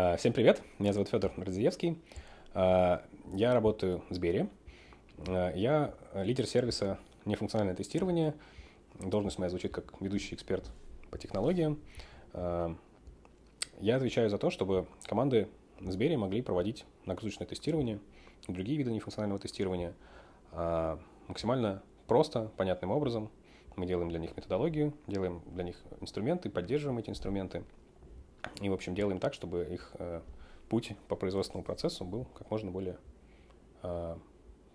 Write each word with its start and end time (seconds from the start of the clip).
А, 0.00 0.16
всем 0.16 0.32
привет, 0.32 0.62
меня 0.78 0.92
зовут 0.92 1.08
Федор 1.08 1.32
Радзиевский. 1.36 2.00
А, 2.54 3.02
я 3.32 3.52
работаю 3.52 4.04
в 4.08 4.14
Сбере. 4.14 4.48
А, 5.26 5.52
я 5.56 5.92
лидер 6.14 6.46
сервиса 6.46 7.00
нефункциональное 7.24 7.74
тестирование. 7.74 8.34
Должность 9.00 9.40
моя 9.40 9.50
звучит 9.50 9.72
как 9.72 10.00
ведущий 10.00 10.36
эксперт 10.36 10.70
по 11.10 11.18
технологиям. 11.18 11.80
Я 12.32 13.96
отвечаю 13.96 14.30
за 14.30 14.38
то, 14.38 14.50
чтобы 14.50 14.86
команды 15.02 15.48
в 15.80 15.90
Сбере 15.90 16.16
могли 16.16 16.42
проводить 16.42 16.84
нагрузочное 17.04 17.48
тестирование 17.48 17.98
другие 18.46 18.78
виды 18.78 18.92
нефункционального 18.92 19.40
тестирования 19.40 19.94
максимально 21.26 21.82
просто, 22.06 22.52
понятным 22.56 22.92
образом. 22.92 23.32
Мы 23.74 23.84
делаем 23.86 24.10
для 24.10 24.20
них 24.20 24.36
методологию, 24.36 24.94
делаем 25.08 25.42
для 25.46 25.64
них 25.64 25.82
инструменты, 26.00 26.50
поддерживаем 26.50 26.98
эти 26.98 27.10
инструменты– 27.10 27.64
и, 28.60 28.68
в 28.68 28.72
общем, 28.72 28.94
делаем 28.94 29.18
так, 29.20 29.34
чтобы 29.34 29.64
их 29.64 29.92
э, 29.98 30.20
путь 30.68 30.94
по 31.08 31.16
производственному 31.16 31.64
процессу 31.64 32.04
был 32.04 32.24
как 32.34 32.50
можно 32.50 32.70
более 32.70 32.98
э, 33.82 34.16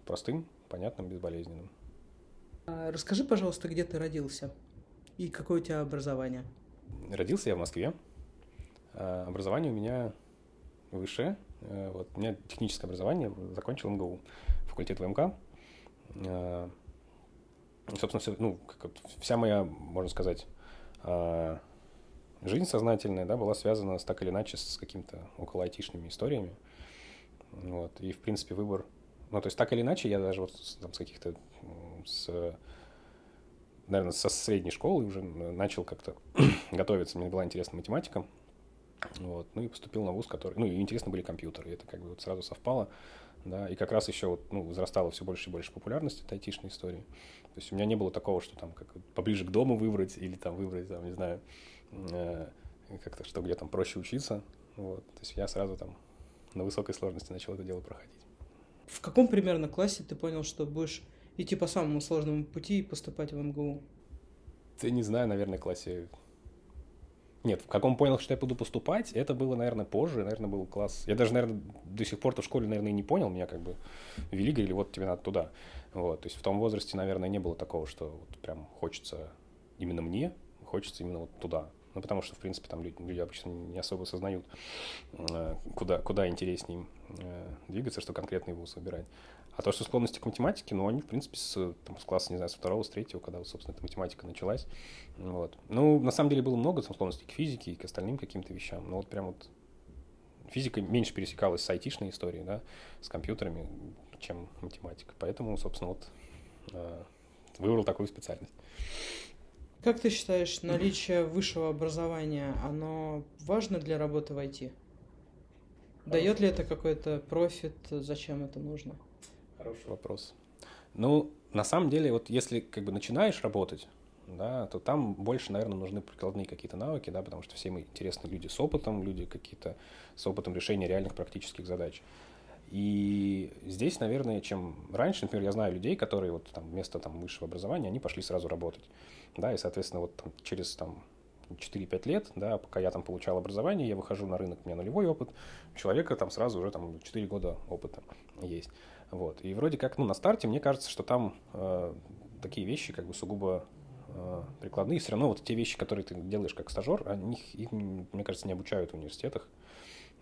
простым, 0.05 0.45
понятным, 0.70 1.08
безболезненным. 1.08 1.70
А, 2.66 2.91
расскажи, 2.91 3.23
пожалуйста, 3.23 3.67
где 3.67 3.84
ты 3.84 3.99
родился 3.99 4.53
и 5.17 5.30
какое 5.30 5.62
у 5.62 5.63
тебя 5.63 5.81
образование? 5.81 6.44
Родился 7.12 7.49
я 7.49 7.55
в 7.55 7.59
Москве. 7.59 7.94
А, 8.94 9.26
образование 9.27 9.72
у 9.72 9.75
меня 9.75 10.14
высшее. 10.91 11.38
Э, 11.61 11.91
вот, 11.94 12.09
у 12.16 12.20
меня 12.20 12.36
техническое 12.48 12.88
образование, 12.88 13.34
закончил 13.55 13.89
МГУ, 13.89 14.20
факультет 14.67 15.00
ВМК. 15.00 15.34
А, 16.25 16.70
собственно, 18.00 18.20
все, 18.20 18.36
ну, 18.39 18.58
как, 18.67 18.91
вся 19.20 19.38
моя, 19.38 19.64
можно 19.64 20.09
сказать, 20.09 20.48
жизнь 22.45 22.65
сознательная, 22.65 23.25
да, 23.25 23.38
была 23.38 23.53
связана 23.53 23.97
с, 23.97 24.03
так 24.03 24.21
или 24.21 24.29
иначе 24.29 24.57
с 24.57 24.77
какими-то 24.77 25.27
около 25.38 25.63
айтишными 25.63 26.07
историями. 26.07 26.55
Вот. 27.52 27.99
И, 27.99 28.11
в 28.11 28.19
принципе, 28.19 28.55
выбор... 28.55 28.85
Ну, 29.31 29.41
то 29.41 29.47
есть, 29.47 29.58
так 29.58 29.73
или 29.73 29.81
иначе, 29.81 30.09
я 30.09 30.19
даже 30.19 30.41
вот 30.41 30.52
там, 30.81 30.94
с 30.94 30.97
каких-то... 30.97 31.35
С, 32.05 32.55
наверное, 33.88 34.11
со 34.11 34.30
средней 34.30 34.72
школы 34.72 35.05
уже 35.05 35.22
начал 35.22 35.83
как-то 35.83 36.16
готовиться. 36.72 37.17
Мне 37.17 37.30
была 37.30 37.45
интересна 37.45 37.77
математика. 37.77 38.25
Вот. 39.19 39.47
Ну 39.55 39.63
и 39.63 39.67
поступил 39.67 40.03
на 40.03 40.11
вуз, 40.11 40.28
который... 40.28 40.55
Ну, 40.57 40.66
и 40.66 40.80
интересны 40.80 41.11
были 41.11 41.22
компьютеры. 41.22 41.72
И 41.72 41.73
это 41.73 41.85
как 41.85 42.02
бы 42.02 42.09
вот 42.09 42.22
сразу 42.22 42.41
совпало. 42.41 42.89
Да, 43.45 43.67
и 43.67 43.75
как 43.75 43.91
раз 43.91 44.07
еще 44.07 44.28
вот, 44.28 44.53
ну, 44.53 44.63
возрастала 44.63 45.11
все 45.11 45.25
больше 45.25 45.50
и 45.50 45.52
больше 45.52 45.72
популярность 45.73 46.23
этой 46.23 46.35
айтишной 46.35 46.69
истории. 46.69 47.03
То 47.53 47.59
есть 47.59 47.72
у 47.73 47.75
меня 47.75 47.85
не 47.85 47.95
было 47.95 48.09
такого, 48.09 48.39
что 48.39 48.57
там 48.57 48.72
как 48.72 48.88
поближе 49.16 49.45
к 49.45 49.50
дому 49.50 49.75
выбрать 49.75 50.17
или 50.17 50.35
там 50.35 50.55
выбрать, 50.55 50.88
там, 50.88 51.03
не 51.03 51.11
знаю, 51.11 51.41
как-то, 53.03 53.23
что 53.23 53.41
где 53.41 53.55
там 53.55 53.69
проще 53.69 53.99
учиться. 53.99 54.41
Вот. 54.75 55.05
То 55.05 55.19
есть 55.22 55.36
я 55.36 55.47
сразу 55.47 55.77
там 55.77 55.95
на 56.53 56.63
высокой 56.63 56.94
сложности 56.94 57.31
начал 57.31 57.53
это 57.53 57.63
дело 57.63 57.81
проходить. 57.81 58.11
В 58.85 59.02
каком 59.02 59.27
примерно 59.27 59.67
классе 59.67 60.03
ты 60.03 60.16
понял, 60.16 60.44
что 60.44 60.66
будешь 60.66 61.02
идти 61.38 61.55
по 61.55 61.67
самому 61.67 62.02
сложному 62.02 62.44
пути 62.44 62.80
и 62.80 62.83
поступать 62.83 63.31
в 63.31 63.38
МГУ? 63.38 63.81
Ты 64.77 64.91
не 64.91 65.03
знаю, 65.03 65.27
наверное, 65.27 65.58
классе... 65.58 66.08
Нет, 67.44 67.61
в 67.61 67.67
каком 67.67 67.97
понял, 67.97 68.19
что 68.19 68.33
я 68.33 68.39
буду 68.39 68.55
поступать, 68.55 69.11
это 69.11 69.33
было, 69.33 69.55
наверное, 69.55 69.83
позже, 69.83 70.23
наверное, 70.23 70.50
был 70.50 70.66
класс... 70.66 71.03
Я 71.07 71.16
даже, 71.16 71.33
наверное, 71.33 71.61
до 71.83 72.05
сих 72.05 72.19
пор-то 72.19 72.41
в 72.41 72.45
школе, 72.45 72.67
наверное, 72.67 72.91
и 72.91 72.94
не 72.94 73.03
понял, 73.03 73.30
меня 73.30 73.47
как 73.47 73.61
бы 73.61 73.75
вели, 74.31 74.53
говорили, 74.53 74.72
вот 74.72 74.94
тебе 74.94 75.05
надо 75.05 75.22
туда. 75.22 75.52
Вот, 75.94 76.22
то 76.22 76.28
есть 76.28 76.38
в 76.38 76.41
том 76.41 76.59
возрасте, 76.59 76.95
наверное, 76.95 77.28
не 77.28 77.39
было 77.39 77.55
такого, 77.55 77.85
что 77.85 78.09
вот 78.09 78.38
прям 78.39 78.66
хочется 78.80 79.30
именно 79.78 80.02
мне, 80.02 80.33
хочется 80.63 81.03
именно 81.03 81.19
вот 81.19 81.39
туда. 81.39 81.69
Ну, 81.94 82.02
потому 82.02 82.22
что, 82.22 82.36
в 82.36 82.39
принципе, 82.39 82.67
там 82.67 82.83
люди, 82.83 82.95
люди 83.02 83.19
обычно 83.19 83.49
не 83.49 83.80
особо 83.80 84.03
осознают, 84.03 84.45
э, 85.13 85.55
куда, 85.75 86.00
куда 86.00 86.27
интереснее 86.27 86.80
им 86.80 86.88
э, 87.19 87.47
двигаться, 87.67 88.02
что 88.02 88.13
конкретный 88.13 88.53
вуз 88.53 88.75
выбирать. 88.75 89.05
А 89.55 89.61
то, 89.61 89.72
что 89.72 89.83
склонности 89.83 90.17
к 90.17 90.25
математике, 90.25 90.73
ну, 90.73 90.88
они, 90.88 91.02
в 91.02 91.05
принципе, 91.05 91.38
с, 91.38 91.73
там, 91.85 91.97
с 92.00 92.03
класса, 92.03 92.33
не 92.33 92.38
знаю, 92.38 92.50
с 92.50 92.55
второго, 92.55 92.81
с 92.81 92.89
третьего, 92.89 93.19
когда, 93.19 93.38
вот, 93.38 93.47
собственно, 93.47 93.75
эта 93.75 93.84
математика 93.84 94.25
началась. 94.25 94.66
Вот. 95.18 95.56
Ну, 95.69 96.00
на 96.00 96.12
самом 96.12 96.31
деле 96.31 96.41
было 96.41 96.56
много 96.56 96.81
там, 96.81 96.95
склонностей 96.95 97.28
к 97.28 97.31
физике 97.31 97.72
и 97.72 97.75
к 97.75 97.85
остальным 97.85 98.18
каким-то 98.18 98.51
вещам. 98.51 98.89
Но 98.89 98.97
вот 98.97 99.07
прям 99.07 99.28
вот 99.28 99.50
физика 100.50 100.81
меньше 100.81 101.13
пересекалась 101.13 101.63
с 101.63 101.69
айтишной 101.69 102.09
историей, 102.09 102.44
да, 102.44 102.62
с 103.01 103.09
компьютерами, 103.09 103.68
чем 104.19 104.47
математика. 104.62 105.13
Поэтому, 105.19 105.56
собственно, 105.57 105.89
вот 105.89 106.07
э, 106.72 107.03
выбрал 107.59 107.84
такую 107.84 108.07
специальность. 108.07 108.53
Как 109.83 109.99
ты 109.99 110.09
считаешь, 110.09 110.61
наличие 110.61 111.25
высшего 111.25 111.69
образования, 111.69 112.55
оно 112.63 113.23
важно 113.41 113.79
для 113.79 113.97
работы 113.97 114.33
в 114.33 114.38
IT? 114.38 114.71
Дает 116.05 116.39
ли 116.39 116.47
это 116.47 116.63
какой-то 116.63 117.21
профит? 117.29 117.73
Зачем 117.89 118.45
это 118.45 118.59
нужно? 118.59 118.95
Хороший 119.57 119.88
вопрос. 119.88 120.33
Ну, 120.94 121.31
на 121.51 121.66
самом 121.66 121.89
деле, 121.89 122.13
вот 122.13 122.29
если 122.29 122.61
как 122.61 122.85
бы 122.85 122.94
начинаешь 122.94 123.44
работать, 123.44 123.89
да, 124.27 124.67
то 124.67 124.79
там 124.79 125.16
больше, 125.16 125.51
наверное, 125.51 125.77
нужны 125.77 126.00
прикладные 126.00 126.45
какие-то 126.45 126.77
навыки, 126.77 127.09
да, 127.09 127.21
потому 127.21 127.41
что 127.41 127.55
все 127.55 127.69
мы 127.69 127.81
интересны 127.81 128.29
люди 128.29 128.47
с 128.47 128.59
опытом, 128.61 129.03
люди 129.03 129.25
какие-то 129.25 129.75
с 130.15 130.25
опытом 130.25 130.55
решения 130.55 130.88
реальных 130.88 131.13
практических 131.13 131.67
задач. 131.67 132.01
И 132.73 133.53
здесь, 133.67 134.00
наверное, 134.00 134.41
чем 134.41 134.75
раньше, 134.91 135.25
например, 135.25 135.45
я 135.45 135.51
знаю 135.51 135.75
людей, 135.75 135.95
которые 135.95 136.31
вот 136.31 136.50
там 136.51 136.63
вместо 136.63 136.97
там 136.97 137.19
высшего 137.19 137.45
образования, 137.45 137.88
они 137.88 138.00
пошли 138.00 138.23
сразу 138.23 138.47
работать, 138.47 138.81
да, 139.38 139.53
и, 139.53 139.57
соответственно, 139.57 140.00
вот 140.00 140.16
там, 140.16 140.34
через 140.41 140.75
там 140.75 141.03
4-5 141.51 142.07
лет, 142.09 142.31
да, 142.35 142.57
пока 142.57 142.79
я 142.79 142.89
там 142.89 143.03
получал 143.03 143.38
образование, 143.38 143.88
я 143.88 143.95
выхожу 143.95 144.25
на 144.25 144.39
рынок, 144.39 144.57
у 144.66 144.67
меня 144.67 144.75
нулевой 144.75 145.06
опыт, 145.06 145.29
у 145.75 145.78
человека 145.78 146.16
там 146.16 146.31
сразу 146.31 146.59
уже 146.59 146.72
там 146.72 147.00
4 147.00 147.28
года 147.28 147.57
опыта 147.69 148.01
есть, 148.41 148.72
вот. 149.12 149.45
И 149.45 149.53
вроде 149.53 149.78
как, 149.78 150.00
ну, 150.00 150.06
на 150.06 150.16
старте 150.16 150.47
мне 150.47 150.59
кажется, 150.59 150.89
что 150.89 151.03
там 151.03 151.35
э, 151.53 151.94
такие 152.41 152.66
вещи 152.66 152.91
как 152.91 153.06
бы 153.06 153.13
сугубо 153.13 153.67
э, 154.07 154.44
прикладные, 154.62 154.97
все 154.97 155.12
равно 155.12 155.28
вот 155.28 155.44
те 155.44 155.53
вещи, 155.53 155.78
которые 155.78 156.06
ты 156.06 156.16
делаешь 156.16 156.56
как 156.56 156.72
стажер, 156.72 157.03
они, 157.06 157.39
их, 157.53 157.72
мне 157.72 158.23
кажется, 158.23 158.47
не 158.47 158.53
обучают 158.53 158.94
в 158.94 158.95
университетах, 158.95 159.47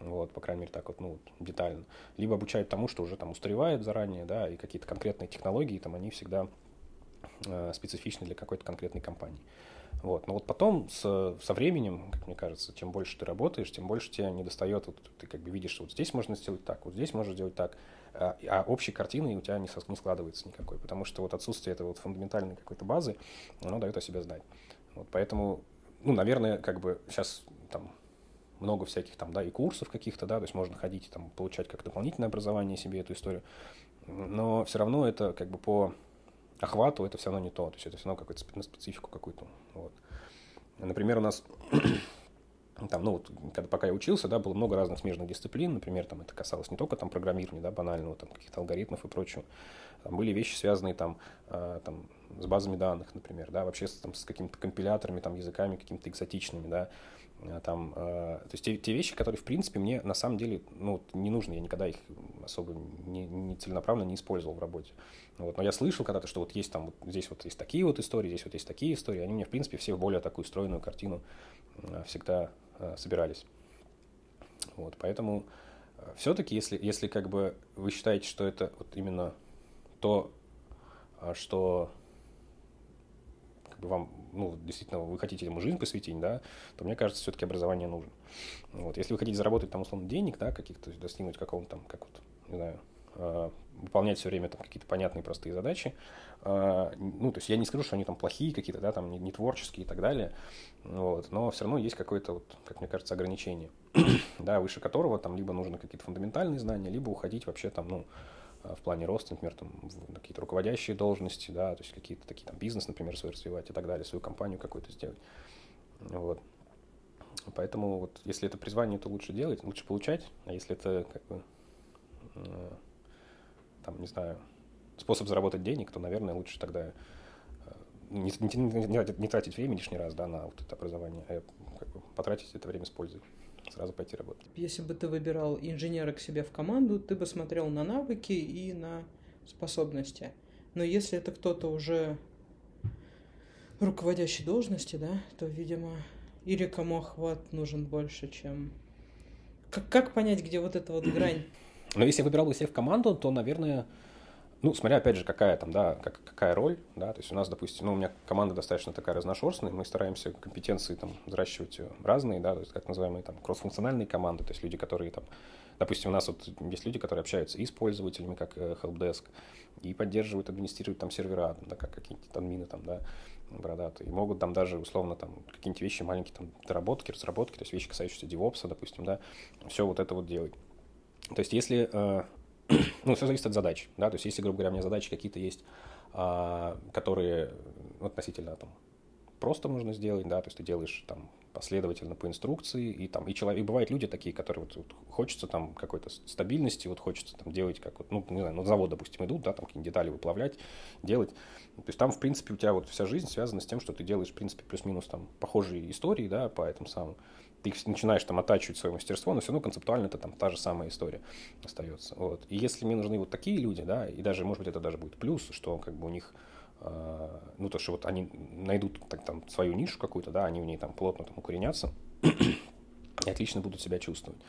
вот, 0.04 0.32
по 0.32 0.42
крайней 0.42 0.62
мере, 0.62 0.72
так 0.72 0.88
вот, 0.88 1.00
ну, 1.00 1.20
детально. 1.40 1.86
Либо 2.18 2.36
обучают 2.36 2.70
тому, 2.70 2.88
что 2.88 3.04
уже 3.04 3.18
там 3.18 3.32
устаревает 3.32 3.84
заранее, 3.84 4.26
да, 4.26 4.50
и 4.50 4.58
какие-то 4.58 4.88
конкретные 4.88 5.28
технологии, 5.28 5.78
там, 5.80 5.96
они 5.96 6.10
всегда 6.10 6.48
э, 7.46 7.72
специфичны 7.74 8.26
для 8.26 8.36
какой-то 8.36 8.64
конкретной 8.64 9.02
компании. 9.02 9.40
Вот. 10.04 10.28
Но 10.28 10.34
вот 10.34 10.46
потом 10.46 10.90
с, 10.90 11.36
со 11.42 11.54
временем, 11.54 12.10
как 12.12 12.26
мне 12.26 12.36
кажется, 12.36 12.74
чем 12.74 12.92
больше 12.92 13.18
ты 13.18 13.26
работаешь, 13.26 13.72
тем 13.72 13.88
больше 13.88 14.10
тебе 14.10 14.32
не 14.32 14.44
достает, 14.44 14.88
вот, 14.88 14.98
ты 15.20 15.28
как 15.28 15.42
бы 15.42 15.52
видишь, 15.52 15.72
что 15.72 15.84
вот 15.84 15.92
здесь 15.92 16.14
можно 16.14 16.36
сделать 16.36 16.64
так, 16.66 16.84
вот 16.86 16.96
здесь 16.96 17.14
можно 17.14 17.34
сделать 17.34 17.56
так, 17.56 17.78
а, 18.14 18.38
а 18.48 18.64
общей 18.68 18.92
картины 18.92 19.36
у 19.36 19.42
тебя 19.42 19.60
не, 19.60 19.70
не 19.88 19.96
складывается 19.96 20.48
никакой, 20.48 20.80
потому 20.80 21.06
что 21.06 21.22
вот 21.22 21.34
отсутствие 21.34 21.74
этой 21.74 21.86
вот 21.86 22.00
фундаментальной 22.00 22.56
какой-то 22.56 22.84
базы, 22.84 23.16
оно 23.62 23.78
дает 23.78 23.96
о 23.96 24.02
себе 24.02 24.24
знать. 24.24 24.42
Вот, 24.96 25.08
поэтому, 25.12 25.62
ну, 26.04 26.14
наверное, 26.14 26.58
как 26.58 26.80
бы 26.80 27.00
сейчас 27.08 27.44
там 27.70 27.92
много 28.62 28.86
всяких 28.86 29.16
там, 29.16 29.34
да, 29.34 29.44
и 29.44 29.52
курсов 29.52 29.90
каких-то, 29.90 30.26
да, 30.26 30.38
то 30.38 30.44
есть 30.44 30.54
можно 30.54 30.78
ходить 30.78 31.10
там 31.12 31.30
получать 31.32 31.68
как 31.68 31.84
дополнительное 31.84 32.30
образование 32.30 32.78
себе 32.78 33.00
эту 33.00 33.14
историю, 33.14 33.42
но 34.08 34.64
все 34.66 34.80
равно 34.80 35.08
это 35.08 35.34
как 35.34 35.50
бы 35.50 35.58
по 35.58 35.94
охвату 36.60 37.06
это 37.06 37.18
все 37.18 37.32
равно 37.32 37.44
не 37.44 37.52
то, 37.52 37.70
то 37.70 37.76
есть 37.76 37.88
это 37.88 37.98
все 37.98 38.08
равно 38.08 38.24
какую-то 38.24 38.62
специфику 38.64 39.10
какую-то, 39.10 39.46
вот. 39.74 39.92
Например, 40.78 41.20
у 41.20 41.22
нас 41.22 41.44
там, 42.90 43.04
ну, 43.04 43.12
вот, 43.12 43.32
когда, 43.54 43.68
пока 43.68 43.88
я 43.88 43.94
учился, 43.94 44.28
да, 44.28 44.40
было 44.40 44.54
много 44.54 44.76
разных 44.76 45.00
смежных 45.00 45.28
дисциплин, 45.28 45.74
например, 45.74 46.06
там 46.06 46.22
это 46.22 46.34
касалось 46.34 46.72
не 46.72 46.78
только 46.78 46.96
там 46.96 47.10
программирования, 47.10 47.62
да, 47.62 47.72
банального, 47.72 48.16
там 48.16 48.30
каких-то 48.30 48.62
алгоритмов 48.62 49.04
и 49.06 49.08
прочего, 49.08 49.44
там 50.04 50.16
были 50.16 50.32
вещи, 50.32 50.56
связанные 50.56 50.94
там, 50.94 51.18
э, 51.48 51.80
там 51.84 52.08
с 52.40 52.46
базами 52.46 52.76
данных, 52.76 53.14
например, 53.14 53.52
да, 53.52 53.66
вообще 53.66 53.88
там, 54.02 54.14
с 54.14 54.26
какими-то 54.26 54.58
компиляторами, 54.58 55.20
там, 55.20 55.36
языками 55.36 55.76
какими-то 55.76 56.10
экзотичными, 56.10 56.68
да, 56.68 56.90
там, 57.64 57.94
э, 57.96 58.40
то 58.44 58.50
есть 58.52 58.64
те, 58.64 58.78
те 58.78 58.94
вещи, 58.94 59.16
которые, 59.16 59.40
в 59.40 59.44
принципе, 59.44 59.80
мне 59.80 60.02
на 60.02 60.14
самом 60.14 60.38
деле 60.38 60.62
ну, 60.78 61.02
не 61.14 61.30
нужны, 61.30 61.54
я 61.54 61.60
никогда 61.60 61.88
их 61.88 61.98
особо 62.44 62.74
не, 63.06 63.26
не 63.26 63.56
целенаправленно 63.56 64.08
не 64.08 64.16
использовал 64.16 64.54
в 64.56 64.60
работе. 64.60 64.94
Вот, 65.38 65.58
но 65.58 65.64
я 65.64 65.72
слышал 65.72 66.06
когда-то, 66.06 66.28
что 66.28 66.40
вот 66.40 66.52
есть 66.52 66.72
там, 66.72 66.86
вот 66.86 67.10
здесь 67.10 67.30
вот 67.30 67.44
есть 67.46 67.58
такие 67.58 67.84
вот 67.84 68.00
истории, 68.00 68.30
здесь 68.30 68.46
вот 68.46 68.54
есть 68.54 68.68
такие 68.68 68.94
истории, 68.94 69.22
они 69.22 69.34
мне, 69.34 69.46
в 69.46 69.50
принципе, 69.50 69.78
все 69.78 69.96
в 69.96 70.00
более 70.00 70.22
такую 70.22 70.46
стройную 70.46 70.82
картину 70.82 71.22
э, 71.78 72.04
всегда 72.06 72.52
собирались. 72.98 73.46
Вот, 74.76 74.96
поэтому 74.98 75.44
все-таки, 76.16 76.56
если, 76.56 76.80
если 76.82 77.08
как 77.08 77.30
бы 77.30 77.56
вы 77.76 77.92
считаете, 77.92 78.28
что 78.28 78.48
это 78.48 78.72
вот 78.80 78.88
именно 78.96 79.36
то, 80.00 80.32
что 81.36 81.92
как 83.70 83.80
бы 83.80 83.88
вам 83.88 84.10
ну, 84.34 84.58
действительно, 84.64 85.00
вы 85.00 85.18
хотите 85.18 85.46
ему 85.46 85.62
жизнь 85.62 85.78
посвятить, 85.78 86.20
да, 86.20 86.42
то 86.78 86.86
мне 86.86 86.96
кажется, 86.96 87.22
все-таки 87.22 87.46
образование 87.46 87.88
нужно. 87.88 88.12
Вот. 88.74 88.98
Если 88.98 89.14
вы 89.14 89.20
хотите 89.20 89.38
заработать 89.38 89.70
там, 89.70 89.82
условно, 89.82 90.08
денег, 90.08 90.38
да, 90.38 90.52
каких-то, 90.52 90.92
достигнуть 90.92 91.38
какого-то 91.38 91.72
там, 91.72 91.82
как 91.88 92.02
вот, 92.02 92.22
не 92.50 92.58
знаю, 92.58 92.80
а, 93.16 93.52
выполнять 93.82 94.20
все 94.20 94.30
время 94.30 94.48
там 94.50 94.62
какие-то 94.62 94.88
понятные 94.88 95.24
простые 95.24 95.54
задачи. 95.54 95.94
А, 96.44 96.92
ну, 96.98 97.32
то 97.32 97.40
есть 97.40 97.50
я 97.50 97.58
не 97.58 97.66
скажу, 97.66 97.84
что 97.84 97.96
они 97.96 98.06
там 98.06 98.16
плохие 98.16 98.54
какие-то, 98.54 98.82
да, 98.82 98.92
там 98.92 99.10
не, 99.10 99.20
не 99.20 99.32
творческие 99.32 99.86
и 99.86 99.88
так 99.88 100.00
далее, 100.02 100.34
вот, 100.84 101.32
но 101.32 101.52
все 101.52 101.66
равно 101.66 101.78
есть 101.78 101.96
какое-то, 101.96 102.34
вот, 102.34 102.58
как 102.66 102.82
мне 102.82 102.88
кажется, 102.88 103.14
ограничение, 103.14 103.70
да, 104.40 104.60
выше 104.60 104.80
которого 104.80 105.20
там 105.20 105.36
либо 105.36 105.54
нужны 105.54 105.78
какие-то 105.78 106.06
фундаментальные 106.06 106.60
знания, 106.60 106.90
либо 106.90 107.10
уходить 107.10 107.46
вообще 107.46 107.70
там, 107.70 107.88
ну, 107.88 108.06
в 108.64 108.82
плане 108.82 109.06
роста, 109.06 109.34
например, 109.34 109.56
там, 109.56 109.72
какие-то 110.14 110.42
руководящие 110.42 110.96
должности, 110.96 111.52
да, 111.52 111.76
то 111.76 111.84
есть 111.84 111.94
какие-то 111.94 112.28
такие 112.28 112.46
там 112.46 112.58
бизнес, 112.58 112.88
например, 112.88 113.18
свой 113.18 113.32
развивать 113.32 113.70
и 113.70 113.74
так 113.74 113.86
далее, 113.88 114.06
свою 114.06 114.22
компанию 114.22 114.60
какую-то 114.60 114.92
сделать. 114.92 115.18
Вот. 116.00 116.40
Поэтому 117.56 118.00
вот 118.00 118.22
если 118.26 118.48
это 118.48 118.58
призвание, 118.58 119.00
то 119.00 119.10
лучше 119.10 119.34
делать, 119.34 119.64
лучше 119.64 119.86
получать, 119.86 120.30
а 120.46 120.54
если 120.54 120.76
это 120.76 121.06
как 121.12 121.26
бы 121.26 121.42
э, 122.36 122.70
там, 123.84 124.00
не 124.00 124.08
знаю, 124.08 124.38
способ 124.98 125.28
заработать 125.28 125.64
денег, 125.64 125.92
то, 125.92 126.00
наверное, 126.00 126.34
лучше 126.34 126.60
тогда 126.60 126.88
э, 126.88 126.92
не, 128.10 128.32
не, 128.40 128.88
не, 128.88 129.14
не 129.18 129.28
тратить 129.28 129.58
время 129.58 129.76
лишний 129.76 129.98
раз 129.98 130.14
да, 130.14 130.28
на 130.28 130.46
вот 130.46 130.62
это 130.62 130.76
образование, 130.76 131.24
а 131.30 131.42
как 131.80 131.88
бы, 131.90 132.02
потратить 132.16 132.54
это 132.54 132.68
время 132.68 132.86
с 132.86 132.90
пользой, 132.90 133.22
сразу 133.72 133.94
пойти 133.94 134.16
работать. 134.16 134.46
Если 134.56 134.82
бы 134.82 134.94
ты 134.94 135.08
выбирал 135.08 135.58
инженера 135.62 136.12
к 136.12 136.20
себе 136.20 136.44
в 136.44 136.52
команду, 136.52 137.00
ты 137.00 137.16
бы 137.16 137.26
смотрел 137.26 137.68
на 137.68 137.84
навыки 137.84 138.34
и 138.34 138.74
на 138.74 139.04
способности. 139.48 140.32
Но 140.74 140.84
если 140.84 141.18
это 141.18 141.32
кто-то 141.32 141.72
уже 141.72 142.18
руководящей 143.80 144.46
должности, 144.46 144.96
да, 144.96 145.22
то, 145.38 145.46
видимо, 145.46 145.92
или 146.46 146.66
кому 146.66 147.00
охват 147.00 147.52
нужен 147.52 147.86
больше, 147.86 148.28
чем... 148.28 148.72
Как, 149.70 149.88
как 149.90 150.14
понять, 150.14 150.44
где 150.44 150.60
вот 150.60 150.76
эта 150.76 150.92
вот 150.92 151.06
грань? 151.06 151.46
Но 151.96 152.06
если 152.06 152.22
я 152.22 152.26
выбирал 152.26 152.46
бы 152.46 152.54
себе 152.54 152.68
в 152.68 152.74
команду, 152.74 153.16
то, 153.16 153.32
наверное, 153.32 153.86
ну, 154.62 154.74
смотря, 154.76 154.98
опять 154.98 155.16
же, 155.16 155.24
какая 155.24 155.58
там, 155.58 155.72
да, 155.72 155.96
как, 155.96 156.20
какая 156.24 156.54
роль, 156.54 156.78
да, 156.96 157.14
то 157.14 157.20
есть 157.20 157.32
у 157.32 157.36
нас, 157.36 157.50
допустим, 157.50 157.88
ну, 157.88 157.94
у 157.94 157.96
меня 157.96 158.12
команда 158.28 158.54
достаточно 158.54 158.94
такая 158.94 159.16
разношерстная, 159.16 159.72
мы 159.72 159.86
стараемся 159.86 160.32
компетенции 160.32 160.96
там 160.96 161.18
взращивать 161.26 161.82
разные, 162.04 162.40
да, 162.40 162.54
то 162.54 162.60
есть 162.60 162.72
так 162.72 162.88
называемые 162.88 163.24
там 163.24 163.38
кроссфункциональные 163.38 164.06
команды, 164.06 164.44
то 164.44 164.52
есть 164.52 164.64
люди, 164.64 164.78
которые 164.78 165.10
там, 165.10 165.24
допустим, 165.80 166.12
у 166.12 166.14
нас 166.14 166.28
вот 166.28 166.48
есть 166.60 166.86
люди, 166.86 167.00
которые 167.00 167.22
общаются 167.22 167.58
и 167.58 167.66
с 167.66 167.72
пользователями, 167.72 168.36
как 168.36 168.56
э, 168.56 168.76
helpdesk, 168.82 169.24
и 169.82 169.96
поддерживают, 169.96 170.50
администрируют 170.50 171.00
там 171.00 171.10
сервера, 171.10 171.58
да, 171.66 171.76
как 171.76 171.92
какие-то 171.92 172.26
админы 172.38 172.68
там, 172.68 172.84
да, 172.84 173.02
бородатые. 173.50 174.10
И 174.10 174.12
могут 174.12 174.40
там 174.40 174.54
даже 174.54 174.78
условно 174.78 175.16
там 175.16 175.34
какие-нибудь 175.52 175.82
вещи 175.82 176.04
маленькие 176.04 176.36
там 176.36 176.52
доработки, 176.68 177.12
разработки, 177.12 177.58
то 177.58 177.64
есть 177.64 177.74
вещи, 177.74 177.90
касающиеся 177.90 178.28
DevOps, 178.28 178.68
допустим, 178.68 179.06
да, 179.06 179.20
все 179.70 179.86
вот 179.88 180.00
это 180.00 180.14
вот 180.14 180.28
делать. 180.28 180.54
То 181.30 181.40
есть 181.40 181.52
если, 181.54 181.90
э, 181.92 182.24
ну, 183.06 183.16
все 183.16 183.26
зависит 183.26 183.46
от 183.46 183.54
задач, 183.54 183.90
да, 183.98 184.10
то 184.10 184.16
есть 184.16 184.26
если, 184.26 184.42
грубо 184.42 184.58
говоря, 184.58 184.70
у 184.70 184.74
меня 184.74 184.82
задачи 184.82 185.10
какие-то 185.10 185.40
есть, 185.40 185.64
э, 186.14 186.76
которые 186.94 187.54
относительно 188.00 188.56
там 188.56 188.70
просто 189.40 189.68
нужно 189.68 189.94
сделать, 189.94 190.28
да, 190.28 190.42
то 190.42 190.48
есть 190.48 190.58
ты 190.58 190.64
делаешь 190.64 191.04
там 191.08 191.30
последовательно 191.52 192.16
по 192.16 192.28
инструкции, 192.28 192.92
и 192.92 193.08
там, 193.08 193.28
и 193.28 193.34
человек, 193.34 193.62
и 193.62 193.66
бывают 193.66 193.90
люди 193.90 194.08
такие, 194.08 194.34
которые 194.34 194.66
вот, 194.66 194.76
вот 194.76 194.96
хочется 195.10 195.48
там 195.48 195.74
какой-то 195.74 196.10
стабильности, 196.10 196.88
вот 196.88 197.00
хочется 197.00 197.36
там 197.36 197.52
делать, 197.52 197.80
как 197.80 198.00
вот, 198.00 198.12
ну, 198.12 198.26
не 198.30 198.40
знаю, 198.40 198.56
на 198.56 198.64
завод, 198.64 198.90
допустим, 198.90 199.26
идут, 199.26 199.42
да, 199.42 199.54
там 199.54 199.66
какие-нибудь 199.66 199.86
детали 199.86 200.10
выплавлять, 200.10 200.58
делать. 201.04 201.32
То 201.76 201.84
есть 201.88 202.00
там, 202.00 202.12
в 202.12 202.20
принципе, 202.20 202.54
у 202.54 202.58
тебя 202.58 202.74
вот 202.74 202.88
вся 202.88 203.06
жизнь 203.06 203.28
связана 203.28 203.62
с 203.62 203.66
тем, 203.66 203.80
что 203.80 203.94
ты 203.94 204.04
делаешь, 204.04 204.30
в 204.30 204.34
принципе, 204.34 204.64
плюс-минус 204.64 205.08
там 205.08 205.28
похожие 205.40 205.90
истории, 205.92 206.28
да, 206.28 206.50
по 206.50 206.62
этому 206.62 206.88
самому. 206.88 207.18
Ты 207.64 207.74
начинаешь 207.86 208.24
там 208.24 208.40
оттачивать 208.40 208.78
свое 208.78 208.94
мастерство, 208.94 209.34
но 209.34 209.42
все 209.42 209.52
равно 209.52 209.62
концептуально 209.62 210.08
это 210.08 210.18
там 210.18 210.32
та 210.34 210.50
же 210.50 210.58
самая 210.58 210.90
история 210.90 211.22
остается. 211.64 212.16
Вот. 212.16 212.46
И 212.50 212.56
если 212.56 212.86
мне 212.86 212.96
нужны 212.96 213.20
вот 213.20 213.30
такие 213.30 213.58
люди, 213.58 213.84
да, 213.84 214.08
и 214.08 214.22
даже, 214.22 214.46
может 214.46 214.60
быть, 214.60 214.68
это 214.68 214.80
даже 214.80 214.98
будет 214.98 215.16
плюс, 215.18 215.48
что 215.52 215.78
как 215.78 215.94
бы 215.94 216.08
у 216.08 216.10
них 216.10 216.34
а, 216.84 217.42
ну, 217.60 217.70
то, 217.70 217.78
что 217.78 217.92
вот 217.92 218.06
они 218.08 218.30
найдут 218.52 219.00
так, 219.08 219.24
там, 219.24 219.48
свою 219.48 219.74
нишу 219.74 220.00
какую-то, 220.00 220.32
да, 220.32 220.46
они 220.46 220.62
в 220.62 220.66
ней 220.66 220.78
там 220.78 220.94
плотно 220.94 221.26
там 221.26 221.36
укоренятся 221.38 221.92
и 222.24 223.30
отлично 223.30 223.62
будут 223.62 223.82
себя 223.82 224.00
чувствовать. 224.00 224.42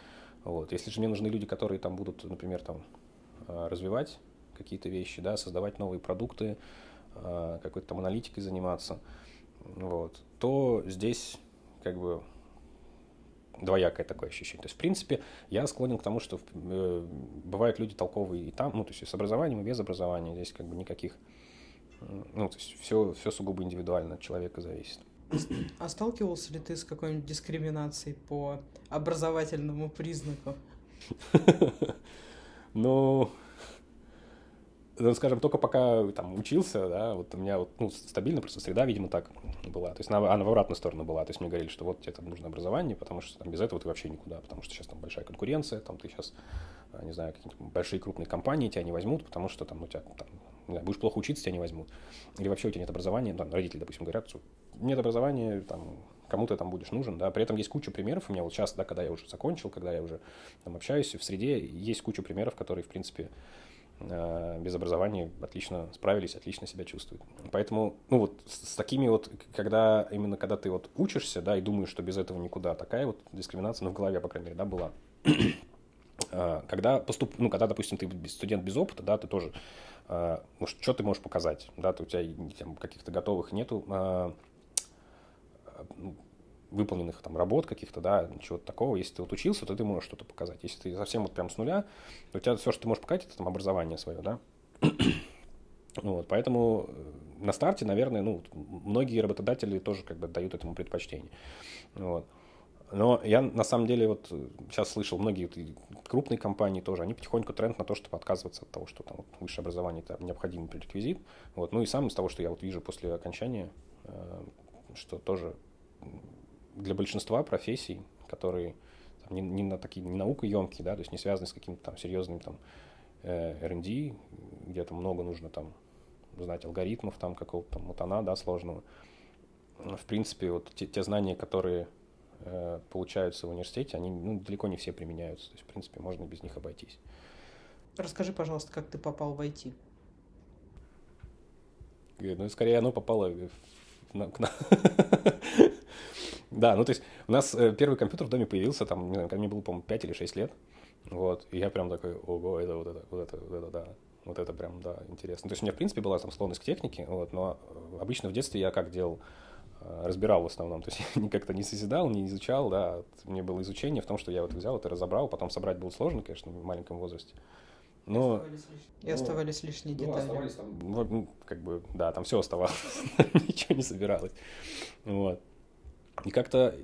Вот. 0.45 0.73
Если 0.73 0.91
же 0.91 0.99
мне 1.01 1.09
нужны 1.09 1.27
люди, 1.29 1.45
которые 1.45 1.79
там 1.79 1.95
будут, 1.95 2.25
например, 2.25 2.63
там, 2.63 2.83
а, 3.47 3.69
развивать 3.69 4.19
какие-то 4.57 4.89
вещи, 4.89 5.21
да, 5.21 5.37
создавать 5.37 5.79
новые 5.79 6.01
продукты, 6.01 6.57
а, 7.17 7.59
какой-то 7.59 7.89
там 7.89 7.99
аналитикой 7.99 8.43
заниматься, 8.43 8.99
вот, 9.61 10.19
то 10.39 10.83
здесь 10.87 11.39
как 11.83 11.99
бы 11.99 12.23
двоякое 13.63 14.05
такое 14.05 14.29
ощущение. 14.29 14.63
То 14.63 14.67
есть, 14.67 14.75
в 14.75 14.79
принципе, 14.79 15.21
я 15.51 15.67
склонен 15.67 15.99
к 15.99 16.03
тому, 16.03 16.21
что 16.21 16.41
э, 16.55 17.07
бывают 17.45 17.79
люди 17.79 17.95
толковые 17.95 18.49
и 18.49 18.51
там, 18.51 18.73
ну, 18.75 18.85
то 18.85 18.91
есть 18.91 19.03
и 19.03 19.07
с 19.07 19.15
образованием, 19.15 19.61
и 19.61 19.65
без 19.65 19.81
образования. 19.81 20.35
Здесь 20.35 20.53
как 20.53 20.67
бы 20.67 20.77
никаких 20.77 21.17
ну, 22.35 22.49
то 22.49 22.57
есть 22.57 22.81
все, 22.81 23.13
все 23.13 23.31
сугубо 23.31 23.63
индивидуально 23.63 24.15
от 24.15 24.21
человека 24.21 24.61
зависит. 24.61 24.99
А 25.79 25.89
сталкивался 25.89 26.53
ли 26.53 26.59
ты 26.59 26.77
с 26.77 26.85
какой-нибудь 26.85 27.25
дискриминацией 27.25 28.17
по 28.29 28.61
образовательному 28.89 29.89
признаку? 29.89 30.55
Ну, 32.75 33.31
ну, 33.31 33.31
скажем, 35.15 35.41
только 35.41 35.59
пока 35.59 36.07
там 36.13 36.39
учился, 36.39 36.89
да, 36.89 37.15
вот 37.15 37.35
у 37.35 37.39
меня 37.39 37.59
вот, 37.59 37.71
ну, 37.79 37.91
стабильно 37.91 38.41
просто 38.41 38.61
среда, 38.61 38.85
видимо, 38.85 39.09
так 39.09 39.31
была. 39.67 39.91
То 39.91 40.01
есть 40.01 40.11
она, 40.11 40.33
она 40.33 40.45
в 40.45 40.49
обратную 40.49 40.77
сторону 40.77 41.05
была. 41.05 41.25
То 41.25 41.31
есть 41.31 41.41
мне 41.41 41.49
говорили, 41.49 41.69
что 41.69 41.85
вот 41.85 42.01
тебе 42.01 42.13
там 42.13 42.29
нужно 42.29 42.49
образование, 42.49 42.97
потому 42.97 43.21
что 43.21 43.39
там 43.39 43.51
без 43.51 43.61
этого 43.61 43.81
ты 43.81 43.89
вообще 43.89 44.09
никуда, 44.09 44.41
потому 44.41 44.63
что 44.63 44.75
сейчас 44.75 44.87
там 44.87 44.99
большая 44.99 45.25
конкуренция, 45.25 45.81
там 45.81 45.99
ты 45.99 46.09
сейчас, 46.09 46.35
а, 46.93 47.05
не 47.05 47.13
знаю, 47.13 47.33
какие-нибудь 47.33 47.73
большие 47.73 48.01
крупные 48.01 48.27
компании 48.27 48.69
тебя 48.69 48.83
не 48.83 48.93
возьмут, 48.93 49.25
потому 49.25 49.49
что 49.49 49.65
там 49.65 49.83
у 49.83 49.87
тебя 49.87 50.01
там 50.01 50.29
не 50.69 50.75
знаю, 50.75 50.85
будешь 50.85 51.01
плохо 51.01 51.19
учиться, 51.19 51.43
тебя 51.43 51.53
не 51.53 51.59
возьмут. 51.59 51.89
Или 52.39 52.49
вообще 52.49 52.69
у 52.69 52.71
тебя 52.71 52.81
нет 52.81 52.91
образования, 52.91 53.35
там, 53.35 53.51
родители, 53.51 53.81
допустим, 53.81 54.05
говорят, 54.05 54.29
что 54.29 54.41
нет 54.75 54.99
образования, 54.99 55.61
там, 55.61 55.97
кому 56.29 56.47
ты 56.47 56.57
там 56.57 56.71
будешь 56.71 56.91
нужен, 56.93 57.19
да, 57.19 57.31
при 57.31 57.43
этом 57.43 57.57
есть 57.57 57.69
куча 57.69 57.91
примеров, 57.91 58.29
у 58.29 58.33
меня 58.33 58.43
вот 58.43 58.53
сейчас, 58.53 58.73
да, 58.73 58.85
когда 58.85 59.03
я 59.03 59.13
уже 59.13 59.29
закончил, 59.29 59.71
когда 59.71 59.93
я 59.93 60.03
уже 60.03 60.21
там 60.65 60.77
общаюсь 60.77 61.15
в 61.15 61.23
среде, 61.23 61.59
есть 61.59 62.03
куча 62.03 62.23
примеров, 62.23 62.55
которые, 62.55 62.85
в 62.85 62.89
принципе, 62.89 63.31
без 64.61 64.75
образования 64.75 65.31
отлично 65.41 65.89
справились, 65.93 66.35
отлично 66.35 66.67
себя 66.67 66.85
чувствуют. 66.85 67.23
Поэтому, 67.51 67.97
ну 68.11 68.19
вот 68.19 68.41
с 68.47 68.75
такими 68.75 69.09
вот, 69.09 69.31
когда 69.55 70.07
именно 70.11 70.37
когда 70.37 70.57
ты 70.57 70.71
вот 70.71 70.91
учишься, 70.97 71.43
да, 71.43 71.57
и 71.57 71.61
думаешь, 71.61 71.89
что 71.89 72.03
без 72.03 72.17
этого 72.17 72.39
никуда, 72.39 72.75
такая 72.75 73.07
вот 73.07 73.19
дискриминация, 73.33 73.85
ну, 73.85 73.91
в 73.91 73.95
голове, 73.95 74.21
по 74.21 74.29
крайней 74.29 74.47
мере, 74.47 74.57
да, 74.57 74.65
была. 74.65 74.93
Э, 76.31 76.63
когда 76.69 76.99
поступ, 76.99 77.35
ну, 77.39 77.51
когда, 77.51 77.67
допустим, 77.67 77.99
ты 77.99 78.09
студент 78.29 78.63
без 78.63 78.77
опыта, 78.77 79.03
да, 79.03 79.19
ты 79.19 79.27
тоже 79.27 79.53
а, 80.09 80.43
ну, 80.61 80.67
что 80.67 80.93
ты 80.93 81.03
можешь 81.03 81.23
показать, 81.23 81.71
да, 81.77 81.93
ты, 81.93 82.03
у 82.03 82.07
тебя 82.07 82.23
там, 82.59 82.75
каких-то 82.75 83.11
готовых 83.11 83.53
нету 83.53 83.85
а, 83.89 84.35
ну, 85.97 86.15
выполненных 86.73 87.21
там 87.23 87.37
работ 87.37 87.67
каких-то, 87.67 88.01
да, 88.01 88.29
чего-то 88.41 88.65
такого. 88.65 88.97
Если 88.97 89.15
ты 89.15 89.23
вот 89.23 89.33
учился, 89.33 89.67
то 89.67 89.77
ты 89.77 89.85
можешь 89.85 90.05
что-то 90.05 90.25
показать. 90.25 90.59
Если 90.63 90.81
ты 90.81 90.97
совсем 90.97 91.23
вот 91.23 91.33
прям 91.33 91.51
с 91.51 91.59
нуля, 91.59 91.85
то 92.33 92.39
у 92.39 92.41
тебя 92.41 92.57
все, 92.57 92.73
что 92.73 92.83
ты 92.83 92.89
можешь 92.89 93.03
показать, 93.03 93.27
это 93.27 93.37
там 93.37 93.49
образование 93.49 93.99
свое, 93.99 94.23
да. 94.23 94.39
Вот, 95.97 96.27
поэтому 96.27 96.87
э, 96.89 97.45
на 97.45 97.53
старте, 97.53 97.85
наверное, 97.85 98.23
ну, 98.23 98.43
многие 98.55 99.21
работодатели 99.21 99.79
тоже 99.79 100.03
как 100.05 100.17
бы 100.17 100.27
дают 100.27 100.55
этому 100.55 100.75
предпочтение. 100.75 101.31
Вот. 101.95 102.27
Но 102.93 103.21
я 103.25 103.41
на 103.41 103.65
самом 103.65 103.87
деле 103.87 104.07
вот 104.07 104.27
сейчас 104.71 104.91
слышал, 104.91 105.19
многие 105.19 105.51
крупные 106.07 106.39
компании 106.39 106.81
тоже, 106.81 107.03
они 107.03 107.15
потихоньку 107.15 107.53
тренд 107.53 107.79
на 107.79 107.85
то, 107.85 107.95
чтобы 107.95 108.17
отказываться 108.17 108.63
от 108.63 108.71
того, 108.71 108.87
что 108.87 109.03
там 109.03 109.25
высшее 109.41 109.63
образование 109.63 110.03
это 110.03 110.23
необходимый 110.23 110.69
пререквизит. 110.69 111.19
Вот. 111.55 111.73
Ну 111.73 111.83
и 111.83 111.87
сам 111.87 112.07
из 112.07 112.15
того, 112.15 112.29
что 112.29 112.43
я 112.43 112.51
вот 112.51 112.63
вижу 112.63 112.81
после 112.81 113.13
окончания, 113.13 113.71
э, 114.05 114.45
что 114.95 115.19
тоже 115.19 115.55
для 116.77 116.95
большинства 116.95 117.43
профессий, 117.43 118.01
которые 118.29 118.75
там, 119.25 119.37
не, 119.37 119.43
не 119.43 119.63
на 119.63 119.79
такие 119.79 120.05
не 120.05 120.15
наукоемкие, 120.15 120.85
да, 120.85 120.95
то 120.95 121.01
есть 121.01 121.13
не 121.13 121.19
связаны 121.19 121.47
с 121.47 121.53
каким-то 121.53 121.83
там 121.83 121.97
серьезным 121.97 122.41
там 122.41 122.59
э, 123.23 123.59
R&D, 123.61 124.15
где 124.67 124.85
то 124.85 124.95
много 124.95 125.23
нужно 125.23 125.49
там 125.49 125.73
знать 126.37 126.65
алгоритмов 126.65 127.17
там 127.19 127.35
какого-то 127.35 127.73
там 127.73 127.83
мутана, 127.83 128.23
да, 128.23 128.37
сложного. 128.37 128.83
В 129.79 130.05
принципе, 130.07 130.51
вот 130.51 130.73
те, 130.75 130.87
те 130.87 131.03
знания, 131.03 131.35
которые 131.35 131.89
Э, 132.45 132.81
получаются 132.91 133.47
в 133.47 133.51
университете, 133.51 133.97
они 133.97 134.11
ну, 134.11 134.41
далеко 134.41 134.67
не 134.67 134.77
все 134.77 134.93
применяются. 134.93 135.49
То 135.49 135.55
есть, 135.55 135.65
в 135.65 135.67
принципе, 135.67 136.01
можно 136.01 136.25
без 136.25 136.43
них 136.43 136.57
обойтись. 136.57 136.99
Расскажи, 137.97 138.33
пожалуйста, 138.33 138.73
как 138.73 138.89
ты 138.89 138.99
попал 138.99 139.33
в 139.35 139.41
IT? 139.41 139.73
Э, 142.19 142.35
ну, 142.37 142.49
скорее, 142.49 142.79
оно 142.79 142.91
попало 142.91 143.29
в... 143.29 143.49
Да, 146.53 146.77
ну 146.77 146.85
то 146.85 146.91
есть 146.91 147.03
у 147.29 147.33
нас 147.33 147.55
э, 147.55 147.75
первый 147.77 147.97
компьютер 147.97 148.27
в 148.27 148.31
доме 148.31 148.47
появился, 148.47 148.87
там, 148.87 149.09
не 149.09 149.15
знаю, 149.15 149.29
когда 149.29 149.39
мне 149.39 149.49
было, 149.49 149.61
по-моему, 149.61 149.83
5 149.83 150.05
или 150.05 150.13
6 150.13 150.37
лет. 150.37 150.53
Вот, 151.11 151.47
и 151.51 151.59
я 151.59 151.71
прям 151.71 151.91
такой, 151.91 152.15
ого, 152.15 152.61
это 152.61 152.77
вот 152.77 152.87
это, 152.87 153.05
вот 153.11 153.21
это, 153.21 153.37
вот 153.37 153.59
это, 153.59 153.71
да. 153.71 153.89
Вот 154.25 154.39
это 154.39 154.53
прям, 154.53 154.81
да, 154.83 155.03
интересно. 155.09 155.49
То 155.49 155.53
есть 155.53 155.63
у 155.63 155.67
меня, 155.67 155.73
в 155.73 155.77
принципе, 155.77 156.01
была 156.01 156.17
там 156.19 156.31
склонность 156.31 156.61
к 156.61 156.65
технике, 156.65 157.07
вот, 157.09 157.33
но 157.33 157.59
обычно 158.01 158.29
в 158.29 158.33
детстве 158.33 158.61
я 158.61 158.71
как 158.71 158.91
делал, 158.91 159.19
Э, 159.85 160.03
разбирал 160.07 160.43
в 160.43 160.47
основном. 160.47 160.83
То 160.83 160.91
есть 160.91 161.03
я 161.15 161.29
как-то 161.29 161.55
не 161.55 161.63
созидал, 161.63 162.09
не 162.09 162.27
изучал, 162.27 162.71
да. 162.71 163.03
Мне 163.25 163.43
было 163.43 163.61
изучение 163.63 164.03
в 164.03 164.07
том, 164.07 164.19
что 164.19 164.31
я 164.31 164.43
вот 164.43 164.53
взял 164.53 164.77
это, 164.77 164.89
разобрал, 164.89 165.29
потом 165.29 165.51
собрать 165.51 165.79
было 165.79 165.91
сложно, 165.91 166.23
конечно, 166.23 166.51
в 166.53 166.65
маленьком 166.65 166.99
возрасте. 166.99 167.35
Но... 168.05 168.43
И 169.03 169.11
оставались 169.11 169.63
лишние 169.63 169.97
ну, 169.97 170.07
детали. 170.07 170.23
оставались 170.23 170.55
там, 170.55 170.79
ну, 170.81 171.29
как 171.45 171.61
бы, 171.61 171.83
да, 171.95 172.11
там 172.11 172.25
все 172.25 172.41
оставалось, 172.41 172.75
ничего 173.35 173.77
не 173.77 173.83
собиралось. 173.83 174.33
Вот. 175.05 175.41
И 176.25 176.31
как-то, 176.31 176.75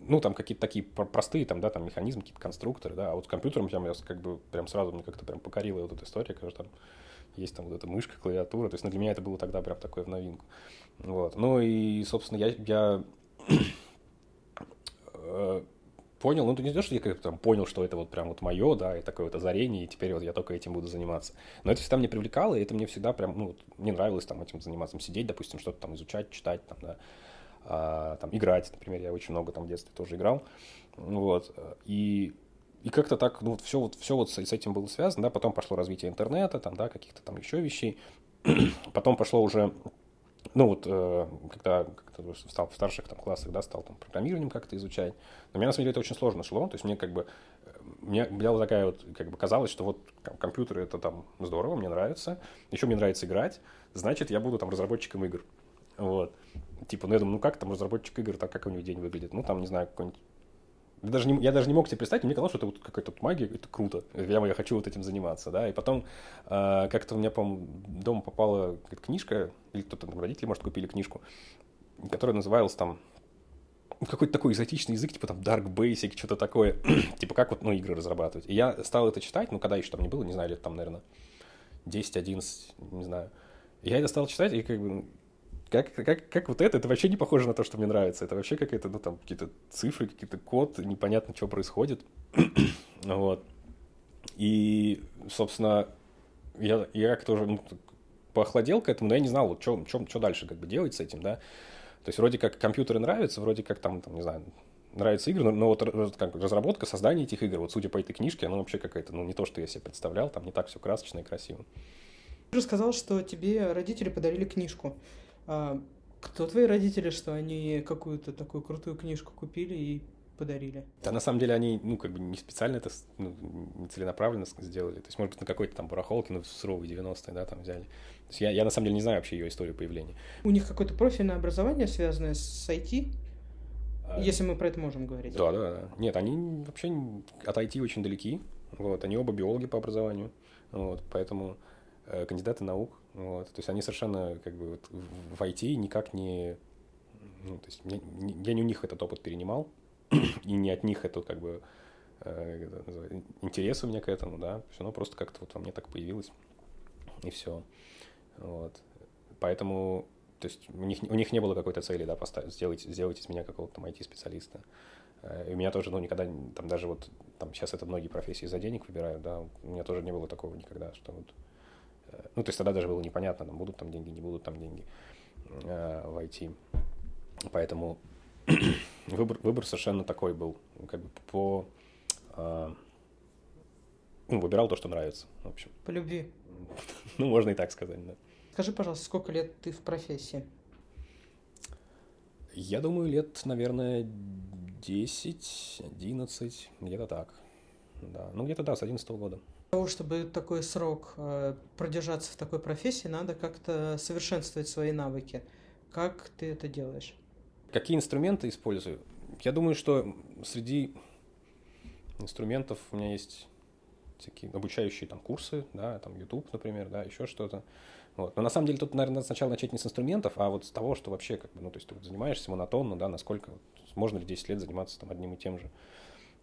ну, 0.00 0.20
там 0.20 0.34
какие-то 0.34 0.60
такие 0.60 0.84
простые, 0.84 1.46
там, 1.46 1.60
да, 1.60 1.70
там 1.70 1.84
механизмы, 1.84 2.22
какие-то 2.22 2.40
конструкторы, 2.40 2.94
да, 2.94 3.12
а 3.12 3.14
вот 3.14 3.24
с 3.24 3.28
компьютером 3.28 3.68
я 3.68 3.92
как 4.06 4.20
бы 4.20 4.38
прям 4.50 4.68
сразу 4.68 4.92
мне 4.92 5.02
как-то 5.02 5.24
прям 5.24 5.40
покорила 5.40 5.82
вот 5.82 5.92
эта 5.92 6.04
история, 6.04 6.34
когда 6.34 6.50
там 6.50 6.68
есть 7.36 7.54
там 7.54 7.66
вот 7.66 7.74
эта 7.74 7.86
мышка, 7.86 8.14
клавиатура, 8.20 8.68
то 8.68 8.74
есть 8.74 8.84
ну, 8.84 8.90
для 8.90 8.98
меня 8.98 9.12
это 9.12 9.22
было 9.22 9.38
тогда 9.38 9.62
прям 9.62 9.78
такое 9.78 10.04
в 10.04 10.08
новинку. 10.08 10.44
Вот. 10.98 11.36
Ну 11.36 11.60
и, 11.60 12.02
собственно, 12.04 12.38
я, 12.38 12.54
я 12.58 13.04
э, 15.12 15.62
понял, 16.18 16.46
ну, 16.46 16.56
не 16.56 16.72
то, 16.72 16.82
что 16.82 16.94
я 16.94 17.00
как-то 17.00 17.22
там 17.22 17.38
понял, 17.38 17.66
что 17.66 17.84
это 17.84 17.96
вот 17.96 18.10
прям 18.10 18.28
вот 18.28 18.40
мое, 18.40 18.74
да, 18.74 18.98
и 18.98 19.02
такое 19.02 19.26
вот 19.26 19.34
озарение, 19.34 19.84
и 19.84 19.86
теперь 19.86 20.14
вот 20.14 20.22
я 20.22 20.32
только 20.32 20.54
этим 20.54 20.72
буду 20.72 20.88
заниматься. 20.88 21.34
Но 21.64 21.72
это 21.72 21.80
всегда 21.80 21.96
мне 21.98 22.08
привлекало, 22.08 22.54
и 22.54 22.62
это 22.62 22.74
мне 22.74 22.86
всегда 22.86 23.12
прям, 23.12 23.38
ну, 23.38 23.56
мне 23.76 23.92
нравилось 23.92 24.24
там 24.24 24.42
этим 24.42 24.60
заниматься, 24.60 24.98
сидеть, 25.00 25.26
допустим, 25.26 25.58
что-то 25.58 25.80
там 25.80 25.94
изучать, 25.94 26.30
читать, 26.30 26.66
там, 26.66 26.78
да, 26.80 26.96
а, 27.68 28.16
там, 28.16 28.30
играть, 28.32 28.70
например, 28.72 29.00
я 29.00 29.12
очень 29.12 29.32
много 29.32 29.52
там 29.52 29.64
в 29.64 29.68
детстве 29.68 29.92
тоже 29.94 30.16
играл, 30.16 30.42
вот, 30.96 31.54
и 31.84 32.34
и 32.82 32.88
как-то 32.88 33.16
так, 33.16 33.42
ну, 33.42 33.50
вот 33.50 33.62
все 33.62 33.80
вот, 33.80 33.96
все 33.96 34.14
вот 34.14 34.30
с, 34.30 34.38
этим 34.38 34.72
было 34.72 34.86
связано, 34.86 35.24
да, 35.24 35.30
потом 35.30 35.52
пошло 35.52 35.76
развитие 35.76 36.08
интернета, 36.08 36.60
там, 36.60 36.76
да, 36.76 36.88
каких-то 36.88 37.20
там 37.20 37.36
еще 37.36 37.60
вещей, 37.60 37.98
потом 38.92 39.16
пошло 39.16 39.42
уже 39.42 39.72
ну 40.54 40.68
вот, 40.68 40.84
э, 40.86 41.26
когда, 41.50 41.86
когда 42.14 42.34
стал 42.34 42.68
в 42.68 42.74
старших 42.74 43.08
там, 43.08 43.18
классах, 43.18 43.50
да, 43.50 43.62
стал 43.62 43.82
там 43.82 43.96
программированием 43.96 44.50
как-то 44.50 44.76
изучать, 44.76 45.14
но 45.52 45.58
мне 45.58 45.66
на 45.66 45.72
самом 45.72 45.82
деле 45.82 45.90
это 45.90 46.00
очень 46.00 46.16
сложно 46.16 46.42
шло, 46.42 46.66
то 46.68 46.74
есть 46.74 46.84
мне 46.84 46.96
как 46.96 47.12
бы, 47.12 47.26
мне 48.00 48.24
была 48.24 48.60
такая 48.60 48.86
вот, 48.86 49.04
как 49.16 49.30
бы 49.30 49.36
казалось, 49.36 49.70
что 49.70 49.84
вот 49.84 49.98
компьютеры 50.38 50.82
это 50.82 50.98
там 50.98 51.24
здорово, 51.38 51.76
мне 51.76 51.88
нравится, 51.88 52.38
еще 52.70 52.86
мне 52.86 52.96
нравится 52.96 53.26
играть, 53.26 53.60
значит, 53.94 54.30
я 54.30 54.40
буду 54.40 54.58
там 54.58 54.70
разработчиком 54.70 55.24
игр, 55.24 55.44
вот. 55.96 56.32
Типа, 56.88 57.06
ну 57.06 57.14
я 57.14 57.18
думаю, 57.18 57.34
ну 57.34 57.38
как 57.40 57.56
там 57.56 57.72
разработчик 57.72 58.18
игр, 58.18 58.36
так 58.36 58.50
как 58.52 58.66
у 58.66 58.70
него 58.70 58.82
день 58.82 59.00
выглядит? 59.00 59.32
Ну 59.32 59.42
там, 59.42 59.60
не 59.60 59.66
знаю, 59.66 59.86
какой-нибудь 59.86 60.20
я 61.02 61.10
даже, 61.10 61.28
не, 61.28 61.42
я 61.42 61.52
даже 61.52 61.68
не 61.68 61.74
мог 61.74 61.86
себе 61.88 61.98
представить, 61.98 62.24
мне 62.24 62.34
казалось, 62.34 62.50
что 62.50 62.58
это 62.58 62.66
вот 62.66 62.78
какая-то 62.78 63.12
магия, 63.20 63.46
это 63.46 63.68
круто, 63.70 64.02
я, 64.14 64.44
я 64.44 64.54
хочу 64.54 64.76
вот 64.76 64.86
этим 64.86 65.02
заниматься, 65.02 65.50
да, 65.50 65.68
и 65.68 65.72
потом 65.72 66.04
э, 66.46 66.88
как-то 66.90 67.14
у 67.14 67.18
меня, 67.18 67.30
по-моему, 67.30 67.68
дома 67.86 68.22
попала 68.22 68.78
книжка, 69.02 69.50
или 69.72 69.82
кто-то, 69.82 70.06
там, 70.06 70.18
родители, 70.18 70.46
может, 70.46 70.62
купили 70.62 70.86
книжку, 70.86 71.20
которая 72.10 72.34
называлась 72.34 72.74
там 72.74 72.98
какой-то 74.08 74.32
такой 74.32 74.52
экзотичный 74.52 74.94
язык, 74.94 75.12
типа 75.12 75.26
там 75.26 75.40
Dark 75.40 75.72
Basic, 75.72 76.16
что-то 76.16 76.36
такое, 76.36 76.76
типа 77.18 77.34
как 77.34 77.50
вот, 77.50 77.62
ну, 77.62 77.72
игры 77.72 77.94
разрабатывать. 77.94 78.48
И 78.48 78.54
я 78.54 78.82
стал 78.84 79.08
это 79.08 79.20
читать, 79.20 79.52
ну, 79.52 79.58
когда 79.58 79.76
еще 79.76 79.90
там 79.90 80.00
не 80.00 80.08
было, 80.08 80.24
не 80.24 80.32
знаю, 80.32 80.50
лет 80.50 80.62
там, 80.62 80.76
наверное, 80.76 81.02
10-11, 81.86 82.42
не 82.92 83.04
знаю. 83.04 83.30
Я 83.82 83.98
это 83.98 84.08
стал 84.08 84.26
читать, 84.26 84.52
и 84.52 84.62
как 84.62 84.80
бы 84.80 85.04
как, 85.70 85.94
как, 85.94 86.28
как 86.28 86.48
вот 86.48 86.60
это, 86.60 86.78
это 86.78 86.88
вообще 86.88 87.08
не 87.08 87.16
похоже 87.16 87.48
на 87.48 87.54
то, 87.54 87.64
что 87.64 87.76
мне 87.76 87.86
нравится. 87.86 88.24
Это 88.24 88.34
вообще 88.34 88.56
какая-то, 88.56 88.88
ну, 88.88 88.98
там, 88.98 89.16
какие-то 89.18 89.50
цифры, 89.70 90.06
какие-то 90.06 90.38
код, 90.38 90.78
непонятно, 90.78 91.34
что 91.34 91.48
происходит. 91.48 92.02
вот. 93.02 93.44
И, 94.36 95.02
собственно, 95.28 95.88
я, 96.58 96.86
я 96.92 97.16
как-то 97.16 97.34
уже 97.34 97.46
ну, 97.46 97.60
поохладел 98.32 98.80
к 98.80 98.88
этому, 98.88 99.08
но 99.08 99.14
я 99.14 99.20
не 99.20 99.28
знал, 99.28 99.48
вот, 99.48 99.62
что, 99.62 100.20
дальше 100.20 100.46
как 100.46 100.58
бы 100.58 100.66
делать 100.66 100.94
с 100.94 101.00
этим, 101.00 101.22
да. 101.22 101.36
То 102.04 102.10
есть 102.10 102.18
вроде 102.18 102.38
как 102.38 102.58
компьютеры 102.58 103.00
нравятся, 103.00 103.40
вроде 103.40 103.62
как 103.62 103.80
там, 103.80 104.00
там 104.00 104.14
не 104.14 104.22
знаю, 104.22 104.44
нравятся 104.94 105.30
игры, 105.30 105.42
но, 105.42 105.50
но 105.50 105.68
вот 105.68 106.16
как, 106.16 106.34
разработка, 106.36 106.86
создание 106.86 107.24
этих 107.24 107.42
игр, 107.42 107.58
вот 107.58 107.72
судя 107.72 107.88
по 107.88 107.98
этой 107.98 108.12
книжке, 108.12 108.46
оно 108.46 108.58
вообще 108.58 108.78
какая-то, 108.78 109.14
ну, 109.14 109.24
не 109.24 109.32
то, 109.32 109.44
что 109.44 109.60
я 109.60 109.66
себе 109.66 109.80
представлял, 109.80 110.28
там 110.30 110.44
не 110.44 110.52
так 110.52 110.68
все 110.68 110.78
красочно 110.78 111.20
и 111.20 111.22
красиво. 111.22 111.64
Ты 112.50 112.58
рассказал, 112.58 112.92
что 112.92 113.22
тебе 113.22 113.72
родители 113.72 114.08
подарили 114.08 114.44
книжку. 114.44 114.96
А 115.46 115.80
кто 116.20 116.46
твои 116.46 116.66
родители, 116.66 117.10
что 117.10 117.32
они 117.32 117.82
какую-то 117.86 118.32
такую 118.32 118.62
крутую 118.62 118.96
книжку 118.96 119.32
купили 119.34 119.74
и 119.74 120.02
подарили? 120.36 120.84
Да, 121.02 121.12
на 121.12 121.20
самом 121.20 121.38
деле 121.38 121.54
они, 121.54 121.80
ну, 121.82 121.96
как 121.96 122.12
бы 122.12 122.18
не 122.18 122.36
специально 122.36 122.76
это, 122.76 122.90
ну, 123.18 123.34
не 123.76 123.88
целенаправленно 123.88 124.44
сделали. 124.44 124.96
То 124.96 125.06
есть, 125.06 125.18
может 125.18 125.34
быть, 125.34 125.40
на 125.40 125.46
какой-то 125.46 125.76
там 125.76 125.88
барахолке, 125.88 126.32
ну, 126.32 126.42
суровые 126.44 126.90
90-е, 126.90 127.34
да, 127.34 127.44
там 127.44 127.62
взяли. 127.62 127.82
То 127.82 128.30
есть 128.30 128.40
я, 128.40 128.50
я 128.50 128.64
на 128.64 128.70
самом 128.70 128.86
деле 128.86 128.94
не 128.94 129.02
знаю 129.02 129.18
вообще 129.18 129.38
ее 129.38 129.48
историю 129.48 129.74
появления. 129.74 130.16
У 130.44 130.50
них 130.50 130.66
какое-то 130.66 130.94
профильное 130.94 131.36
образование, 131.36 131.86
связанное 131.86 132.34
с 132.34 132.68
IT? 132.68 133.12
А... 134.08 134.20
Если 134.20 134.42
мы 134.42 134.56
про 134.56 134.68
это 134.68 134.80
можем 134.80 135.06
говорить. 135.06 135.34
Да, 135.34 135.52
да, 135.52 135.58
да. 135.58 135.88
Нет, 135.98 136.16
они 136.16 136.64
вообще 136.64 136.92
от 137.44 137.56
IT 137.56 137.80
очень 137.80 138.02
далеки. 138.02 138.40
Вот, 138.78 139.04
они 139.04 139.16
оба 139.16 139.32
биологи 139.32 139.66
по 139.66 139.78
образованию. 139.78 140.30
Вот, 140.72 141.02
поэтому 141.10 141.56
э, 142.06 142.26
кандидаты 142.26 142.64
наук. 142.64 142.98
Вот, 143.16 143.46
то 143.46 143.58
есть 143.58 143.68
они 143.70 143.80
совершенно 143.80 144.38
как 144.44 144.54
бы 144.54 144.72
вот, 144.72 144.80
в 144.90 145.40
IT 145.40 145.74
никак 145.76 146.12
не... 146.12 146.56
Ну, 147.44 147.56
то 147.56 147.66
есть 147.66 147.80
я, 147.84 147.98
я 148.44 148.52
не 148.52 148.62
у 148.62 148.64
них 148.64 148.84
этот 148.84 149.02
опыт 149.02 149.22
перенимал, 149.22 149.68
и 150.44 150.52
не 150.52 150.70
от 150.70 150.84
них 150.84 151.02
это 151.06 151.22
как 151.22 151.40
бы 151.40 151.62
э, 152.20 153.20
интерес 153.40 153.82
у 153.84 153.86
меня 153.86 154.02
к 154.02 154.10
этому, 154.10 154.36
да, 154.36 154.62
все 154.70 154.80
равно 154.80 154.92
просто 154.92 155.16
как-то 155.16 155.40
вот 155.40 155.54
во 155.54 155.60
мне 155.60 155.72
так 155.72 155.88
появилось, 155.88 156.30
и 157.22 157.30
все. 157.30 157.62
Вот. 158.36 158.82
Поэтому, 159.40 160.06
то 160.38 160.48
есть 160.48 160.68
у 160.68 160.84
них, 160.84 160.98
у 161.02 161.14
них 161.14 161.32
не 161.32 161.40
было 161.40 161.54
какой-то 161.54 161.80
цели, 161.80 162.04
да, 162.04 162.16
поставить, 162.16 162.52
сделать, 162.52 162.82
сделать 162.82 163.18
из 163.18 163.30
меня 163.30 163.44
какого-то 163.44 163.76
там 163.76 163.86
IT-специалиста. 163.86 164.60
Э, 165.22 165.50
и 165.50 165.54
у 165.54 165.56
меня 165.56 165.70
тоже, 165.70 165.90
ну, 165.90 165.98
никогда, 166.00 166.24
там 166.54 166.68
даже 166.68 166.86
вот, 166.86 167.08
там 167.38 167.54
сейчас 167.54 167.72
это 167.72 167.86
многие 167.86 168.08
профессии 168.08 168.44
за 168.44 168.58
денег 168.58 168.86
выбирают, 168.88 169.22
да, 169.22 169.40
у 169.40 169.68
меня 169.68 169.84
тоже 169.84 170.02
не 170.02 170.12
было 170.12 170.28
такого 170.28 170.54
никогда, 170.54 170.92
что 170.92 171.12
вот 171.12 171.32
ну, 172.34 172.42
то 172.42 172.48
есть 172.48 172.58
тогда 172.58 172.72
даже 172.72 172.88
было 172.88 173.00
непонятно, 173.00 173.46
там 173.46 173.56
будут 173.56 173.76
там 173.76 173.90
деньги, 173.90 174.08
не 174.10 174.20
будут 174.20 174.42
там 174.42 174.56
деньги 174.56 174.84
э, 175.64 176.02
в 176.06 176.18
IT. 176.18 176.54
Поэтому 177.52 177.98
выбор, 179.06 179.38
выбор 179.42 179.64
совершенно 179.64 180.04
такой 180.04 180.34
был, 180.34 180.56
как 180.88 181.00
бы 181.00 181.08
по... 181.30 181.66
Э, 182.36 182.72
ну, 184.28 184.40
выбирал 184.40 184.68
то, 184.68 184.76
что 184.76 184.88
нравится, 184.88 185.26
в 185.44 185.48
общем. 185.48 185.70
По 185.84 185.90
любви. 185.90 186.30
ну, 187.18 187.26
можно 187.26 187.50
и 187.50 187.54
так 187.54 187.70
сказать, 187.70 188.04
да. 188.04 188.14
Скажи, 188.52 188.72
пожалуйста, 188.72 189.04
сколько 189.04 189.32
лет 189.32 189.58
ты 189.60 189.70
в 189.70 189.80
профессии? 189.80 190.44
Я 192.54 192.80
думаю, 192.80 193.10
лет, 193.10 193.44
наверное, 193.44 194.06
10, 194.82 195.82
11, 195.84 196.70
где-то 196.80 197.06
так. 197.06 197.34
Да, 198.00 198.30
ну 198.34 198.44
где-то 198.44 198.62
да, 198.62 198.76
с 198.76 198.82
11 198.82 199.08
года 199.10 199.38
того, 199.70 199.86
чтобы 199.86 200.24
такой 200.24 200.62
срок 200.62 201.14
э, 201.16 201.54
продержаться 201.76 202.32
в 202.32 202.36
такой 202.36 202.58
профессии, 202.58 203.08
надо 203.08 203.34
как-то 203.34 203.96
совершенствовать 203.98 204.68
свои 204.68 204.92
навыки. 204.92 205.42
Как 205.90 206.30
ты 206.36 206.52
это 206.52 206.68
делаешь? 206.68 207.14
Какие 207.72 207.96
инструменты 207.96 208.48
использую? 208.48 209.00
Я 209.42 209.52
думаю, 209.52 209.74
что 209.74 210.14
среди 210.44 210.94
инструментов 212.18 212.78
у 212.92 212.96
меня 212.96 213.12
есть 213.12 213.48
всякие 214.18 214.50
обучающие 214.52 215.08
там 215.08 215.18
курсы, 215.18 215.66
да, 215.74 215.98
там 215.98 216.16
YouTube, 216.16 216.50
например, 216.52 216.88
да, 216.88 217.02
еще 217.02 217.26
что-то. 217.26 217.62
Вот. 218.16 218.34
Но 218.36 218.42
на 218.42 218.48
самом 218.48 218.66
деле 218.66 218.78
тут, 218.78 218.94
наверное, 218.94 219.16
надо 219.16 219.26
сначала 219.26 219.50
начать 219.50 219.72
не 219.72 219.78
с 219.78 219.84
инструментов, 219.84 220.34
а 220.36 220.48
вот 220.48 220.64
с 220.64 220.70
того, 220.70 220.94
что 220.94 221.10
вообще, 221.10 221.36
как 221.36 221.52
бы, 221.52 221.60
ну, 221.60 221.70
то 221.70 221.76
есть 221.76 221.88
ты 221.88 221.94
вот 221.94 222.04
занимаешься 222.04 222.50
монотонно, 222.50 222.96
да, 222.96 223.08
насколько, 223.08 223.50
вот, 223.50 223.60
можно 223.94 224.18
ли 224.18 224.24
10 224.24 224.48
лет 224.48 224.60
заниматься 224.60 224.98
там 224.98 225.10
одним 225.10 225.34
и 225.34 225.36
тем 225.36 225.58
же. 225.58 225.70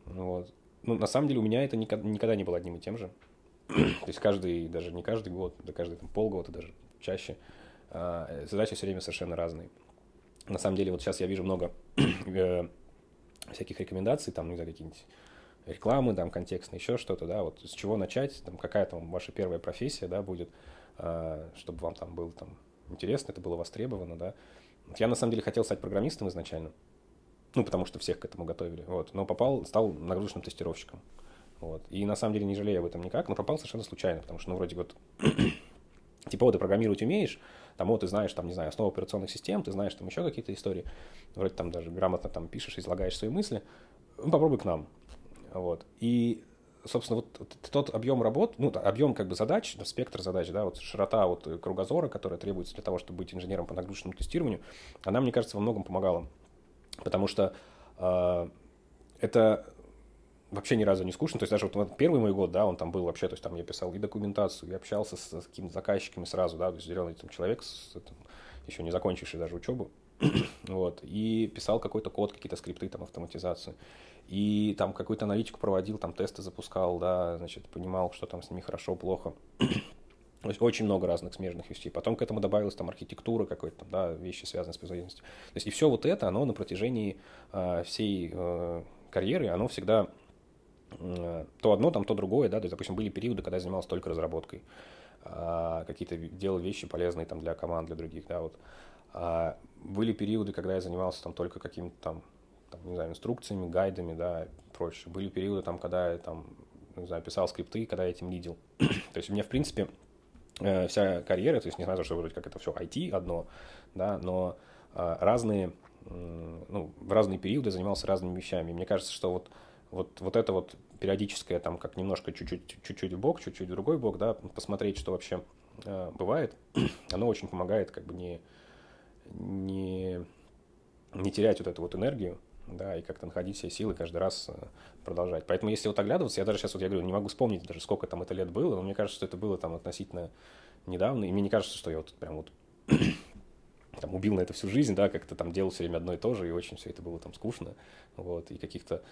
Вот 0.05 0.53
ну, 0.83 0.95
на 0.95 1.07
самом 1.07 1.27
деле 1.27 1.39
у 1.39 1.43
меня 1.43 1.63
это 1.63 1.77
никогда, 1.77 2.35
не 2.35 2.43
было 2.43 2.57
одним 2.57 2.77
и 2.77 2.79
тем 2.79 2.97
же. 2.97 3.09
То 3.67 4.07
есть 4.07 4.19
каждый, 4.19 4.67
даже 4.67 4.91
не 4.91 5.01
каждый 5.01 5.31
год, 5.31 5.55
да 5.63 5.73
каждый 5.73 5.97
там, 5.97 6.09
полгода, 6.09 6.51
даже 6.51 6.73
чаще, 6.99 7.37
э, 7.91 8.45
задачи 8.49 8.75
все 8.75 8.85
время 8.85 9.01
совершенно 9.01 9.35
разные. 9.35 9.69
На 10.47 10.59
самом 10.59 10.75
деле, 10.75 10.91
вот 10.91 11.01
сейчас 11.01 11.21
я 11.21 11.27
вижу 11.27 11.43
много 11.43 11.71
э, 12.25 12.67
всяких 13.51 13.79
рекомендаций, 13.79 14.33
там, 14.33 14.49
не 14.49 14.55
знаю, 14.55 14.69
какие-нибудь 14.69 15.05
рекламы, 15.65 16.13
там, 16.13 16.29
контекстные, 16.29 16.79
еще 16.79 16.97
что-то, 16.97 17.25
да, 17.25 17.43
вот 17.43 17.61
с 17.63 17.71
чего 17.71 17.95
начать, 17.95 18.43
там, 18.43 18.57
какая 18.57 18.85
там 18.85 19.09
ваша 19.09 19.31
первая 19.31 19.59
профессия, 19.59 20.07
да, 20.07 20.21
будет, 20.21 20.49
э, 20.97 21.49
чтобы 21.55 21.79
вам 21.79 21.95
там 21.95 22.13
было 22.13 22.31
там 22.31 22.57
интересно, 22.89 23.31
это 23.31 23.41
было 23.41 23.55
востребовано, 23.55 24.17
да. 24.17 24.33
Я, 24.97 25.07
на 25.07 25.15
самом 25.15 25.31
деле, 25.31 25.43
хотел 25.43 25.63
стать 25.63 25.79
программистом 25.79 26.27
изначально, 26.27 26.71
ну, 27.55 27.63
потому 27.63 27.85
что 27.85 27.99
всех 27.99 28.19
к 28.19 28.25
этому 28.25 28.45
готовили, 28.45 28.83
вот, 28.87 29.13
но 29.13 29.25
попал, 29.25 29.65
стал 29.65 29.91
нагрузочным 29.91 30.43
тестировщиком, 30.43 30.99
вот, 31.59 31.81
и 31.89 32.05
на 32.05 32.15
самом 32.15 32.33
деле 32.33 32.45
не 32.45 32.55
жалею 32.55 32.79
об 32.79 32.85
этом 32.85 33.01
никак, 33.01 33.29
но 33.29 33.35
попал 33.35 33.57
совершенно 33.57 33.83
случайно, 33.83 34.21
потому 34.21 34.39
что, 34.39 34.49
ну, 34.49 34.57
вроде 34.57 34.75
вот, 34.75 34.95
типа, 36.29 36.45
вот, 36.45 36.51
ты 36.53 36.59
программировать 36.59 37.01
умеешь, 37.01 37.39
там, 37.77 37.87
вот, 37.87 38.01
ты 38.01 38.07
знаешь, 38.07 38.33
там, 38.33 38.47
не 38.47 38.53
знаю, 38.53 38.69
основу 38.69 38.91
операционных 38.91 39.29
систем, 39.29 39.63
ты 39.63 39.71
знаешь 39.71 39.93
там 39.95 40.07
еще 40.07 40.23
какие-то 40.23 40.53
истории, 40.53 40.85
вроде 41.35 41.53
там 41.53 41.71
даже 41.71 41.91
грамотно 41.91 42.29
там 42.29 42.47
пишешь, 42.47 42.77
излагаешь 42.77 43.17
свои 43.17 43.29
мысли, 43.29 43.61
ну, 44.17 44.31
попробуй 44.31 44.57
к 44.57 44.65
нам, 44.65 44.87
вот, 45.53 45.85
и 45.99 46.43
собственно, 46.85 47.17
вот 47.21 47.57
тот 47.71 47.93
объем 47.93 48.21
работ, 48.21 48.55
ну, 48.57 48.71
объем 48.75 49.13
как 49.13 49.27
бы 49.27 49.35
задач, 49.35 49.77
спектр 49.85 50.21
задач, 50.21 50.49
да, 50.49 50.65
вот 50.65 50.77
широта 50.77 51.27
вот 51.27 51.47
кругозора, 51.61 52.09
которая 52.09 52.39
требуется 52.39 52.73
для 52.73 52.83
того, 52.83 52.97
чтобы 52.97 53.19
быть 53.19 53.33
инженером 53.33 53.65
по 53.65 53.73
нагрузочному 53.73 54.15
тестированию, 54.15 54.59
она, 55.03 55.21
мне 55.21 55.31
кажется, 55.31 55.55
во 55.55 55.61
многом 55.61 55.83
помогала 55.83 56.27
Потому 56.97 57.27
что 57.27 57.53
э, 57.97 58.49
это 59.19 59.65
вообще 60.53 60.75
ни 60.75 60.83
разу 60.83 61.03
не 61.03 61.11
скучно. 61.11 61.39
То 61.39 61.43
есть 61.43 61.51
даже 61.51 61.67
вот 61.67 61.97
первый 61.97 62.19
мой 62.19 62.33
год, 62.33 62.51
да, 62.51 62.65
он 62.65 62.77
там 62.77 62.91
был 62.91 63.03
вообще, 63.03 63.27
то 63.27 63.33
есть 63.33 63.43
там 63.43 63.55
я 63.55 63.63
писал 63.63 63.93
и 63.93 63.97
документацию, 63.99 64.71
и 64.71 64.73
общался 64.73 65.17
с, 65.17 65.41
с 65.41 65.47
какими-то 65.47 65.73
заказчиками 65.73 66.25
сразу, 66.25 66.57
да, 66.57 66.69
то 66.69 66.75
есть 66.75 66.87
зеленый 66.87 67.15
там 67.15 67.29
человек, 67.29 67.63
с, 67.63 67.93
там, 67.93 68.15
еще 68.67 68.83
не 68.83 68.91
закончивший 68.91 69.39
даже 69.39 69.55
учебу, 69.55 69.89
вот, 70.67 70.99
и 71.03 71.51
писал 71.53 71.79
какой-то 71.79 72.09
код, 72.09 72.33
какие-то 72.33 72.55
скрипты, 72.55 72.87
там, 72.87 73.03
автоматизацию, 73.03 73.75
и 74.27 74.75
там 74.77 74.93
какую-то 74.93 75.25
аналитику 75.25 75.59
проводил, 75.59 75.97
там 75.97 76.13
тесты 76.13 76.41
запускал, 76.41 76.99
да, 76.99 77.37
значит, 77.37 77.67
понимал, 77.67 78.11
что 78.13 78.25
там 78.25 78.41
с 78.41 78.49
ними 78.49 78.61
хорошо, 78.61 78.95
плохо. 78.95 79.33
То 80.43 80.49
есть 80.49 80.61
очень 80.61 80.83
много 80.83 81.07
разных 81.07 81.33
смежных 81.33 81.69
вещей. 81.69 81.89
Потом 81.89 82.17
к 82.17 82.21
этому 82.21 82.41
добавилась 82.41 82.75
там 82.75 82.89
архитектура 82.89 83.45
какой-то, 83.45 83.85
да, 83.85 84.11
вещи, 84.11 84.43
связанные 84.43 84.73
с 84.73 84.77
производительностью. 84.77 85.23
То 85.23 85.55
есть 85.55 85.67
и 85.67 85.69
все 85.69 85.89
вот 85.89 86.05
это, 86.05 86.27
оно 86.27 86.43
на 86.43 86.53
протяжении 86.53 87.15
э, 87.53 87.83
всей 87.83 88.29
э, 88.33 88.83
карьеры, 89.09 89.47
оно 89.47 89.69
всегда 89.69 90.07
э, 90.99 91.45
то 91.61 91.71
одно, 91.71 91.91
там, 91.91 92.03
то 92.03 92.13
другое, 92.13 92.49
да, 92.49 92.59
то 92.59 92.65
есть, 92.65 92.71
допустим, 92.71 92.93
были 92.95 93.07
периоды, 93.07 93.41
когда 93.41 93.55
я 93.55 93.61
занимался 93.61 93.87
только 93.87 94.09
разработкой, 94.09 94.63
э, 95.23 95.83
какие-то 95.87 96.17
делал 96.17 96.59
вещи 96.59 96.87
полезные 96.87 97.25
там 97.25 97.39
для 97.39 97.53
команд, 97.53 97.87
для 97.87 97.95
других, 97.95 98.27
да, 98.27 98.41
вот. 98.41 98.53
А 99.13 99.57
были 99.81 100.11
периоды, 100.11 100.51
когда 100.51 100.75
я 100.75 100.81
занимался 100.81 101.23
там 101.23 101.31
только 101.31 101.59
какими-то 101.59 101.95
там, 102.01 102.21
там, 102.69 102.81
не 102.85 102.95
знаю, 102.95 103.11
инструкциями, 103.11 103.69
гайдами, 103.69 104.13
да, 104.13 104.47
прочее. 104.73 105.13
Были 105.13 105.29
периоды 105.29 105.61
там, 105.61 105.79
когда 105.79 106.11
я 106.11 106.17
там, 106.17 106.45
не 106.97 107.07
знаю, 107.07 107.23
писал 107.23 107.47
скрипты, 107.47 107.85
когда 107.85 108.03
я 108.03 108.09
этим 108.09 108.29
лидил. 108.29 108.57
то 108.77 109.17
есть 109.17 109.29
у 109.29 109.33
меня, 109.33 109.43
в 109.43 109.47
принципе, 109.47 109.87
Э, 110.63 110.87
вся 110.87 111.21
карьера, 111.23 111.59
то 111.59 111.67
есть 111.67 111.77
на 111.77 111.95
то, 111.97 112.03
что 112.05 112.15
вроде 112.15 112.33
как 112.33 112.47
это 112.47 112.57
все 112.57 112.71
IT 112.71 113.11
одно, 113.11 113.47
да, 113.95 114.17
но 114.19 114.57
э, 114.95 115.17
разные, 115.19 115.73
ну, 116.05 116.93
в 117.01 117.11
разные 117.11 117.37
периоды 117.37 117.69
занимался 117.69 118.07
разными 118.07 118.37
вещами. 118.37 118.71
мне 118.71 118.85
кажется, 118.85 119.11
что 119.11 119.33
вот, 119.33 119.51
вот, 119.91 120.21
вот 120.21 120.37
это 120.37 120.53
вот 120.53 120.75
периодическое, 121.01 121.59
там, 121.59 121.77
как 121.77 121.97
немножко 121.97 122.31
чуть-чуть, 122.31 122.81
чуть-чуть 122.81 123.11
в 123.11 123.19
бок, 123.19 123.41
чуть-чуть 123.41 123.67
в 123.67 123.71
другой 123.71 123.97
бок, 123.97 124.17
да, 124.17 124.35
посмотреть, 124.35 124.97
что 124.97 125.11
вообще 125.11 125.43
э, 125.83 126.11
бывает, 126.17 126.55
оно 127.11 127.27
очень 127.27 127.49
помогает 127.49 127.91
как 127.91 128.05
бы 128.05 128.13
не, 128.13 128.39
не, 129.33 130.25
не 131.13 131.31
терять 131.31 131.59
вот 131.59 131.67
эту 131.67 131.81
вот 131.81 131.93
энергию, 131.93 132.39
да, 132.67 132.97
и 132.97 133.01
как-то 133.01 133.25
находить 133.25 133.57
все 133.57 133.69
силы 133.69 133.93
каждый 133.93 134.17
раз 134.17 134.49
э, 134.49 134.53
продолжать. 135.03 135.45
Поэтому 135.47 135.69
если 135.69 135.87
вот 135.87 135.99
оглядываться, 135.99 136.41
я 136.41 136.45
даже 136.45 136.59
сейчас 136.59 136.73
вот, 136.73 136.81
я 136.81 136.89
говорю, 136.89 137.05
не 137.05 137.13
могу 137.13 137.27
вспомнить 137.27 137.63
даже, 137.63 137.79
сколько 137.81 138.07
там 138.07 138.21
это 138.21 138.33
лет 138.33 138.51
было, 138.51 138.75
но 138.75 138.81
мне 138.81 138.95
кажется, 138.95 139.17
что 139.17 139.25
это 139.25 139.37
было 139.37 139.57
там 139.57 139.73
относительно 139.73 140.29
недавно, 140.85 141.25
и 141.25 141.31
мне 141.31 141.41
не 141.41 141.49
кажется, 141.49 141.77
что 141.77 141.91
я 141.91 141.97
вот 141.97 142.13
прям 142.13 142.35
вот 142.37 142.51
там 144.01 144.15
убил 144.15 144.35
на 144.35 144.41
это 144.41 144.53
всю 144.53 144.67
жизнь, 144.69 144.95
да, 144.95 145.09
как-то 145.09 145.35
там 145.35 145.51
делал 145.51 145.71
все 145.71 145.83
время 145.83 145.97
одно 145.97 146.13
и 146.13 146.17
то 146.17 146.33
же, 146.33 146.47
и 146.47 146.51
очень 146.51 146.77
все 146.77 146.89
это 146.89 147.01
было 147.01 147.19
там 147.19 147.33
скучно, 147.33 147.75
вот, 148.15 148.51
и 148.51 148.57
каких-то 148.57 149.03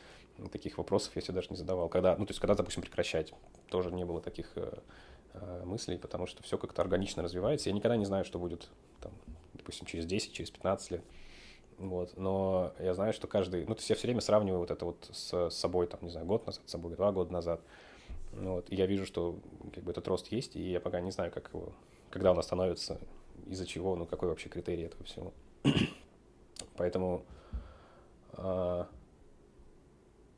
таких 0.51 0.77
вопросов 0.77 1.15
я 1.15 1.21
себе 1.21 1.35
даже 1.35 1.49
не 1.49 1.57
задавал. 1.57 1.89
Когда, 1.89 2.15
ну, 2.15 2.25
то 2.25 2.31
есть, 2.31 2.39
когда, 2.39 2.55
допустим, 2.55 2.81
прекращать, 2.81 3.33
тоже 3.69 3.91
не 3.91 4.05
было 4.05 4.21
таких 4.21 4.51
э, 4.55 4.79
э, 5.33 5.63
мыслей, 5.65 5.97
потому 5.97 6.25
что 6.25 6.41
все 6.43 6.57
как-то 6.57 6.81
органично 6.81 7.21
развивается. 7.21 7.69
Я 7.69 7.75
никогда 7.75 7.97
не 7.97 8.05
знаю, 8.05 8.25
что 8.25 8.39
будет, 8.39 8.69
там, 9.01 9.11
допустим, 9.53 9.85
через 9.85 10.05
10, 10.05 10.33
через 10.33 10.49
15 10.49 10.91
лет. 10.91 11.03
Вот. 11.81 12.15
Но 12.15 12.73
я 12.79 12.93
знаю, 12.93 13.11
что 13.11 13.27
каждый... 13.27 13.65
Ну, 13.65 13.73
то 13.73 13.79
есть 13.79 13.89
я 13.89 13.95
все 13.95 14.07
время 14.07 14.21
сравниваю 14.21 14.59
вот 14.59 14.69
это 14.69 14.85
вот 14.85 15.09
с, 15.11 15.49
собой, 15.49 15.87
там, 15.87 15.99
не 16.03 16.11
знаю, 16.11 16.27
год 16.27 16.45
назад, 16.45 16.61
с 16.65 16.71
собой 16.71 16.95
два 16.95 17.11
года 17.11 17.33
назад. 17.33 17.59
Ну 18.33 18.53
вот. 18.53 18.71
И 18.71 18.75
я 18.75 18.85
вижу, 18.85 19.05
что 19.05 19.39
как 19.73 19.83
бы 19.83 19.91
этот 19.91 20.07
рост 20.07 20.27
есть, 20.27 20.55
и 20.55 20.61
я 20.61 20.79
пока 20.79 21.01
не 21.01 21.11
знаю, 21.11 21.31
как 21.31 21.49
его... 21.51 21.73
Когда 22.11 22.31
он 22.31 22.39
остановится, 22.39 22.99
из-за 23.47 23.65
чего, 23.65 23.95
ну, 23.95 24.05
какой 24.05 24.29
вообще 24.29 24.47
критерий 24.47 24.83
этого 24.83 25.03
всего. 25.05 25.33
Поэтому... 26.77 27.23
А, 28.33 28.87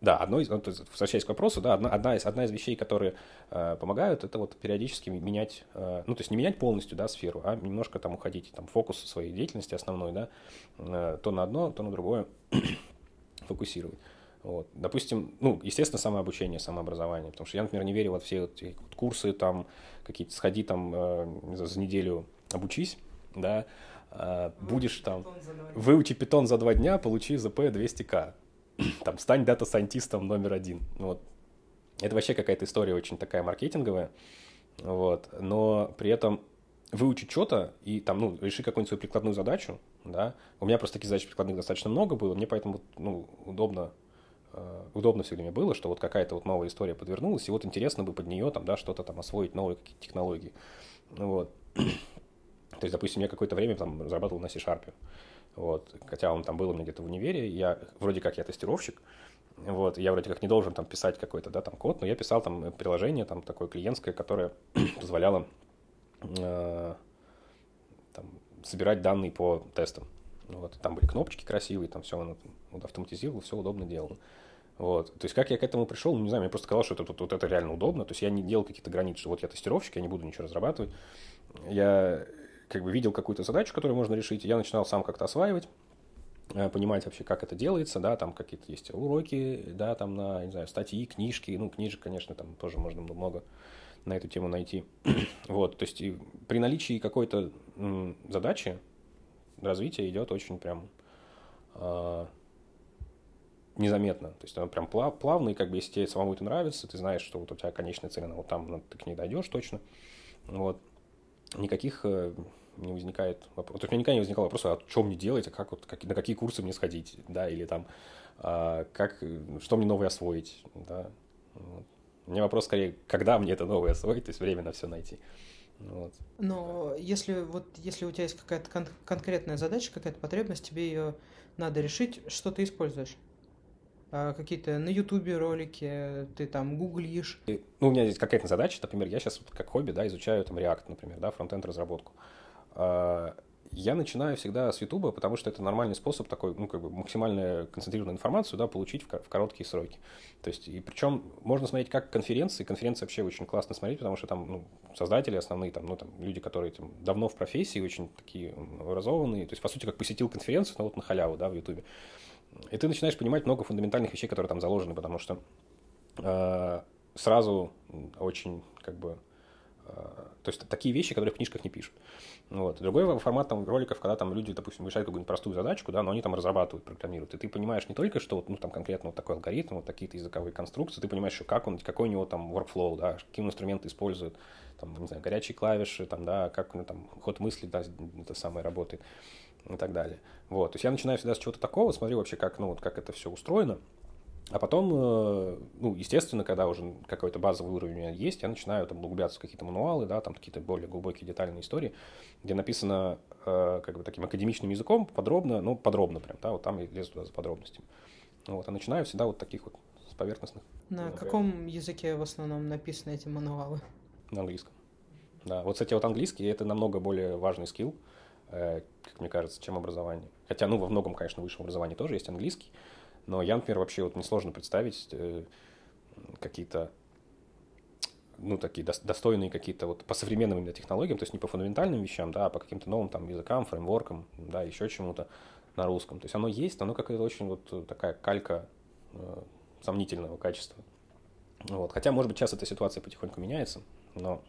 да, 0.04 0.18
одно 0.18 0.42
из, 0.42 0.50
ну, 0.50 0.62
возвращаясь 0.92 1.24
к 1.24 1.30
вопросу, 1.30 1.62
да, 1.62 1.74
одна, 1.74 1.90
одна, 1.90 2.18
из, 2.18 2.26
одна 2.26 2.44
из 2.44 2.52
вещей, 2.52 2.76
которые 2.76 3.16
э, 3.52 3.78
помогают, 3.80 4.26
это 4.26 4.38
вот 4.38 4.58
периодически 4.58 5.10
менять, 5.10 5.64
э, 5.76 6.04
ну, 6.06 6.14
то 6.14 6.20
есть 6.20 6.30
не 6.30 6.36
менять 6.36 6.60
полностью, 6.60 6.98
да, 6.98 7.08
сферу, 7.08 7.42
а 7.46 7.56
немножко 7.56 8.00
там 8.00 8.14
уходить, 8.14 8.52
там, 8.54 8.68
фокус 8.68 9.00
своей 9.00 9.32
деятельности 9.32 9.74
основной, 9.74 10.12
да, 10.12 10.28
э, 10.78 11.18
то 11.24 11.32
на 11.32 11.44
одно, 11.44 11.72
то 11.72 11.84
на 11.84 11.92
другое 11.92 12.26
фокусировать. 13.48 13.98
Вот. 14.44 14.68
Допустим, 14.74 15.36
ну, 15.40 15.62
естественно, 15.64 16.00
самообучение, 16.00 16.60
самообразование, 16.60 17.32
потому 17.32 17.48
что 17.48 17.56
я, 17.56 17.64
например, 17.64 17.86
не 17.86 17.94
верю 17.94 18.12
во 18.12 18.20
все 18.20 18.42
вот 18.42 18.62
эти 18.62 18.76
вот 18.78 18.96
курсы, 18.96 19.32
там, 19.32 19.68
какие-то, 20.04 20.34
сходи 20.34 20.64
там 20.64 20.94
э, 20.94 21.56
за, 21.56 21.66
за 21.66 21.80
неделю 21.80 22.26
обучись, 22.52 22.98
да, 23.36 23.66
э, 24.12 24.52
будешь 24.60 25.00
там, 25.00 25.26
выучи 25.76 26.14
Python 26.14 26.46
за 26.46 26.58
два 26.58 26.74
дня, 26.74 26.98
получи 26.98 27.38
ЗП 27.38 27.60
200к 27.60 28.34
там, 29.04 29.18
стань 29.18 29.46
data 29.46 29.68
scientist 29.68 30.17
ом 30.17 30.28
номер 30.28 30.54
один. 30.54 30.82
Ну 30.98 31.08
вот. 31.08 31.22
Это 32.02 32.16
вообще 32.16 32.34
какая-то 32.34 32.66
история 32.66 32.96
очень 32.96 33.18
такая 33.18 33.44
маркетинговая, 33.44 34.12
вот, 34.80 35.30
но 35.40 35.94
при 35.98 36.10
этом 36.10 36.42
выучить 36.92 37.32
что-то 37.32 37.74
и 37.84 38.00
там, 38.00 38.20
ну, 38.20 38.38
реши 38.42 38.64
какую-нибудь 38.64 38.90
свою 38.90 39.00
прикладную 39.00 39.34
задачу, 39.34 39.80
да, 40.04 40.36
у 40.60 40.66
меня 40.66 40.78
просто 40.78 40.96
таких 40.96 41.10
задач 41.10 41.26
прикладных 41.26 41.56
достаточно 41.56 41.90
много 41.90 42.16
было, 42.16 42.36
мне 42.36 42.48
поэтому, 42.48 42.82
ну, 42.98 43.28
удобно, 43.46 43.92
э, 44.54 44.84
удобно 44.94 45.24
все 45.24 45.36
время 45.36 45.52
было, 45.52 45.74
что 45.74 45.90
вот 45.90 46.00
какая-то 46.00 46.36
вот 46.36 46.46
новая 46.46 46.68
история 46.68 46.96
подвернулась, 46.96 47.48
и 47.48 47.52
вот 47.52 47.66
интересно 47.66 48.04
бы 48.04 48.14
под 48.14 48.28
нее 48.28 48.52
там, 48.52 48.66
да, 48.66 48.76
что-то 48.76 49.04
там 49.04 49.20
освоить, 49.20 49.56
новые 49.56 49.78
какие-то 49.78 50.02
технологии, 50.02 50.54
вот. 51.12 51.54
То 51.76 52.86
есть, 52.86 52.92
допустим, 52.92 53.22
я 53.22 53.28
какое-то 53.28 53.56
время 53.56 53.76
там 53.76 54.02
разрабатывал 54.02 54.42
на 54.42 54.50
C-Sharp, 54.50 54.94
вот, 55.56 55.96
хотя 56.06 56.34
он 56.34 56.44
там 56.44 56.58
был 56.58 56.70
у 56.70 56.74
меня 56.74 56.84
где-то 56.84 57.02
в 57.02 57.06
универе, 57.06 57.48
я, 57.48 57.80
вроде 58.00 58.22
как 58.22 58.38
я 58.38 58.44
тестировщик, 58.44 59.02
вот, 59.58 59.98
я 59.98 60.12
вроде 60.12 60.30
как 60.30 60.42
не 60.42 60.48
должен 60.48 60.74
там 60.74 60.86
писать 60.86 61.20
какой-то, 61.20 61.50
да, 61.50 61.62
там 61.62 61.76
код, 61.76 62.02
но 62.02 62.08
я 62.08 62.16
писал 62.16 62.42
там 62.42 62.72
приложение, 62.72 63.26
там 63.26 63.42
такое 63.42 63.68
клиентское, 63.68 64.14
которое 64.14 64.52
позволяло 65.00 65.46
э, 66.22 66.96
там, 68.14 68.26
собирать 68.64 69.02
данные 69.02 69.32
по 69.32 69.66
тестам. 69.76 70.06
Вот, 70.48 70.78
там 70.82 70.96
были 70.96 71.06
кнопочки 71.06 71.46
красивые, 71.46 71.88
там 71.88 72.02
все 72.02 72.18
он 72.18 72.38
вот, 72.72 72.84
автоматизировал, 72.84 73.42
все 73.42 73.56
удобно 73.56 73.86
делал. 73.86 74.18
Вот. 74.78 75.14
То 75.14 75.26
есть, 75.26 75.36
как 75.36 75.52
я 75.52 75.58
к 75.58 75.64
этому 75.64 75.86
пришел, 75.86 76.18
не 76.18 76.30
знаю, 76.30 76.42
мне 76.42 76.50
просто 76.50 76.66
сказал, 76.66 76.84
что 76.84 76.96
это, 76.96 77.04
вот, 77.04 77.22
вот 77.22 77.32
это 77.32 77.46
реально 77.48 77.74
удобно. 77.74 78.06
То 78.06 78.12
есть, 78.12 78.22
я 78.22 78.30
не 78.30 78.42
делал 78.42 78.64
каких-то 78.64 78.90
границ, 78.90 79.18
что 79.20 79.30
вот 79.30 79.42
я 79.44 79.48
тестировщик, 79.48 79.96
я 79.96 80.02
не 80.02 80.08
буду 80.08 80.26
ничего 80.26 80.46
разрабатывать. 80.46 80.92
Я 81.70 82.26
как 82.74 82.84
бы 82.84 82.92
видел 82.92 83.12
какую-то 83.12 83.44
задачу, 83.44 83.74
которую 83.74 83.96
можно 83.96 84.16
решить, 84.16 84.44
я 84.44 84.58
начинал 84.58 84.86
сам 84.86 85.04
как-то 85.04 85.26
осваивать, 85.26 85.70
э, 86.54 86.70
понимать 86.70 87.06
вообще, 87.06 87.24
как 87.24 87.44
это 87.44 87.56
делается, 87.56 88.00
да, 88.00 88.18
там 88.18 88.34
какие-то 88.34 88.72
есть 88.72 88.94
уроки, 88.94 89.64
да, 89.68 89.96
там 89.96 90.16
на, 90.16 90.44
не 90.44 90.52
знаю, 90.52 90.68
статьи, 90.68 91.06
книжки, 91.06 91.52
ну, 91.52 91.70
книжек, 91.70 92.02
конечно, 92.02 92.34
там 92.36 92.56
тоже 92.56 92.80
можно 92.80 93.02
много 93.02 93.44
на 94.06 94.18
эту 94.18 94.28
тему 94.28 94.48
найти. 94.48 94.84
вот, 95.48 95.78
то 95.78 95.86
есть 95.86 96.02
при 96.48 96.58
наличии 96.60 96.98
какой-то 96.98 97.52
задачи 98.28 98.80
развитие 99.62 100.10
идет 100.10 100.32
очень 100.32 100.58
прям 100.58 100.90
э, 101.76 102.26
незаметно. 103.78 104.30
То 104.30 104.44
есть 104.44 104.58
оно 104.58 104.68
прям 104.68 104.88
плав, 104.88 105.20
плавно, 105.20 105.50
и 105.50 105.54
как 105.54 105.70
бы 105.70 105.78
если 105.78 105.94
тебе 105.94 106.08
самому 106.08 106.34
это 106.34 106.44
нравится, 106.44 106.88
ты 106.88 106.98
знаешь, 106.98 107.22
что 107.22 107.40
вот 107.40 107.52
у 107.52 107.56
тебя 107.56 107.72
конечная 107.72 108.10
цель, 108.10 108.26
она 108.26 108.36
вот 108.36 108.48
там, 108.48 108.68
ну, 108.68 108.84
ты 108.90 108.98
к 108.98 109.06
ней 109.06 109.16
дойдешь 109.16 109.48
точно. 109.48 109.80
Вот. 110.48 110.82
Никаких 111.56 112.02
э, 112.04 112.34
не 112.78 112.94
возникает 112.94 113.48
вопрос. 113.56 113.82
То 113.82 113.86
есть 113.86 113.92
у 113.92 113.96
меня 113.96 114.00
никогда 114.00 114.14
не 114.14 114.20
возникало 114.20 114.46
вопроса, 114.46 114.74
а 114.74 114.80
что 114.88 115.04
мне 115.04 115.16
делать, 115.16 115.48
а 115.48 115.52
как 115.52 115.72
вот, 115.72 115.86
как, 115.86 116.04
на 116.04 116.16
какие 116.16 116.36
курсы 116.36 116.62
мне 116.62 116.74
сходить, 116.74 117.18
да, 117.28 117.50
или 117.50 117.66
там, 117.66 117.88
а, 118.38 118.86
как, 118.94 119.22
что 119.62 119.78
мне 119.78 119.86
новое 119.86 120.08
освоить, 120.08 120.64
да. 120.74 121.10
Вот. 121.54 121.86
У 122.26 122.32
меня 122.32 122.42
вопрос 122.42 122.66
скорее, 122.66 122.96
когда 123.08 123.38
мне 123.38 123.52
это 123.52 123.66
новое 123.66 123.92
освоить, 123.92 124.26
то 124.26 124.30
есть 124.30 124.40
время 124.40 124.64
на 124.64 124.72
все 124.72 124.88
найти. 124.88 125.20
Вот. 125.80 126.14
Но 126.38 126.96
если 126.98 127.42
вот 127.42 127.68
если 127.78 128.06
у 128.06 128.12
тебя 128.12 128.24
есть 128.24 128.40
какая-то 128.40 128.70
кон- 128.70 128.88
конкретная 129.06 129.58
задача, 129.58 129.92
какая-то 129.94 130.20
потребность, 130.20 130.70
тебе 130.70 130.88
ее 130.88 131.16
надо 131.58 131.82
решить, 131.82 132.22
что 132.28 132.52
ты 132.52 132.64
используешь? 132.64 133.18
А 134.12 134.34
какие-то 134.34 134.78
на 134.78 134.90
Ютубе 134.90 135.38
ролики, 135.38 136.28
ты 136.38 136.46
там 136.46 136.78
гуглишь. 136.78 137.42
И, 137.48 137.64
ну, 137.80 137.88
у 137.88 137.92
меня 137.92 138.06
здесь 138.06 138.20
какая-то 138.20 138.48
задача, 138.48 138.78
например, 138.82 139.08
я 139.08 139.20
сейчас 139.20 139.42
как 139.50 139.68
хобби, 139.68 139.92
да, 139.92 140.06
изучаю 140.06 140.46
там 140.46 140.58
React, 140.58 140.84
например, 140.88 141.20
да, 141.20 141.32
фронтенд 141.32 141.66
разработку. 141.66 142.14
А, 142.16 142.43
я 143.76 143.96
начинаю 143.96 144.38
всегда 144.38 144.72
с 144.72 144.82
Ютуба, 144.82 145.12
потому 145.12 145.36
что 145.36 145.50
это 145.50 145.64
нормальный 145.64 145.96
способ 145.96 146.28
такой, 146.28 146.54
ну, 146.56 146.68
как 146.68 146.82
бы 146.82 146.90
максимально 146.90 147.68
концентрированную 147.72 148.16
информацию, 148.16 148.58
да, 148.58 148.68
получить 148.68 149.04
в, 149.04 149.08
в 149.08 149.30
короткие 149.30 149.66
сроки. 149.66 149.98
То 150.42 150.50
есть, 150.50 150.68
и 150.68 150.80
причем 150.80 151.24
можно 151.42 151.68
смотреть 151.68 151.90
как 151.90 152.10
конференции, 152.12 152.64
конференции 152.64 153.06
вообще 153.06 153.24
очень 153.24 153.46
классно 153.46 153.74
смотреть, 153.74 154.00
потому 154.00 154.16
что 154.16 154.28
там, 154.28 154.52
ну, 154.52 154.64
создатели 154.96 155.36
основные, 155.36 155.72
там, 155.72 155.86
ну, 155.86 155.96
там, 155.96 156.10
люди, 156.20 156.40
которые 156.40 156.72
там, 156.72 156.92
давно 157.02 157.28
в 157.28 157.36
профессии, 157.36 157.80
очень 157.80 158.10
такие 158.10 158.54
образованные, 158.80 159.48
то 159.48 159.54
есть, 159.54 159.62
по 159.62 159.70
сути, 159.70 159.86
как 159.86 159.98
посетил 159.98 160.30
конференцию, 160.30 160.76
но 160.78 160.86
вот 160.86 160.96
на 160.96 161.02
халяву, 161.02 161.38
да, 161.38 161.50
в 161.50 161.54
Ютубе. 161.56 161.84
И 162.70 162.78
ты 162.78 162.88
начинаешь 162.88 163.18
понимать 163.18 163.46
много 163.46 163.64
фундаментальных 163.64 164.14
вещей, 164.14 164.28
которые 164.28 164.50
там 164.50 164.62
заложены, 164.62 164.94
потому 164.94 165.18
что 165.18 165.40
э, 166.18 166.82
сразу 167.16 167.72
очень, 168.20 168.62
как 168.82 168.96
бы, 168.96 169.18
То 169.86 170.50
есть 170.50 170.68
такие 170.68 170.94
вещи, 170.94 171.14
которые 171.14 171.34
в 171.34 171.36
книжках 171.36 171.64
не 171.64 171.70
пишут. 171.70 171.94
Вот. 172.50 172.82
Другой 172.82 173.18
формат 173.20 173.48
там, 173.48 173.66
роликов, 173.66 174.00
когда 174.00 174.16
там 174.16 174.34
люди, 174.34 174.54
допустим, 174.54 174.86
решают 174.86 175.06
какую-нибудь 175.06 175.28
простую 175.28 175.54
задачку, 175.54 175.92
да, 175.92 176.04
но 176.04 176.12
они 176.12 176.22
там 176.22 176.36
разрабатывают, 176.36 176.84
программируют. 176.84 177.34
И 177.34 177.38
ты 177.38 177.48
понимаешь 177.48 177.88
не 177.88 177.96
только, 177.96 178.20
что 178.20 178.38
вот, 178.38 178.50
ну, 178.50 178.58
там 178.58 178.72
конкретно 178.72 179.10
вот 179.10 179.16
такой 179.16 179.36
алгоритм, 179.36 179.76
вот 179.76 179.86
такие-то 179.86 180.18
языковые 180.18 180.52
конструкции, 180.52 181.02
ты 181.02 181.08
понимаешь, 181.08 181.34
что 181.34 181.44
как 181.44 181.68
он, 181.68 181.78
какой 181.78 182.10
у 182.10 182.12
него 182.12 182.26
там 182.26 182.56
workflow, 182.56 182.98
да, 182.98 183.14
какие 183.14 183.46
инструменты 183.46 183.88
использует, 183.88 184.36
там, 184.80 184.96
не 185.00 185.08
знаю, 185.08 185.22
горячие 185.22 185.56
клавиши, 185.56 186.06
там, 186.06 186.26
да, 186.26 186.50
как 186.50 186.74
ну, 186.74 186.84
там, 186.84 187.08
ход 187.22 187.40
мысли, 187.40 187.66
да, 187.66 187.84
это 188.20 188.34
самое 188.34 188.64
работает 188.64 189.02
и 189.70 189.78
так 189.78 189.94
далее. 189.94 190.20
Вот. 190.50 190.74
То 190.74 190.76
есть 190.76 190.84
я 190.84 190.92
начинаю 190.92 191.18
всегда 191.18 191.36
с 191.36 191.40
чего-то 191.40 191.60
такого, 191.60 191.92
смотрю 191.92 192.18
вообще, 192.18 192.36
как, 192.36 192.60
ну, 192.60 192.68
вот, 192.68 192.82
как 192.82 192.98
это 192.98 193.12
все 193.14 193.30
устроено, 193.30 193.80
а 194.50 194.60
потом, 194.60 194.92
э, 194.94 195.60
ну, 195.80 195.96
естественно, 195.96 196.44
когда 196.44 196.68
уже 196.68 196.94
какой-то 197.08 197.40
базовый 197.40 197.74
уровень 197.74 197.94
у 197.94 197.98
меня 197.98 198.10
есть, 198.10 198.42
я 198.44 198.50
начинаю 198.50 198.86
там 198.86 198.98
углубляться 199.00 199.38
в 199.40 199.42
какие-то 199.42 199.66
мануалы, 199.66 200.06
да, 200.06 200.22
там 200.22 200.34
какие-то 200.34 200.60
более 200.60 200.88
глубокие 200.88 201.26
детальные 201.26 201.62
истории, 201.62 201.94
где 202.44 202.54
написано 202.54 203.20
э, 203.46 203.82
как 203.84 203.98
бы 203.98 204.04
таким 204.04 204.26
академичным 204.26 204.70
языком, 204.70 205.06
подробно, 205.06 205.62
ну, 205.62 205.76
подробно 205.76 206.20
прям, 206.20 206.38
да, 206.42 206.52
вот 206.52 206.62
там 206.62 206.78
я 206.80 206.86
лезу 206.88 207.14
туда 207.14 207.26
за 207.26 207.32
подробностями. 207.32 207.88
Вот, 208.48 208.68
а 208.68 208.72
начинаю 208.72 209.06
всегда 209.06 209.26
вот 209.26 209.38
таких 209.38 209.64
вот 209.64 209.76
с 210.10 210.14
поверхностных. 210.14 210.64
На 210.90 211.06
например. 211.06 211.20
каком 211.20 211.68
языке 211.68 212.16
в 212.16 212.22
основном 212.22 212.68
написаны 212.68 213.16
эти 213.16 213.28
мануалы? 213.30 213.80
На 214.32 214.42
английском. 214.42 214.74
Да, 215.46 215.64
вот, 215.64 215.74
кстати, 215.74 215.94
вот 215.94 216.04
английский 216.06 216.46
это 216.46 216.66
намного 216.66 217.00
более 217.00 217.38
важный 217.38 217.68
скилл, 217.68 217.96
э, 218.50 218.82
как 219.04 219.20
мне 219.20 219.30
кажется, 219.30 219.62
чем 219.62 219.78
образование. 219.78 220.30
Хотя, 220.48 220.68
ну, 220.68 220.78
во 220.78 220.90
многом, 220.90 221.16
конечно, 221.16 221.42
в 221.42 221.44
высшем 221.44 221.62
образовании 221.62 221.96
тоже 221.96 222.16
есть 222.16 222.30
английский, 222.30 222.72
но 223.28 223.42
я, 223.42 223.56
например, 223.56 223.80
вообще 223.80 224.04
вот 224.04 224.16
несложно 224.16 224.52
представить 224.52 225.08
э, 225.12 225.44
какие-то 226.40 226.92
ну, 228.38 228.58
такие 228.58 228.84
достойные 228.84 229.50
какие-то 229.50 229.88
вот 229.88 230.04
по 230.04 230.14
современным 230.14 230.60
именно 230.60 230.74
технологиям, 230.74 231.18
то 231.18 231.24
есть 231.24 231.34
не 231.34 231.40
по 231.40 231.48
фундаментальным 231.48 232.02
вещам, 232.02 232.32
да, 232.32 232.48
а 232.48 232.50
по 232.50 232.60
каким-то 232.60 232.90
новым 232.90 233.10
там 233.10 233.28
языкам, 233.30 233.66
фреймворкам, 233.66 234.26
да, 234.38 234.64
еще 234.64 234.90
чему-то 234.90 235.28
на 235.76 235.86
русском. 235.86 236.20
То 236.20 236.26
есть 236.26 236.36
оно 236.36 236.48
есть, 236.48 236.82
оно 236.82 236.94
какая-то 236.94 237.24
очень 237.24 237.48
вот 237.48 237.88
такая 237.88 238.14
калька 238.14 238.68
э, 239.14 239.44
сомнительного 239.82 240.38
качества. 240.38 240.84
Вот. 241.70 241.94
Хотя, 241.94 242.12
может 242.12 242.30
быть, 242.30 242.38
сейчас 242.38 242.54
эта 242.54 242.66
ситуация 242.66 243.02
потихоньку 243.02 243.40
меняется, 243.40 243.82
но 244.16 244.42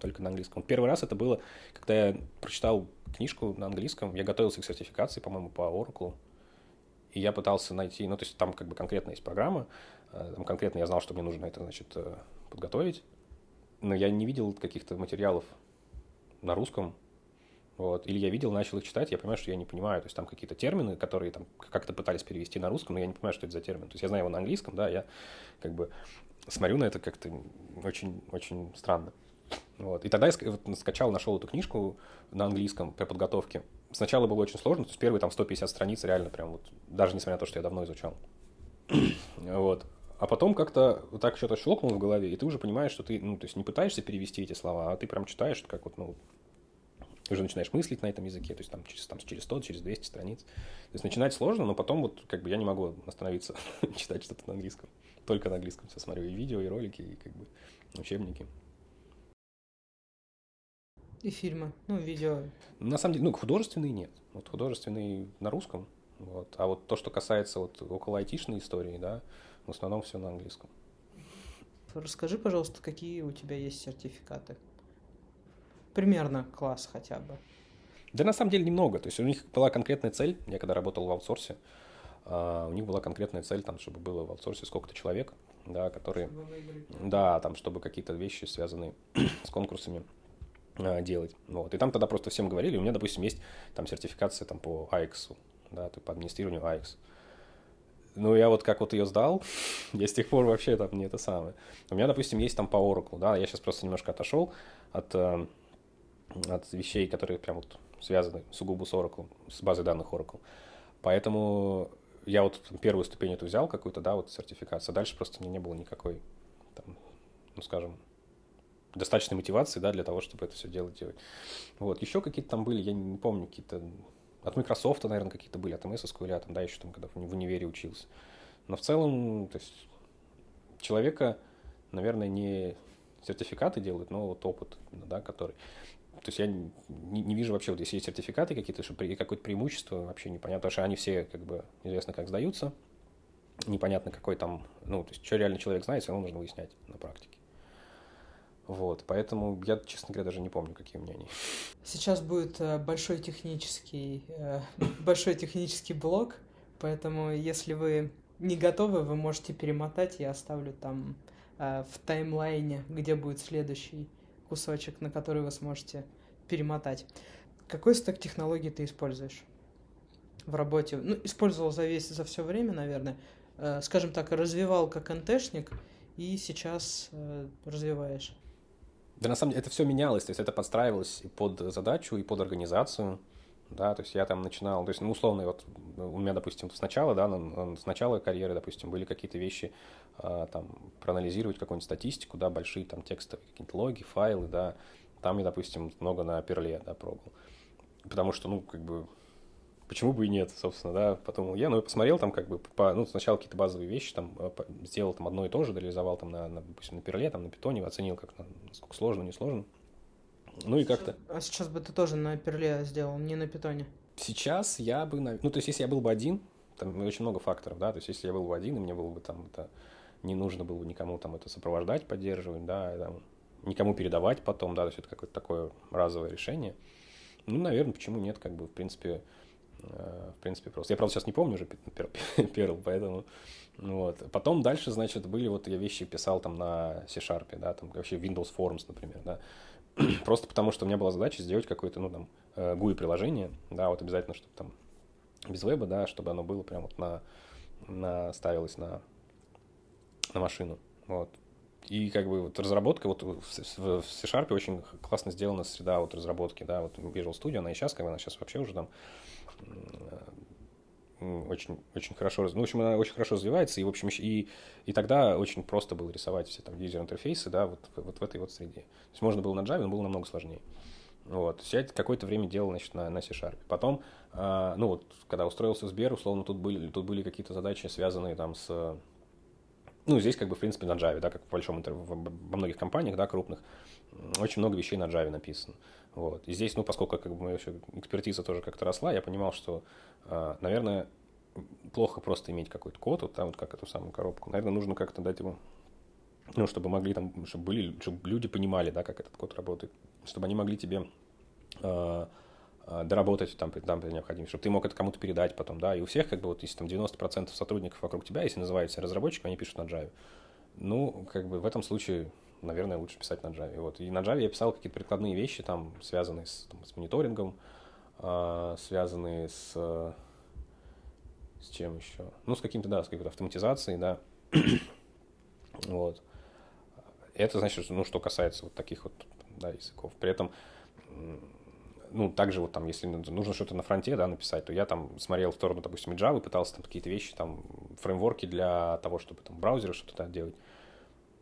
только 0.00 0.22
на 0.22 0.28
английском. 0.28 0.62
Первый 0.62 0.86
раз 0.86 1.02
это 1.02 1.14
было, 1.14 1.40
когда 1.72 2.08
я 2.08 2.16
прочитал 2.40 2.86
книжку 3.16 3.54
на 3.56 3.66
английском, 3.66 4.14
я 4.14 4.24
готовился 4.24 4.60
к 4.60 4.64
сертификации, 4.64 5.20
по-моему, 5.20 5.48
по 5.48 5.62
Oracle, 5.62 6.12
и 7.14 7.20
я 7.20 7.32
пытался 7.32 7.74
найти, 7.74 8.06
ну, 8.06 8.16
то 8.16 8.24
есть 8.24 8.36
там 8.36 8.52
как 8.52 8.68
бы 8.68 8.74
конкретно 8.74 9.10
есть 9.10 9.22
программа, 9.22 9.66
э, 10.12 10.32
там 10.34 10.44
конкретно 10.44 10.78
я 10.78 10.86
знал, 10.86 11.00
что 11.00 11.14
мне 11.14 11.22
нужно 11.22 11.46
это, 11.46 11.62
значит, 11.62 11.86
э, 11.94 12.16
подготовить, 12.50 13.02
но 13.80 13.94
я 13.94 14.10
не 14.10 14.26
видел 14.26 14.52
каких-то 14.52 14.96
материалов 14.96 15.44
на 16.42 16.54
русском, 16.54 16.94
вот. 17.76 18.06
Или 18.06 18.18
я 18.18 18.30
видел, 18.30 18.52
начал 18.52 18.78
их 18.78 18.84
читать, 18.84 19.10
я 19.10 19.18
понимаю, 19.18 19.36
что 19.36 19.50
я 19.50 19.56
не 19.56 19.64
понимаю. 19.64 20.00
То 20.00 20.06
есть 20.06 20.14
там 20.14 20.26
какие-то 20.26 20.54
термины, 20.54 20.96
которые 20.96 21.32
там 21.32 21.44
как-то 21.58 21.92
пытались 21.92 22.22
перевести 22.22 22.60
на 22.60 22.68
русском, 22.68 22.94
но 22.94 23.00
я 23.00 23.06
не 23.06 23.12
понимаю, 23.12 23.32
что 23.32 23.46
это 23.46 23.52
за 23.52 23.60
термин. 23.60 23.88
То 23.88 23.94
есть 23.94 24.02
я 24.02 24.08
знаю 24.08 24.22
его 24.22 24.28
на 24.28 24.38
английском, 24.38 24.76
да, 24.76 24.88
я 24.88 25.04
как 25.60 25.72
бы 25.72 25.90
смотрю 26.46 26.76
на 26.76 26.84
это 26.84 27.00
как-то 27.00 27.32
очень, 27.82 28.22
очень 28.30 28.72
странно. 28.76 29.12
Вот. 29.78 30.04
И 30.04 30.08
тогда 30.08 30.28
я 30.28 30.32
вот, 30.50 30.78
скачал, 30.78 31.10
нашел 31.10 31.36
эту 31.36 31.46
книжку 31.46 31.96
на 32.30 32.46
английском 32.46 32.92
при 32.92 33.04
подготовке 33.04 33.62
сначала 33.94 34.26
было 34.26 34.40
очень 34.40 34.58
сложно, 34.58 34.84
то 34.84 34.90
есть 34.90 34.98
первые 34.98 35.20
там 35.20 35.30
150 35.30 35.68
страниц 35.68 36.04
реально 36.04 36.30
прям 36.30 36.52
вот, 36.52 36.62
даже 36.88 37.14
несмотря 37.14 37.34
на 37.34 37.38
то, 37.38 37.46
что 37.46 37.58
я 37.58 37.62
давно 37.62 37.84
изучал. 37.84 38.16
вот. 39.36 39.86
А 40.18 40.26
потом 40.26 40.54
как-то 40.54 41.04
вот 41.10 41.20
так 41.20 41.36
что-то 41.36 41.56
щелкнуло 41.56 41.94
в 41.94 41.98
голове, 41.98 42.32
и 42.32 42.36
ты 42.36 42.46
уже 42.46 42.58
понимаешь, 42.58 42.92
что 42.92 43.02
ты, 43.02 43.18
ну, 43.18 43.36
то 43.36 43.46
есть 43.46 43.56
не 43.56 43.64
пытаешься 43.64 44.00
перевести 44.00 44.42
эти 44.42 44.52
слова, 44.52 44.92
а 44.92 44.96
ты 44.96 45.06
прям 45.06 45.24
читаешь, 45.24 45.62
как 45.66 45.84
вот, 45.84 45.98
ну, 45.98 46.14
уже 47.30 47.42
начинаешь 47.42 47.72
мыслить 47.72 48.02
на 48.02 48.06
этом 48.06 48.24
языке, 48.24 48.54
то 48.54 48.60
есть 48.60 48.70
там 48.70 48.84
через, 48.84 49.06
там, 49.06 49.18
через 49.18 49.44
100, 49.44 49.60
через 49.60 49.80
200 49.80 50.04
страниц. 50.04 50.42
То 50.42 50.94
есть 50.94 51.04
начинать 51.04 51.32
сложно, 51.32 51.64
но 51.64 51.74
потом 51.74 52.02
вот 52.02 52.22
как 52.28 52.42
бы 52.42 52.50
я 52.50 52.56
не 52.56 52.64
могу 52.64 52.94
остановиться 53.06 53.54
читать 53.96 54.24
что-то 54.24 54.42
на 54.46 54.54
английском. 54.54 54.88
Только 55.26 55.48
на 55.48 55.56
английском 55.56 55.88
все 55.88 56.00
смотрю, 56.00 56.24
и 56.24 56.34
видео, 56.34 56.60
и 56.60 56.68
ролики, 56.68 57.02
и 57.02 57.16
как 57.16 57.32
бы 57.32 57.46
учебники. 57.98 58.46
И 61.24 61.30
фильмы, 61.30 61.72
ну, 61.86 61.96
видео. 61.96 62.42
На 62.80 62.98
самом 62.98 63.14
деле, 63.14 63.24
ну, 63.24 63.32
художественные 63.32 63.92
нет. 63.92 64.10
Вот 64.34 64.46
художественные 64.46 65.26
на 65.40 65.48
русском. 65.48 65.86
Вот. 66.18 66.54
А 66.58 66.66
вот 66.66 66.86
то, 66.86 66.96
что 66.96 67.08
касается 67.10 67.60
вот 67.60 67.80
около 67.80 68.18
айтишной 68.18 68.58
истории, 68.58 68.98
да, 68.98 69.22
в 69.64 69.70
основном 69.70 70.02
все 70.02 70.18
на 70.18 70.28
английском. 70.28 70.68
Расскажи, 71.94 72.36
пожалуйста, 72.36 72.82
какие 72.82 73.22
у 73.22 73.32
тебя 73.32 73.56
есть 73.56 73.80
сертификаты? 73.80 74.58
Примерно 75.94 76.44
класс 76.54 76.90
хотя 76.92 77.20
бы. 77.20 77.38
Да 78.12 78.24
на 78.24 78.34
самом 78.34 78.50
деле 78.50 78.66
немного. 78.66 78.98
То 78.98 79.06
есть 79.06 79.18
у 79.18 79.22
них 79.22 79.46
была 79.54 79.70
конкретная 79.70 80.10
цель. 80.10 80.36
Я 80.46 80.58
когда 80.58 80.74
работал 80.74 81.06
в 81.06 81.10
аутсорсе, 81.10 81.56
Uh, 82.26 82.70
у 82.70 82.72
них 82.72 82.86
была 82.86 83.02
конкретная 83.02 83.42
цель, 83.42 83.62
там, 83.62 83.78
чтобы 83.78 84.00
было 84.00 84.24
в 84.24 84.30
аутсорсе 84.30 84.64
сколько-то 84.64 84.94
человек, 84.94 85.34
да, 85.66 85.90
которые, 85.90 86.30
да, 87.02 87.38
там, 87.40 87.54
чтобы 87.54 87.80
какие-то 87.80 88.14
вещи, 88.14 88.46
связанные 88.46 88.94
с 89.44 89.50
конкурсами, 89.50 89.98
а, 89.98 90.23
делать. 90.76 91.36
Вот. 91.48 91.72
И 91.74 91.78
там 91.78 91.90
тогда 91.90 92.06
просто 92.06 92.30
всем 92.30 92.48
говорили, 92.48 92.76
у 92.76 92.80
меня, 92.80 92.92
допустим, 92.92 93.22
есть 93.22 93.40
там 93.74 93.86
сертификация 93.86 94.46
там, 94.46 94.58
по 94.58 94.88
AX, 94.90 95.34
да, 95.70 95.88
по 95.88 96.12
администрированию 96.12 96.62
AX. 96.62 96.96
Ну, 98.16 98.36
я 98.36 98.48
вот 98.48 98.62
как 98.62 98.80
вот 98.80 98.92
ее 98.92 99.06
сдал, 99.06 99.42
я 99.92 100.06
с 100.06 100.12
тех 100.12 100.28
пор 100.28 100.44
вообще 100.44 100.76
там 100.76 100.90
не 100.92 101.06
это 101.06 101.18
самое. 101.18 101.54
У 101.90 101.94
меня, 101.94 102.06
допустим, 102.06 102.38
есть 102.38 102.56
там 102.56 102.66
по 102.66 102.76
Oracle, 102.76 103.18
да, 103.18 103.36
я 103.36 103.46
сейчас 103.46 103.60
просто 103.60 103.86
немножко 103.86 104.12
отошел 104.12 104.52
от, 104.92 105.14
э, 105.14 105.46
от 106.48 106.72
вещей, 106.72 107.06
которые 107.06 107.38
прям 107.38 107.56
вот 107.56 107.78
связаны 108.00 108.42
сугубо 108.50 108.84
с 108.84 108.92
Oracle, 108.92 109.26
с 109.48 109.62
базой 109.62 109.84
данных 109.84 110.08
Oracle. 110.12 110.40
Поэтому 111.02 111.90
я 112.26 112.42
вот 112.42 112.60
первую 112.80 113.04
ступень 113.04 113.32
эту 113.32 113.46
взял 113.46 113.68
какую-то, 113.68 114.00
да, 114.00 114.14
вот 114.14 114.30
сертификацию, 114.30 114.92
а 114.92 114.94
дальше 114.94 115.16
просто 115.16 115.42
мне 115.42 115.50
не 115.50 115.58
было 115.58 115.74
никакой, 115.74 116.20
там, 116.74 116.96
ну, 117.56 117.62
скажем, 117.62 117.96
достаточной 118.94 119.34
мотивации, 119.34 119.80
да, 119.80 119.92
для 119.92 120.04
того, 120.04 120.20
чтобы 120.20 120.46
это 120.46 120.54
все 120.54 120.68
делать, 120.68 120.94
делать. 120.94 121.16
Вот, 121.78 122.00
еще 122.02 122.20
какие-то 122.20 122.50
там 122.50 122.64
были, 122.64 122.80
я 122.80 122.92
не 122.92 123.18
помню, 123.18 123.46
какие-то 123.46 123.82
от 124.42 124.56
Microsoft, 124.56 125.04
наверное, 125.04 125.30
какие-то 125.30 125.58
были, 125.58 125.72
от 125.72 125.84
MS 125.84 126.04
SQL, 126.04 126.38
там, 126.40 126.52
да, 126.54 126.62
еще 126.62 126.78
там, 126.78 126.92
когда 126.92 127.08
в 127.14 127.32
универе 127.32 127.66
учился. 127.66 128.06
Но 128.68 128.76
в 128.76 128.80
целом, 128.80 129.48
то 129.48 129.58
есть, 129.58 129.88
человека, 130.80 131.38
наверное, 131.92 132.28
не 132.28 132.76
сертификаты 133.22 133.80
делают, 133.80 134.10
но 134.10 134.28
вот 134.28 134.44
опыт, 134.44 134.76
да, 134.92 135.20
который... 135.20 135.54
То 136.22 136.28
есть 136.28 136.38
я 136.38 136.46
не, 136.46 136.70
не 137.22 137.34
вижу 137.34 137.52
вообще, 137.52 137.72
вот 137.72 137.80
если 137.80 137.96
есть 137.96 138.06
сертификаты 138.06 138.54
какие-то, 138.54 138.82
что 138.82 138.94
при, 138.94 139.14
какое-то 139.14 139.42
преимущество, 139.42 140.06
вообще 140.06 140.30
непонятно, 140.30 140.60
потому 140.60 140.72
что 140.72 140.84
они 140.84 140.96
все, 140.96 141.24
как 141.24 141.42
бы, 141.42 141.64
известно, 141.82 142.12
как 142.12 142.28
сдаются, 142.28 142.72
непонятно, 143.66 144.10
какой 144.10 144.36
там, 144.36 144.66
ну, 144.84 145.04
то 145.04 145.10
есть, 145.10 145.24
что 145.24 145.36
реально 145.36 145.58
человек 145.58 145.84
знает, 145.84 146.02
все 146.02 146.12
равно 146.12 146.22
нужно 146.26 146.38
выяснять 146.38 146.70
на 146.88 146.96
практике. 146.96 147.36
Вот, 148.66 149.04
поэтому 149.06 149.60
я, 149.66 149.78
честно 149.84 150.14
говоря, 150.14 150.30
даже 150.30 150.40
не 150.40 150.48
помню, 150.48 150.72
какие 150.72 151.00
у 151.00 151.04
меня 151.04 151.14
они. 151.14 151.26
Сейчас 151.84 152.22
будет 152.22 152.60
э, 152.60 152.78
большой 152.78 153.18
технический, 153.18 154.24
э, 154.28 154.60
большой 155.00 155.34
технический 155.34 155.92
блок, 155.92 156.36
поэтому 156.78 157.30
если 157.30 157.74
вы 157.74 158.10
не 158.38 158.56
готовы, 158.56 159.02
вы 159.02 159.16
можете 159.16 159.52
перемотать, 159.52 160.18
я 160.18 160.30
оставлю 160.30 160.72
там 160.72 161.14
э, 161.58 161.84
в 161.90 161.98
таймлайне, 161.98 162.84
где 162.88 163.14
будет 163.14 163.38
следующий 163.38 164.08
кусочек, 164.48 164.98
на 165.02 165.10
который 165.10 165.42
вы 165.42 165.50
сможете 165.50 166.06
перемотать. 166.48 167.04
Какой 167.68 167.94
стек 167.94 168.18
технологий 168.18 168.70
ты 168.70 168.84
используешь 168.84 169.42
в 170.46 170.54
работе? 170.54 170.96
Ну, 170.96 171.16
использовал 171.22 171.70
за 171.70 171.84
весь, 171.84 172.08
за 172.08 172.24
все 172.24 172.42
время, 172.42 172.72
наверное. 172.72 173.16
Скажем 173.82 174.12
так, 174.12 174.32
развивал 174.32 174.88
как 174.90 175.08
НТшник 175.08 175.70
и 176.16 176.36
сейчас 176.36 177.10
развиваешь. 177.64 178.34
Да 179.16 179.28
на 179.28 179.36
самом 179.36 179.52
деле 179.52 179.60
это 179.60 179.70
все 179.70 179.84
менялось, 179.84 180.24
то 180.24 180.30
есть 180.30 180.40
это 180.40 180.52
подстраивалось 180.52 181.20
и 181.22 181.28
под 181.28 181.60
задачу, 181.72 182.16
и 182.16 182.22
под 182.22 182.40
организацию. 182.40 183.18
Да, 183.70 183.94
то 183.94 184.02
есть 184.02 184.14
я 184.14 184.26
там 184.26 184.42
начинал, 184.42 184.84
то 184.84 184.90
есть, 184.90 185.00
ну, 185.00 185.10
условно, 185.10 185.44
вот 185.46 185.64
у 185.96 186.18
меня, 186.18 186.32
допустим, 186.32 186.70
сначала, 186.70 187.14
да, 187.14 187.26
с 187.76 187.86
начала 187.86 188.18
карьеры, 188.18 188.54
допустим, 188.54 188.90
были 188.90 189.04
какие-то 189.04 189.38
вещи, 189.38 189.72
а, 190.18 190.46
там, 190.46 190.68
проанализировать 191.00 191.58
какую-нибудь 191.58 191.84
статистику, 191.84 192.36
да, 192.36 192.50
большие 192.50 192.84
там 192.84 193.02
текстовые 193.02 193.44
какие-то 193.50 193.76
логи, 193.76 194.02
файлы, 194.02 194.46
да, 194.46 194.76
там 195.22 195.38
я, 195.38 195.44
допустим, 195.44 195.92
много 195.98 196.22
на 196.22 196.40
перле, 196.42 196.82
да, 196.84 196.94
пробовал. 196.94 197.32
Потому 198.02 198.32
что, 198.32 198.48
ну, 198.48 198.60
как 198.60 198.80
бы, 198.82 199.06
почему 199.88 200.12
бы 200.12 200.26
и 200.26 200.28
нет, 200.28 200.50
собственно, 200.50 200.92
да, 200.92 201.14
потом 201.16 201.54
я, 201.54 201.68
ну, 201.68 201.80
посмотрел 201.82 202.18
там 202.18 202.30
как 202.30 202.48
бы, 202.48 202.58
по, 202.58 202.92
ну, 202.94 203.06
сначала 203.06 203.36
какие-то 203.36 203.56
базовые 203.56 203.88
вещи, 203.88 204.14
там, 204.14 204.32
э, 204.38 204.50
сделал 204.82 205.14
там 205.14 205.28
одно 205.28 205.46
и 205.46 205.48
то 205.48 205.64
же, 205.64 205.72
реализовал 205.72 206.16
там 206.16 206.30
на, 206.30 206.48
на 206.48 206.62
допустим, 206.62 206.96
на 206.96 207.02
перле, 207.02 207.30
там, 207.30 207.44
на 207.44 207.50
питоне, 207.50 207.84
оценил, 207.84 208.16
как, 208.16 208.34
насколько 208.68 208.94
сложно, 208.96 209.22
не 209.22 209.32
сложно. 209.32 209.64
Ну 210.64 210.78
и 210.78 210.84
как-то. 210.84 211.16
А 211.28 211.40
сейчас 211.40 211.68
бы 211.68 211.80
ты 211.80 211.92
тоже 211.92 212.16
на 212.16 212.36
перле 212.36 212.84
сделал, 212.84 213.18
не 213.18 213.36
на 213.36 213.46
питоне? 213.46 213.86
Сейчас 214.16 214.78
я 214.78 215.04
бы, 215.06 215.20
ну, 215.20 215.50
то 215.50 215.56
есть, 215.56 215.68
если 215.68 215.82
я 215.82 215.88
был 215.88 216.00
бы 216.00 216.10
один, 216.10 216.40
там 216.78 216.96
очень 217.04 217.22
много 217.22 217.40
факторов, 217.40 217.78
да, 217.78 217.92
то 217.92 217.96
есть, 217.96 218.08
если 218.08 218.28
я 218.28 218.32
был 218.32 218.46
бы 218.46 218.56
один, 218.56 218.76
и 218.76 218.80
мне 218.80 218.94
было 218.94 219.10
бы 219.10 219.20
там 219.20 219.48
это, 219.52 219.68
не 220.22 220.34
нужно 220.34 220.64
было 220.64 220.78
бы 220.78 220.86
никому 220.86 221.18
там 221.18 221.34
это 221.34 221.48
сопровождать, 221.48 222.06
поддерживать, 222.06 222.64
да, 222.64 222.96
там, 222.96 223.22
никому 223.64 223.94
передавать 223.94 224.42
потом, 224.42 224.74
да, 224.74 224.82
то 224.82 224.88
есть 224.88 224.98
это 224.98 225.08
какое-то 225.08 225.34
такое 225.34 225.70
разовое 225.90 226.30
решение. 226.30 226.74
Ну, 227.46 227.58
наверное, 227.58 227.92
почему 227.92 228.18
нет, 228.18 228.38
как 228.38 228.52
бы, 228.52 228.66
в 228.66 228.70
принципе, 228.70 229.20
в 229.90 230.42
принципе, 230.42 230.70
просто. 230.70 230.92
Я, 230.92 230.96
правда, 230.96 231.14
сейчас 231.14 231.26
не 231.26 231.32
помню 231.32 231.54
уже 231.54 231.64
Perl, 231.64 232.80
поэтому, 232.84 233.24
вот. 233.78 234.22
Потом 234.32 234.62
дальше, 234.62 234.90
значит, 234.90 235.26
были 235.26 235.48
вот 235.48 235.68
я 235.68 235.76
вещи 235.76 236.04
писал 236.04 236.40
там 236.40 236.56
на 236.56 237.04
C-Sharp, 237.08 237.58
да, 237.58 237.74
там 237.74 237.90
вообще 237.90 238.16
Windows 238.16 238.52
Forms, 238.56 238.84
например, 238.88 239.20
да, 239.24 239.40
просто 240.24 240.46
потому 240.46 240.72
что 240.72 240.84
у 240.84 240.88
меня 240.88 240.96
была 240.96 241.10
задача 241.10 241.42
сделать 241.42 241.66
какое-то, 241.66 242.00
ну, 242.00 242.10
там, 242.10 242.28
GUI-приложение, 242.56 243.50
да, 243.70 243.88
вот 243.88 244.02
обязательно, 244.02 244.34
чтобы 244.34 244.52
там 244.54 244.72
без 245.48 245.62
веба, 245.62 245.86
да, 245.86 246.06
чтобы 246.06 246.30
оно 246.30 246.42
было 246.42 246.62
прям 246.62 246.82
вот 246.82 246.98
на, 246.98 247.22
на 247.88 248.32
ставилось 248.32 248.78
на, 248.78 249.02
на 250.32 250.40
машину, 250.40 250.78
вот. 251.06 251.28
И 251.88 252.08
как 252.08 252.26
бы 252.28 252.40
вот 252.40 252.58
разработка, 252.58 253.08
вот 253.08 253.22
в 253.22 253.44
C-Sharp 253.44 254.52
очень 254.54 254.82
классно 255.02 255.30
сделана 255.30 255.64
среда 255.64 256.00
вот 256.00 256.14
разработки, 256.14 256.64
да, 256.64 256.80
вот 256.80 256.96
Visual 256.96 257.32
Studio, 257.32 257.58
она 257.58 257.72
и 257.72 257.74
сейчас, 257.74 257.92
как 257.92 258.04
бы 258.04 258.10
она 258.10 258.18
сейчас 258.18 258.40
вообще 258.40 258.58
уже 258.58 258.72
там 258.72 258.88
очень, 261.48 261.78
очень 261.94 262.14
хорошо, 262.14 262.42
ну, 262.42 262.60
в 262.60 262.62
общем, 262.62 262.80
она 262.80 262.96
очень 262.96 263.12
хорошо 263.12 263.36
развивается, 263.36 263.80
и, 263.80 263.84
в 263.84 263.88
общем, 263.88 264.08
и, 264.10 264.48
и 264.86 264.92
тогда 264.92 265.38
очень 265.38 265.62
просто 265.62 265.94
было 265.94 266.10
рисовать 266.10 266.48
все 266.48 266.62
там 266.62 266.78
юзер-интерфейсы, 266.78 267.50
да, 267.50 267.66
вот, 267.66 267.78
вот 267.96 268.18
в 268.18 268.22
этой 268.22 268.40
вот 268.40 268.52
среде. 268.52 268.80
То 268.82 269.12
есть 269.12 269.22
можно 269.22 269.42
было 269.42 269.54
на 269.54 269.60
Java, 269.60 269.78
но 269.78 269.88
было 269.88 270.02
намного 270.02 270.26
сложнее. 270.26 270.60
Вот. 271.24 271.62
Я 271.62 271.84
какое-то 271.84 272.26
время 272.26 272.46
делал, 272.48 272.70
значит, 272.70 272.94
на, 272.94 273.08
на 273.08 273.22
C-Sharp. 273.22 273.56
Потом, 273.66 274.02
э, 274.34 274.74
ну 274.76 274.88
вот, 274.88 275.06
когда 275.28 275.46
устроился 275.46 275.86
в 275.86 275.88
Сбер, 275.88 276.12
условно, 276.12 276.44
тут 276.44 276.58
были, 276.58 276.88
тут 276.88 277.06
были 277.06 277.22
какие-то 277.22 277.54
задачи, 277.54 277.86
связанные 277.86 278.34
там 278.34 278.54
с... 278.54 278.96
Ну, 280.06 280.20
здесь, 280.20 280.36
как 280.36 280.48
бы, 280.48 280.54
в 280.54 280.58
принципе, 280.58 280.86
на 280.86 280.92
Java, 280.92 281.18
да, 281.20 281.30
как 281.30 281.42
в 281.42 281.50
большом, 281.50 281.82
во 281.82 282.56
многих 282.56 282.76
компаниях, 282.76 283.16
да, 283.16 283.26
крупных, 283.26 283.62
очень 284.38 284.60
много 284.60 284.76
вещей 284.76 284.96
на 284.96 285.04
Java 285.04 285.30
написано. 285.30 285.74
Вот. 286.14 286.46
И 286.46 286.52
здесь, 286.52 286.76
ну, 286.76 286.84
поскольку 286.84 287.18
как 287.18 287.34
бы 287.34 287.42
моя 287.42 287.56
экспертиза 287.56 288.42
тоже 288.42 288.60
как-то 288.60 288.84
росла, 288.84 289.12
я 289.12 289.20
понимал, 289.20 289.52
что, 289.52 289.82
э, 290.26 290.56
наверное, 290.60 291.08
плохо 291.92 292.20
просто 292.20 292.52
иметь 292.52 292.68
какой-то 292.68 292.98
код, 292.98 293.22
вот 293.22 293.34
там 293.34 293.46
вот 293.46 293.56
как 293.56 293.74
эту 293.74 293.86
самую 293.86 294.12
коробку. 294.12 294.50
Наверное, 294.50 294.72
нужно 294.72 294.94
как-то 294.94 295.22
дать 295.22 295.40
ему, 295.40 295.56
ну, 296.56 296.66
чтобы 296.66 296.88
могли 296.88 297.14
там, 297.14 297.46
чтобы 297.46 297.64
были, 297.64 298.00
чтобы 298.00 298.28
люди 298.28 298.48
понимали, 298.48 298.90
да, 298.90 299.02
как 299.02 299.20
этот 299.20 299.36
код 299.36 299.54
работает, 299.54 299.92
чтобы 300.24 300.46
они 300.46 300.54
могли 300.54 300.76
тебе 300.76 301.08
э, 301.82 302.26
доработать 302.86 303.56
там, 303.56 303.70
там 303.70 304.00
при 304.00 304.46
чтобы 304.46 304.62
ты 304.62 304.70
мог 304.70 304.84
это 304.84 304.94
кому-то 304.94 305.18
передать 305.18 305.56
потом, 305.56 305.80
да, 305.80 305.96
и 305.96 306.00
у 306.00 306.06
всех, 306.06 306.28
как 306.28 306.40
бы, 306.40 306.48
вот, 306.48 306.62
если 306.62 306.76
там 306.76 306.86
90% 306.86 307.48
сотрудников 307.50 308.02
вокруг 308.02 308.24
тебя, 308.24 308.42
если 308.42 308.60
называются 308.60 309.00
разработчиком, 309.00 309.48
они 309.48 309.56
пишут 309.56 309.78
на 309.78 309.82
Java. 309.82 310.10
Ну, 310.76 311.26
как 311.32 311.48
бы 311.48 311.60
в 311.60 311.66
этом 311.66 311.82
случае, 311.82 312.30
наверное, 312.64 312.96
лучше 312.96 313.18
писать 313.18 313.42
на 313.42 313.48
Java. 313.48 313.80
Вот. 313.80 314.00
И 314.00 314.10
на 314.10 314.18
Java 314.18 314.40
я 314.40 314.48
писал 314.48 314.72
какие-то 314.72 314.98
прикладные 314.98 315.34
вещи, 315.34 315.62
там, 315.62 315.92
связанные 316.00 316.46
с, 316.46 316.66
там, 316.70 316.84
с 316.84 316.96
мониторингом, 316.96 317.56
э, 318.18 318.76
связанные 318.78 319.48
с, 319.48 319.72
с 321.60 321.70
чем 321.70 321.96
еще? 321.96 322.24
Ну, 322.46 322.54
с 322.54 322.60
каким-то, 322.60 322.88
да, 322.88 323.02
с 323.02 323.08
какой-то 323.08 323.30
автоматизацией, 323.30 323.98
да. 323.98 324.18
вот. 325.86 326.22
Это 327.34 327.58
значит, 327.58 327.88
ну, 327.90 328.04
что 328.04 328.20
касается 328.20 328.64
вот 328.64 328.74
таких 328.74 329.04
вот 329.04 329.12
да, 329.56 329.70
языков. 329.70 330.12
При 330.20 330.30
этом 330.30 330.52
ну, 332.14 332.30
также 332.30 332.60
вот 332.60 332.72
там, 332.72 332.86
если 332.86 333.06
нужно 333.06 333.52
что-то 333.52 333.74
на 333.74 333.82
фронте, 333.82 334.16
да, 334.16 334.28
написать, 334.28 334.64
то 334.64 334.72
я 334.72 334.86
там 334.86 335.18
смотрел 335.18 335.50
в 335.50 335.54
сторону, 335.54 335.82
допустим, 335.82 336.12
Java, 336.12 336.40
пытался 336.40 336.74
там 336.74 336.82
какие-то 336.82 337.10
вещи, 337.10 337.34
там, 337.34 337.62
фреймворки 338.00 338.46
для 338.46 338.98
того, 338.98 339.18
чтобы 339.18 339.40
там 339.42 339.58
браузеры 339.58 339.92
что-то 339.94 340.18
да, 340.18 340.26
делать. 340.28 340.54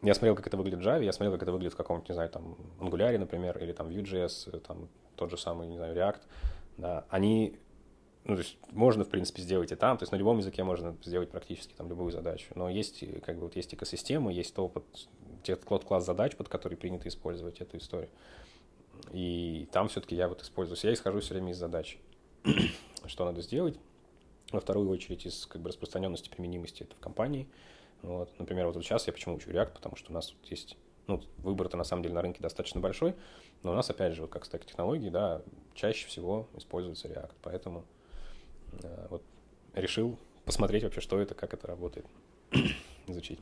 Я 0.03 0.15
смотрел, 0.15 0.35
как 0.35 0.47
это 0.47 0.57
выглядит 0.57 0.81
в 0.81 0.83
Java, 0.83 1.05
я 1.05 1.12
смотрел, 1.12 1.33
как 1.33 1.43
это 1.43 1.53
выглядит 1.53 1.75
в 1.75 1.77
каком-нибудь, 1.77 2.09
не 2.09 2.15
знаю, 2.15 2.29
там, 2.29 2.57
Angular, 2.81 3.17
например, 3.19 3.57
или 3.59 3.73
там 3.73 3.88
Vue.js, 3.88 4.61
там, 4.61 4.88
тот 5.15 5.31
же 5.31 5.38
самый, 5.38 5.69
не 5.69 5.77
знаю, 5.77 5.95
React, 5.97 6.21
да, 6.77 7.05
они, 7.09 7.57
ну, 8.25 8.35
то 8.35 8.41
есть 8.41 8.59
можно, 8.73 9.05
в 9.05 9.09
принципе, 9.09 9.43
сделать 9.43 9.71
и 9.71 9.77
там, 9.77 9.97
то 9.97 10.03
есть 10.03 10.11
на 10.11 10.17
любом 10.17 10.38
языке 10.38 10.65
можно 10.65 10.97
сделать 11.05 11.31
практически 11.31 11.73
там 11.75 11.88
любую 11.88 12.11
задачу, 12.11 12.47
но 12.57 12.69
есть, 12.69 13.05
как 13.23 13.37
бы, 13.37 13.43
вот 13.43 13.55
есть 13.55 13.73
экосистема, 13.75 14.33
есть 14.33 14.53
то, 14.55 14.69
под, 14.69 14.85
тот 15.69 15.85
класс 15.85 16.05
задач, 16.05 16.35
под 16.35 16.49
который 16.49 16.77
принято 16.77 17.09
использовать 17.09 17.61
эту 17.61 17.77
историю. 17.79 18.11
И 19.12 19.69
там 19.73 19.88
все-таки 19.88 20.15
я 20.15 20.29
вот 20.29 20.43
использую. 20.43 20.79
Я 20.83 20.93
исхожу 20.93 21.21
все 21.21 21.35
время 21.35 21.53
из 21.53 21.59
задачи. 21.59 21.99
что 23.07 23.25
надо 23.25 23.43
сделать? 23.43 23.79
Во 24.53 24.61
вторую 24.61 24.88
очередь 24.91 25.27
из 25.27 25.47
как 25.47 25.62
бы, 25.62 25.69
распространенности 25.69 26.29
применимости 26.29 26.83
это 26.83 26.95
в 26.95 26.99
компании. 26.99 27.49
Вот. 28.03 28.31
Например, 28.38 28.67
вот 28.67 28.77
сейчас 28.77 29.07
я 29.07 29.12
почему 29.12 29.37
учу 29.37 29.51
React, 29.51 29.73
потому 29.73 29.97
что 29.97 30.11
у 30.11 30.15
нас 30.15 30.33
вот 30.33 30.51
есть 30.51 30.77
ну, 31.07 31.21
выбор-то 31.38 31.77
на 31.77 31.85
самом 31.85 32.03
деле 32.03 32.15
на 32.15 32.23
рынке 32.23 32.41
достаточно 32.41 32.81
большой, 32.81 33.15
но 33.62 33.73
у 33.73 33.75
нас, 33.75 33.88
опять 33.91 34.15
же, 34.15 34.23
вот 34.23 34.31
как 34.31 34.45
стек 34.45 34.65
технологий, 34.65 35.11
да, 35.11 35.43
чаще 35.75 36.07
всего 36.07 36.49
используется 36.57 37.09
React. 37.09 37.33
Поэтому 37.43 37.85
э, 38.83 39.07
вот 39.11 39.23
решил 39.75 40.19
посмотреть 40.45 40.85
вообще, 40.85 41.01
что 41.01 41.21
это, 41.21 41.35
как 41.35 41.55
это 41.55 41.67
работает, 41.67 42.07
изучить. 43.07 43.41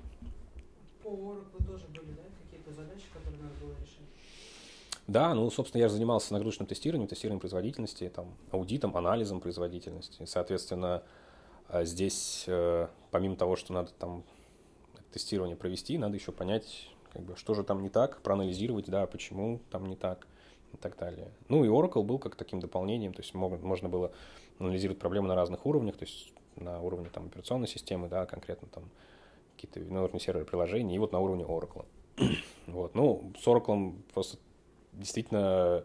По 1.03 1.09
Oracle 1.09 1.67
тоже 1.67 1.87
были, 1.89 2.13
да, 2.13 2.23
какие-то 2.45 2.73
задачи, 2.73 3.05
которые 3.13 3.43
надо 3.43 3.55
было 3.57 3.73
решить? 3.81 4.01
Да, 5.07 5.35
ну, 5.35 5.51
собственно, 5.51 5.81
я 5.81 5.89
же 5.89 5.95
занимался 5.95 6.33
нагрузочным 6.33 6.69
тестированием, 6.69 7.09
тестированием 7.09 7.41
производительности, 7.41 8.09
там, 8.15 8.35
аудитом, 8.53 8.97
анализом 8.97 9.41
производительности. 9.41 10.25
Соответственно, 10.25 11.03
э, 11.69 11.85
здесь, 11.85 12.45
э, 12.47 12.89
помимо 13.11 13.37
того, 13.37 13.57
что 13.57 13.73
надо 13.73 13.91
там 13.99 14.25
тестирование 15.13 15.57
провести, 15.57 15.99
надо 15.99 16.17
еще 16.17 16.33
понять, 16.33 16.89
как 17.13 17.23
бы, 17.23 17.37
что 17.37 17.55
же 17.55 17.65
там 17.65 17.83
не 17.83 17.89
так, 17.89 18.21
проанализировать, 18.23 18.87
да, 18.87 19.07
почему 19.07 19.61
там 19.71 19.87
не 19.87 19.97
так 19.97 20.27
и 20.73 20.77
так 20.77 20.97
далее. 20.97 21.29
Ну 21.49 21.65
и 21.65 21.69
Oracle 21.69 22.03
был 22.03 22.19
как 22.19 22.37
таким 22.37 22.61
дополнением, 22.61 23.13
то 23.13 23.23
есть 23.23 23.35
можно 23.35 23.89
было 23.89 24.13
анализировать 24.59 24.99
проблемы 24.99 25.29
на 25.29 25.35
разных 25.35 25.67
уровнях, 25.67 25.97
то 25.97 26.05
есть 26.05 26.33
на 26.57 26.81
уровне 26.81 27.09
там, 27.13 27.27
операционной 27.27 27.69
системы, 27.69 28.09
да, 28.09 28.27
конкретно 28.27 28.69
там 28.69 28.85
какие-то 29.57 29.81
на 29.93 30.03
уровне 30.03 30.21
сервера 30.21 30.45
приложений, 30.45 30.97
и 30.97 30.99
вот 30.99 31.13
на 31.13 31.21
уровне 31.21 31.45
Oracle. 31.45 31.85
вот. 32.67 32.95
Ну, 32.95 33.33
с 33.39 33.47
Oracle 33.47 33.95
просто 34.13 34.39
действительно 34.93 35.85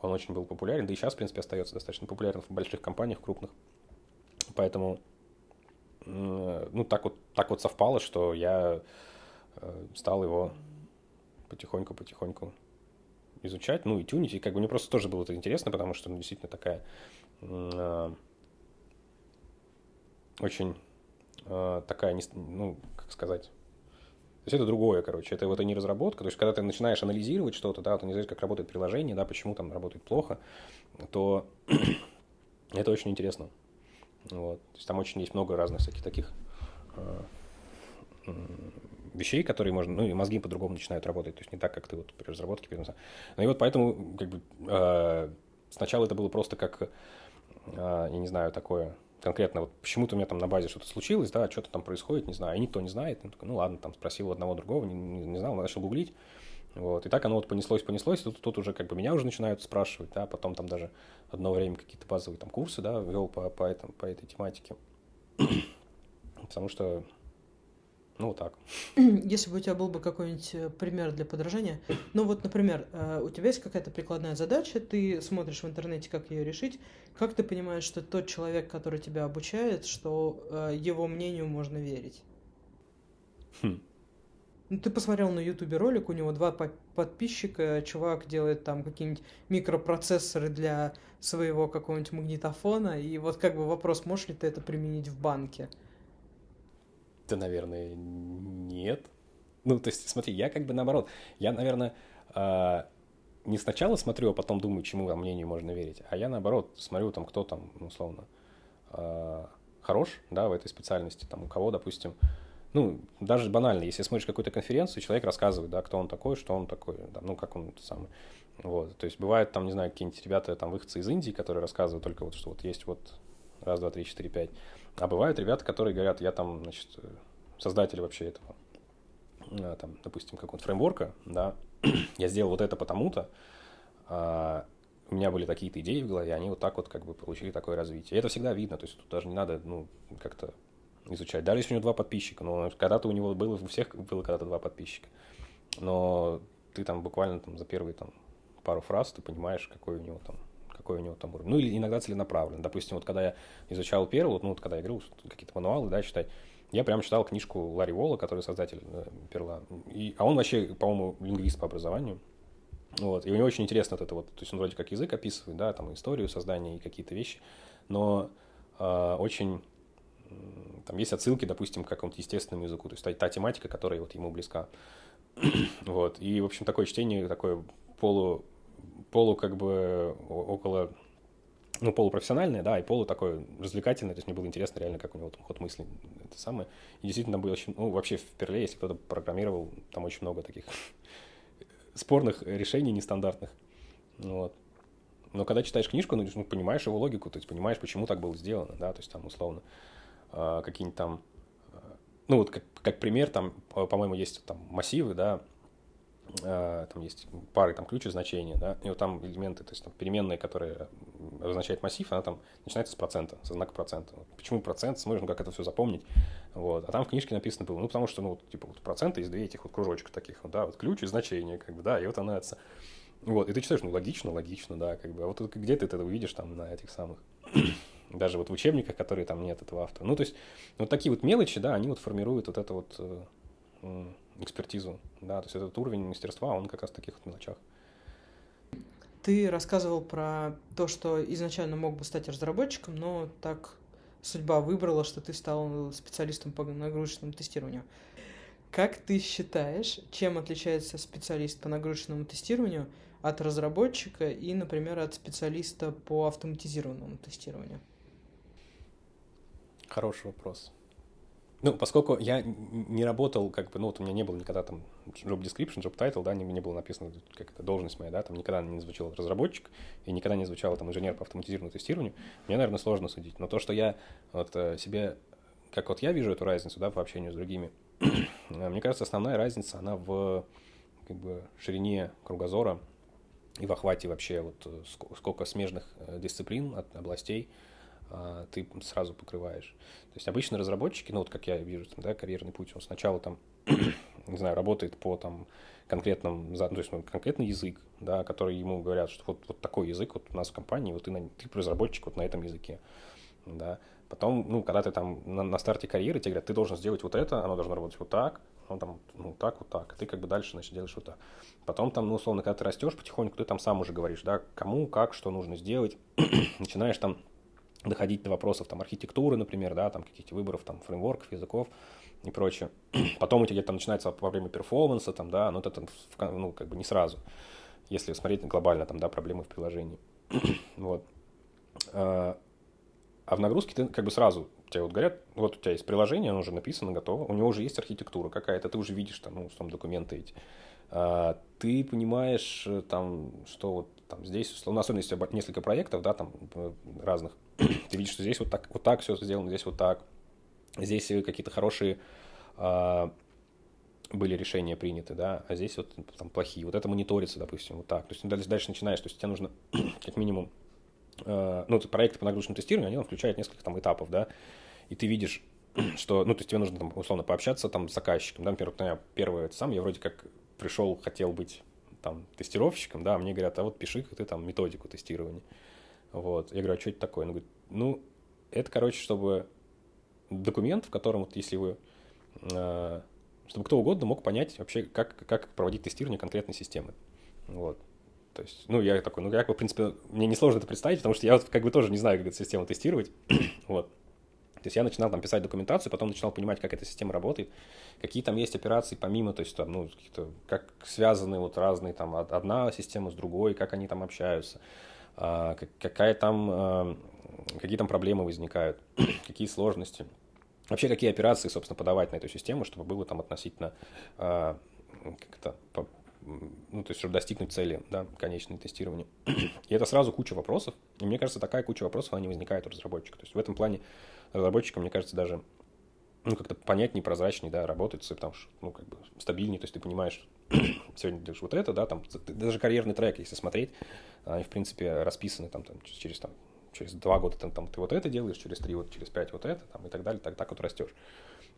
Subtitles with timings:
[0.00, 3.20] он очень был популярен, да и сейчас, в принципе, остается достаточно популярен в больших компаниях,
[3.20, 3.50] крупных.
[4.54, 5.00] Поэтому,
[6.06, 8.80] ну, так вот, так вот совпало, что я
[9.56, 10.52] э, стал его
[11.48, 12.52] потихоньку-потихоньку
[13.42, 16.10] изучать, ну, и тюнить, и как бы мне просто тоже было это интересно, потому что,
[16.10, 16.82] ну, действительно такая
[17.40, 18.10] э,
[20.40, 20.76] очень
[21.46, 23.50] э, такая, ну, как сказать,
[24.44, 26.22] то есть это другое, короче, это вот и не разработка.
[26.22, 29.24] То есть когда ты начинаешь анализировать что-то, да, ты не знаешь, как работает приложение, да,
[29.24, 30.38] почему там работает плохо,
[31.10, 31.46] то
[32.72, 33.48] это очень интересно.
[34.30, 34.60] Вот.
[34.72, 36.32] То есть там очень есть много разных всяких таких
[36.96, 37.22] э,
[39.14, 41.96] вещей, которые можно, ну и мозги по-другому начинают работать, то есть не так, как ты
[41.96, 42.68] вот при разработке.
[43.36, 45.30] Ну и вот поэтому как бы э,
[45.70, 46.88] сначала это было просто как, э,
[47.76, 51.50] я не знаю, такое конкретно вот почему-то у меня там на базе что-то случилось, да,
[51.50, 53.20] что-то там происходит, не знаю, и никто не знает.
[53.40, 56.12] Ну, ладно, там спросил одного другого, не, не знал, начал гуглить.
[56.74, 59.62] Вот, и так оно вот понеслось, понеслось, тут, тут уже как бы меня уже начинают
[59.62, 60.90] спрашивать, да, потом там даже
[61.30, 64.74] одно время какие-то базовые там курсы, да, вел по, по, этом, по этой тематике.
[66.48, 67.04] Потому что
[68.18, 68.54] ну, вот так.
[68.96, 71.80] Если бы у тебя был бы какой-нибудь э, пример для подражания.
[72.12, 76.30] Ну, вот, например, э, у тебя есть какая-то прикладная задача, ты смотришь в интернете, как
[76.30, 76.78] ее решить.
[77.18, 82.22] Как ты понимаешь, что тот человек, который тебя обучает, что э, его мнению можно верить?
[83.62, 83.80] Хм.
[84.70, 86.50] Ну, ты посмотрел на ютубе ролик, у него два
[86.94, 94.06] подписчика, чувак делает там какие-нибудь микропроцессоры для своего какого-нибудь магнитофона, и вот как бы вопрос,
[94.06, 95.68] можешь ли ты это применить в банке?
[97.28, 99.04] Да, наверное, нет.
[99.64, 101.94] Ну, то есть, смотри, я как бы наоборот, я, наверное,
[102.34, 102.84] э,
[103.44, 107.12] не сначала смотрю, а потом думаю, чему во мнению можно верить, а я наоборот смотрю,
[107.12, 108.24] там, кто там, условно,
[108.92, 109.46] э,
[109.82, 112.14] хорош, да, в этой специальности, там, у кого, допустим,
[112.74, 116.66] ну, даже банально, если смотришь какую-то конференцию, человек рассказывает, да, кто он такой, что он
[116.66, 118.08] такой, да, ну, как он самый,
[118.62, 122.02] вот, то есть бывает там, не знаю, какие-нибудь ребята, там, выходцы из Индии, которые рассказывают
[122.02, 122.98] только вот, что вот есть вот
[123.60, 124.50] раз, два, три, четыре, пять,
[124.96, 126.88] а бывают ребята, которые говорят, я там, значит,
[127.58, 128.56] создатель вообще этого,
[129.52, 131.54] э, там, допустим, какого-то фреймворка, да,
[132.18, 133.30] я сделал вот это потому-то,
[134.08, 134.66] а,
[135.10, 137.76] у меня были такие-то идеи в голове, они вот так вот как бы получили такое
[137.76, 138.16] развитие.
[138.16, 139.86] И это всегда видно, то есть тут даже не надо, ну,
[140.20, 140.54] как-то
[141.10, 141.44] изучать.
[141.44, 144.58] Даже у него два подписчика, но когда-то у него было, у всех было когда-то два
[144.58, 145.08] подписчика.
[145.80, 146.40] Но
[146.72, 148.10] ты там буквально там за первые там
[148.62, 150.36] пару фраз ты понимаешь, какой у него там
[150.74, 151.50] какой у него там уровень.
[151.50, 152.62] Ну, или иногда целенаправленно.
[152.62, 153.34] Допустим, вот когда я
[153.70, 156.26] изучал Perl, вот, ну, вот когда я говорил, какие-то мануалы, да, читать,
[156.72, 159.62] я прям читал книжку Ларри Волла, который создатель э, Перла.
[159.92, 162.18] И, а он вообще, по-моему, лингвист по образованию.
[162.98, 163.26] Вот.
[163.26, 165.56] И у него очень интересно вот это вот, то есть он вроде как язык описывает,
[165.56, 167.40] да, там историю создания и какие-то вещи,
[167.88, 168.30] но
[168.78, 169.62] э, очень
[170.86, 174.14] там есть отсылки, допустим, к какому-то естественному языку, то есть та, та тематика, которая вот
[174.14, 174.68] ему близка.
[175.82, 176.20] вот.
[176.20, 177.62] И, в общем, такое чтение, такое
[177.98, 178.44] полу,
[179.10, 180.92] полу как бы около,
[181.80, 185.18] ну, полупрофессиональное, да, и полу такое развлекательное, то есть мне было интересно реально, как у
[185.18, 185.86] него там ход мысли,
[186.24, 186.68] это самое.
[187.02, 190.42] И действительно там было очень, ну, вообще в Перле, если кто-то программировал, там очень много
[190.42, 190.64] таких
[191.94, 193.50] спорных решений нестандартных.
[194.18, 194.54] Вот.
[195.32, 198.36] Но когда читаешь книжку, ну, ну, понимаешь его логику, то есть понимаешь, почему так было
[198.36, 199.62] сделано, да, то есть там условно
[200.34, 201.22] какие-нибудь там,
[201.72, 201.76] э,
[202.28, 205.40] ну вот как, как пример, там, по-моему, есть там массивы, да,
[206.42, 209.92] э, там есть пары там ключи значения, да, и вот там элементы, то есть там
[209.96, 210.88] переменные, которые
[211.40, 214.14] обозначает массив, она там начинается с процента, со знака процента.
[214.36, 216.02] Почему процент, смотришь, ну как это все запомнить,
[216.54, 219.20] вот, а там в книжке написано было, ну потому что, ну, вот, типа, вот проценты
[219.20, 222.00] из две этих вот кружочка таких, вот, да, вот ключ и значение, как бы, да,
[222.00, 222.58] и вот она это
[223.22, 225.98] вот, и ты читаешь, ну, логично, логично, да, как бы, а вот где ты это
[225.98, 227.18] увидишь там на этих самых,
[228.18, 230.06] даже вот в учебниках, которые там нет этого автора.
[230.06, 230.34] Ну, то есть,
[230.78, 234.06] вот такие вот мелочи, да, они вот формируют вот эту вот э,
[234.40, 237.56] экспертизу, да, то есть этот уровень мастерства, он как раз в таких вот мелочах.
[239.22, 243.74] Ты рассказывал про то, что изначально мог бы стать разработчиком, но так
[244.20, 247.84] судьба выбрала, что ты стал специалистом по нагрузочному тестированию.
[248.70, 252.86] Как ты считаешь, чем отличается специалист по нагрузочному тестированию
[253.22, 257.80] от разработчика и, например, от специалиста по автоматизированному тестированию?
[259.94, 260.72] Хороший вопрос.
[261.62, 264.82] Ну, поскольку я не работал, как бы, ну, вот у меня не было никогда там
[265.06, 268.36] job description, job title, да, не, не было написано, как это должность моя, да, там
[268.36, 269.70] никогда не звучал разработчик,
[270.04, 272.12] и никогда не звучал там инженер по автоматизированному тестированию,
[272.48, 273.38] мне, наверное, сложно судить.
[273.38, 273.94] Но то, что я
[274.32, 275.16] вот э, себе,
[275.70, 277.70] как вот я вижу эту разницу, да, по общению с другими,
[278.48, 280.44] мне кажется, основная разница, она в
[281.06, 282.80] как бы ширине кругозора
[283.60, 284.82] и в охвате вообще вот э,
[285.16, 287.48] сколько смежных э, дисциплин, от областей
[288.52, 289.74] ты сразу покрываешь.
[290.12, 293.18] То есть обычно разработчики, ну вот как я вижу, там, да, карьерный путь, он сначала
[293.18, 293.38] там,
[294.26, 295.46] не знаю, работает по там
[295.88, 299.88] конкретным, ну, то есть ну, конкретный язык, да, который ему говорят, что вот, вот такой
[299.88, 302.78] язык вот у нас в компании, вот ты, на, ты разработчик вот на этом языке,
[303.46, 303.78] да.
[304.08, 307.14] Потом, ну, когда ты там на, на старте карьеры, тебе говорят, ты должен сделать вот
[307.14, 309.94] это, оно должно работать вот так, ну, там, ну, так, вот так.
[309.94, 311.18] Ты как бы дальше, значит, делаешь вот так.
[311.66, 314.86] Потом там, ну, условно, когда ты растешь потихоньку, ты там сам уже говоришь, да, кому,
[314.86, 315.96] как, что нужно сделать.
[316.58, 317.18] Начинаешь там
[317.84, 321.68] доходить до вопросов там архитектуры, например, да, там каких-то выборов там фреймворков, языков
[322.22, 322.70] и прочее.
[323.20, 325.84] Потом у тебя где-то начинается во время перформанса, там, да, но это
[326.18, 327.18] ну, как бы не сразу,
[327.90, 329.98] если смотреть глобально, там, да, проблемы в приложении.
[330.76, 331.04] вот.
[331.92, 332.38] А,
[333.26, 336.30] а в нагрузке ты как бы сразу тебе вот говорят, вот у тебя есть приложение,
[336.30, 339.50] оно уже написано, готово, у него уже есть архитектура какая-то, ты уже видишь там, ну,
[339.56, 340.34] там документы эти.
[340.90, 346.14] А, ты понимаешь э, там, что вот там здесь, условно, особенно если несколько проектов, да,
[346.14, 346.72] там э,
[347.02, 350.04] разных, ты видишь, что здесь вот так, вот так все сделано, здесь вот так,
[350.76, 351.98] здесь какие-то хорошие
[352.56, 353.12] а,
[354.12, 356.66] были решения приняты, да, а здесь вот там плохие.
[356.66, 358.06] Вот это мониторится, допустим, вот так.
[358.06, 359.50] То есть дальше, дальше начинаешь, то есть тебе нужно
[360.04, 360.50] как минимум,
[361.24, 364.28] э, ну, проекты по нагрузочному тестированию, они включают несколько там этапов, да,
[364.88, 365.42] и ты видишь,
[365.96, 369.00] что, ну, то есть тебе нужно там условно пообщаться там с заказчиком, да, например, вот,
[369.14, 370.24] первое, это сам, я вроде как
[370.58, 371.62] пришел, хотел быть
[372.04, 375.40] там тестировщиком, да, а мне говорят, а вот пиши как ты там методику тестирования.
[376.12, 376.52] Вот.
[376.52, 377.24] Я говорю, а что это такое?
[377.24, 378.02] Он говорит, ну,
[378.50, 379.48] это, короче, чтобы
[380.28, 381.78] документ, в котором вот если вы,
[382.42, 383.00] э,
[383.46, 386.92] чтобы кто угодно мог понять вообще, как, как проводить тестирование конкретной системы.
[387.48, 387.78] Вот.
[388.34, 391.14] То есть, ну, я такой, ну, как бы, в принципе, мне несложно это представить, потому
[391.14, 393.10] что я вот как бы тоже не знаю, как эту систему тестировать.
[393.68, 393.90] вот.
[394.64, 397.50] То есть я начинал там писать документацию, потом начинал понимать, как эта система работает,
[398.00, 399.90] какие там есть операции помимо, то есть там, ну,
[400.46, 404.62] как связаны вот разные там одна система с другой, как они там общаются,
[405.18, 406.96] а, какая там, а,
[407.60, 408.78] какие там проблемы возникают,
[409.26, 410.06] какие сложности.
[410.70, 413.74] Вообще, какие операции, собственно, подавать на эту систему, чтобы было там относительно
[414.16, 414.58] а,
[415.02, 415.56] как-то
[416.26, 419.06] ну, то есть, чтобы достигнуть цели, да, конечное тестирование.
[419.68, 420.74] И это сразу куча вопросов.
[421.00, 423.18] И мне кажется, такая куча вопросов, она не возникает у разработчика.
[423.18, 423.80] То есть в этом плане
[424.34, 425.42] разработчикам, мне кажется, даже
[426.24, 429.80] ну, как-то понятнее, прозрачнее, да, работать, потому что, ну, как бы стабильнее, то есть ты
[429.80, 430.26] понимаешь,
[430.96, 433.70] сегодня делаешь вот это, да, там, даже карьерный трек, если смотреть,
[434.24, 436.30] они, в принципе, расписаны там, там через, там,
[436.72, 439.44] через два года там, там, ты вот это делаешь, через три, вот, через пять вот
[439.44, 440.94] это, там, и так далее, так, так вот растешь.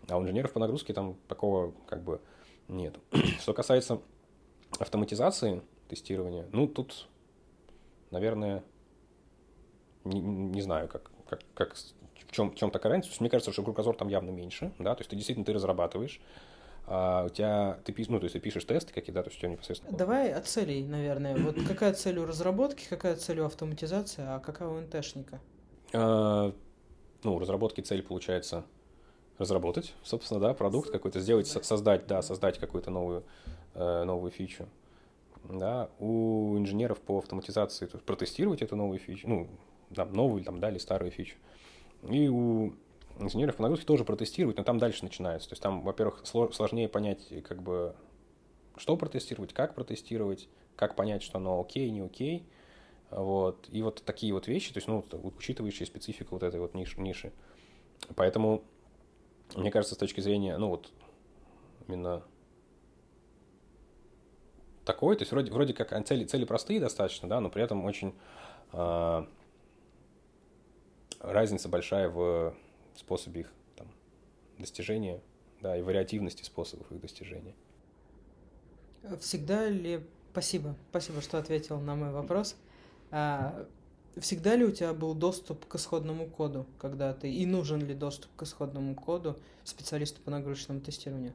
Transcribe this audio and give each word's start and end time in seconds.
А 0.08 0.18
у 0.18 0.22
инженеров 0.22 0.52
по 0.52 0.58
нагрузке 0.58 0.92
там 0.92 1.16
такого, 1.28 1.72
как 1.86 2.02
бы, 2.02 2.20
нет. 2.66 2.98
Что 3.40 3.54
касается 3.54 4.00
автоматизации 4.80 5.62
тестирования, 5.88 6.46
ну, 6.52 6.66
тут, 6.66 7.06
наверное, 8.10 8.64
не, 10.02 10.20
не 10.20 10.60
знаю, 10.60 10.88
как, 10.88 11.12
как, 11.28 11.40
как, 11.54 11.76
в 12.28 12.32
чем, 12.32 12.50
в 12.50 12.54
чем 12.56 12.70
такая 12.70 12.92
разница. 12.92 13.16
Мне 13.20 13.30
кажется, 13.30 13.52
что 13.52 13.62
кругозор 13.62 13.96
там 13.96 14.08
явно 14.08 14.30
меньше, 14.30 14.72
да, 14.78 14.94
то 14.94 15.00
есть 15.00 15.10
ты 15.10 15.16
действительно 15.16 15.44
ты 15.44 15.52
разрабатываешь, 15.52 16.20
а 16.86 17.24
у 17.26 17.28
тебя, 17.28 17.78
ты, 17.84 17.94
ну, 18.08 18.18
то 18.18 18.24
есть 18.24 18.34
ты 18.34 18.40
пишешь 18.40 18.64
тесты 18.64 18.92
какие, 18.92 19.12
да, 19.12 19.22
то 19.22 19.28
есть 19.28 19.38
у 19.38 19.40
тебя 19.40 19.50
непосредственно... 19.50 19.96
Давай 19.96 20.32
от 20.32 20.46
целей, 20.46 20.84
наверное. 20.84 21.36
Вот 21.36 21.56
какая 21.66 21.92
цель 21.92 22.18
у 22.18 22.26
разработки, 22.26 22.86
какая 22.88 23.16
цель 23.16 23.40
у 23.40 23.44
автоматизации, 23.44 24.22
а 24.26 24.38
какая 24.38 24.68
у 24.68 24.80
НТшника? 24.80 25.40
А, 25.92 26.52
ну, 27.24 27.34
у 27.34 27.38
разработки 27.38 27.80
цель 27.80 28.02
получается 28.02 28.64
разработать, 29.38 29.94
собственно, 30.02 30.40
да, 30.40 30.54
продукт 30.54 30.90
какой-то, 30.90 31.20
сделать, 31.20 31.46
создать, 31.46 32.06
да, 32.06 32.22
создать 32.22 32.58
какую-то 32.58 32.90
новую 32.90 33.24
Э, 33.78 34.04
новую 34.04 34.30
фичу. 34.30 34.66
Да, 35.44 35.90
у 35.98 36.56
инженеров 36.56 36.98
по 36.98 37.18
автоматизации 37.18 37.86
то 37.86 37.98
есть 37.98 38.06
протестировать 38.06 38.62
эту 38.62 38.74
новую 38.74 38.98
фичу, 38.98 39.28
ну, 39.28 39.48
там, 39.94 40.12
новую 40.12 40.42
там, 40.42 40.58
да, 40.58 40.70
или 40.70 40.78
старую 40.78 41.10
фичу. 41.10 41.36
И 42.02 42.28
у 42.28 42.74
инженеров 43.18 43.56
по 43.56 43.62
нагрузке 43.62 43.86
тоже 43.86 44.04
протестировать, 44.04 44.56
но 44.56 44.64
там 44.64 44.78
дальше 44.78 45.04
начинается. 45.04 45.48
То 45.48 45.52
есть 45.54 45.62
там, 45.62 45.82
во-первых, 45.82 46.22
сложнее 46.24 46.88
понять, 46.88 47.28
как 47.44 47.62
бы, 47.62 47.94
что 48.76 48.96
протестировать, 48.96 49.52
как 49.52 49.74
протестировать, 49.74 50.48
как 50.76 50.96
понять, 50.96 51.22
что 51.22 51.38
оно 51.38 51.60
окей, 51.60 51.90
не 51.90 52.00
окей. 52.00 52.46
Вот. 53.10 53.68
И 53.70 53.82
вот 53.82 54.02
такие 54.04 54.32
вот 54.32 54.48
вещи, 54.48 54.72
то 54.72 54.78
есть, 54.78 54.88
ну, 54.88 55.04
учитывающие 55.36 55.86
специфику 55.86 56.34
вот 56.34 56.42
этой 56.42 56.60
вот 56.60 56.74
ниш, 56.74 56.96
ниши. 56.96 57.32
Поэтому, 58.14 58.62
мне 59.54 59.70
кажется, 59.70 59.94
с 59.94 59.98
точки 59.98 60.20
зрения, 60.20 60.56
ну, 60.58 60.68
вот, 60.68 60.90
именно 61.88 62.22
такой, 64.84 65.16
то 65.16 65.22
есть 65.22 65.32
вроде, 65.32 65.50
вроде 65.50 65.72
как 65.72 66.06
цели, 66.06 66.24
цели 66.24 66.44
простые 66.44 66.80
достаточно, 66.80 67.28
да, 67.28 67.40
но 67.40 67.50
при 67.50 67.62
этом 67.62 67.84
очень 67.84 68.14
э, 68.72 69.26
разница 71.20 71.68
большая 71.68 72.08
в 72.08 72.54
способе 72.94 73.42
их 73.42 73.52
там, 73.76 73.88
достижения, 74.58 75.20
да, 75.60 75.76
и 75.76 75.82
вариативности 75.82 76.42
способов 76.42 76.90
их 76.92 77.00
достижения. 77.00 77.54
Всегда 79.20 79.68
ли... 79.68 80.04
Спасибо, 80.32 80.76
спасибо, 80.90 81.20
что 81.20 81.38
ответил 81.38 81.80
на 81.80 81.94
мой 81.94 82.10
вопрос. 82.10 82.56
А, 83.10 83.66
всегда 84.18 84.54
ли 84.56 84.64
у 84.64 84.70
тебя 84.70 84.92
был 84.92 85.14
доступ 85.14 85.64
к 85.66 85.76
исходному 85.76 86.26
коду, 86.26 86.66
когда 86.78 87.12
ты... 87.14 87.32
И 87.32 87.46
нужен 87.46 87.80
ли 87.80 87.94
доступ 87.94 88.30
к 88.36 88.42
исходному 88.42 88.94
коду 88.94 89.38
специалисту 89.64 90.20
по 90.20 90.30
нагрузочному 90.30 90.80
тестированию? 90.80 91.32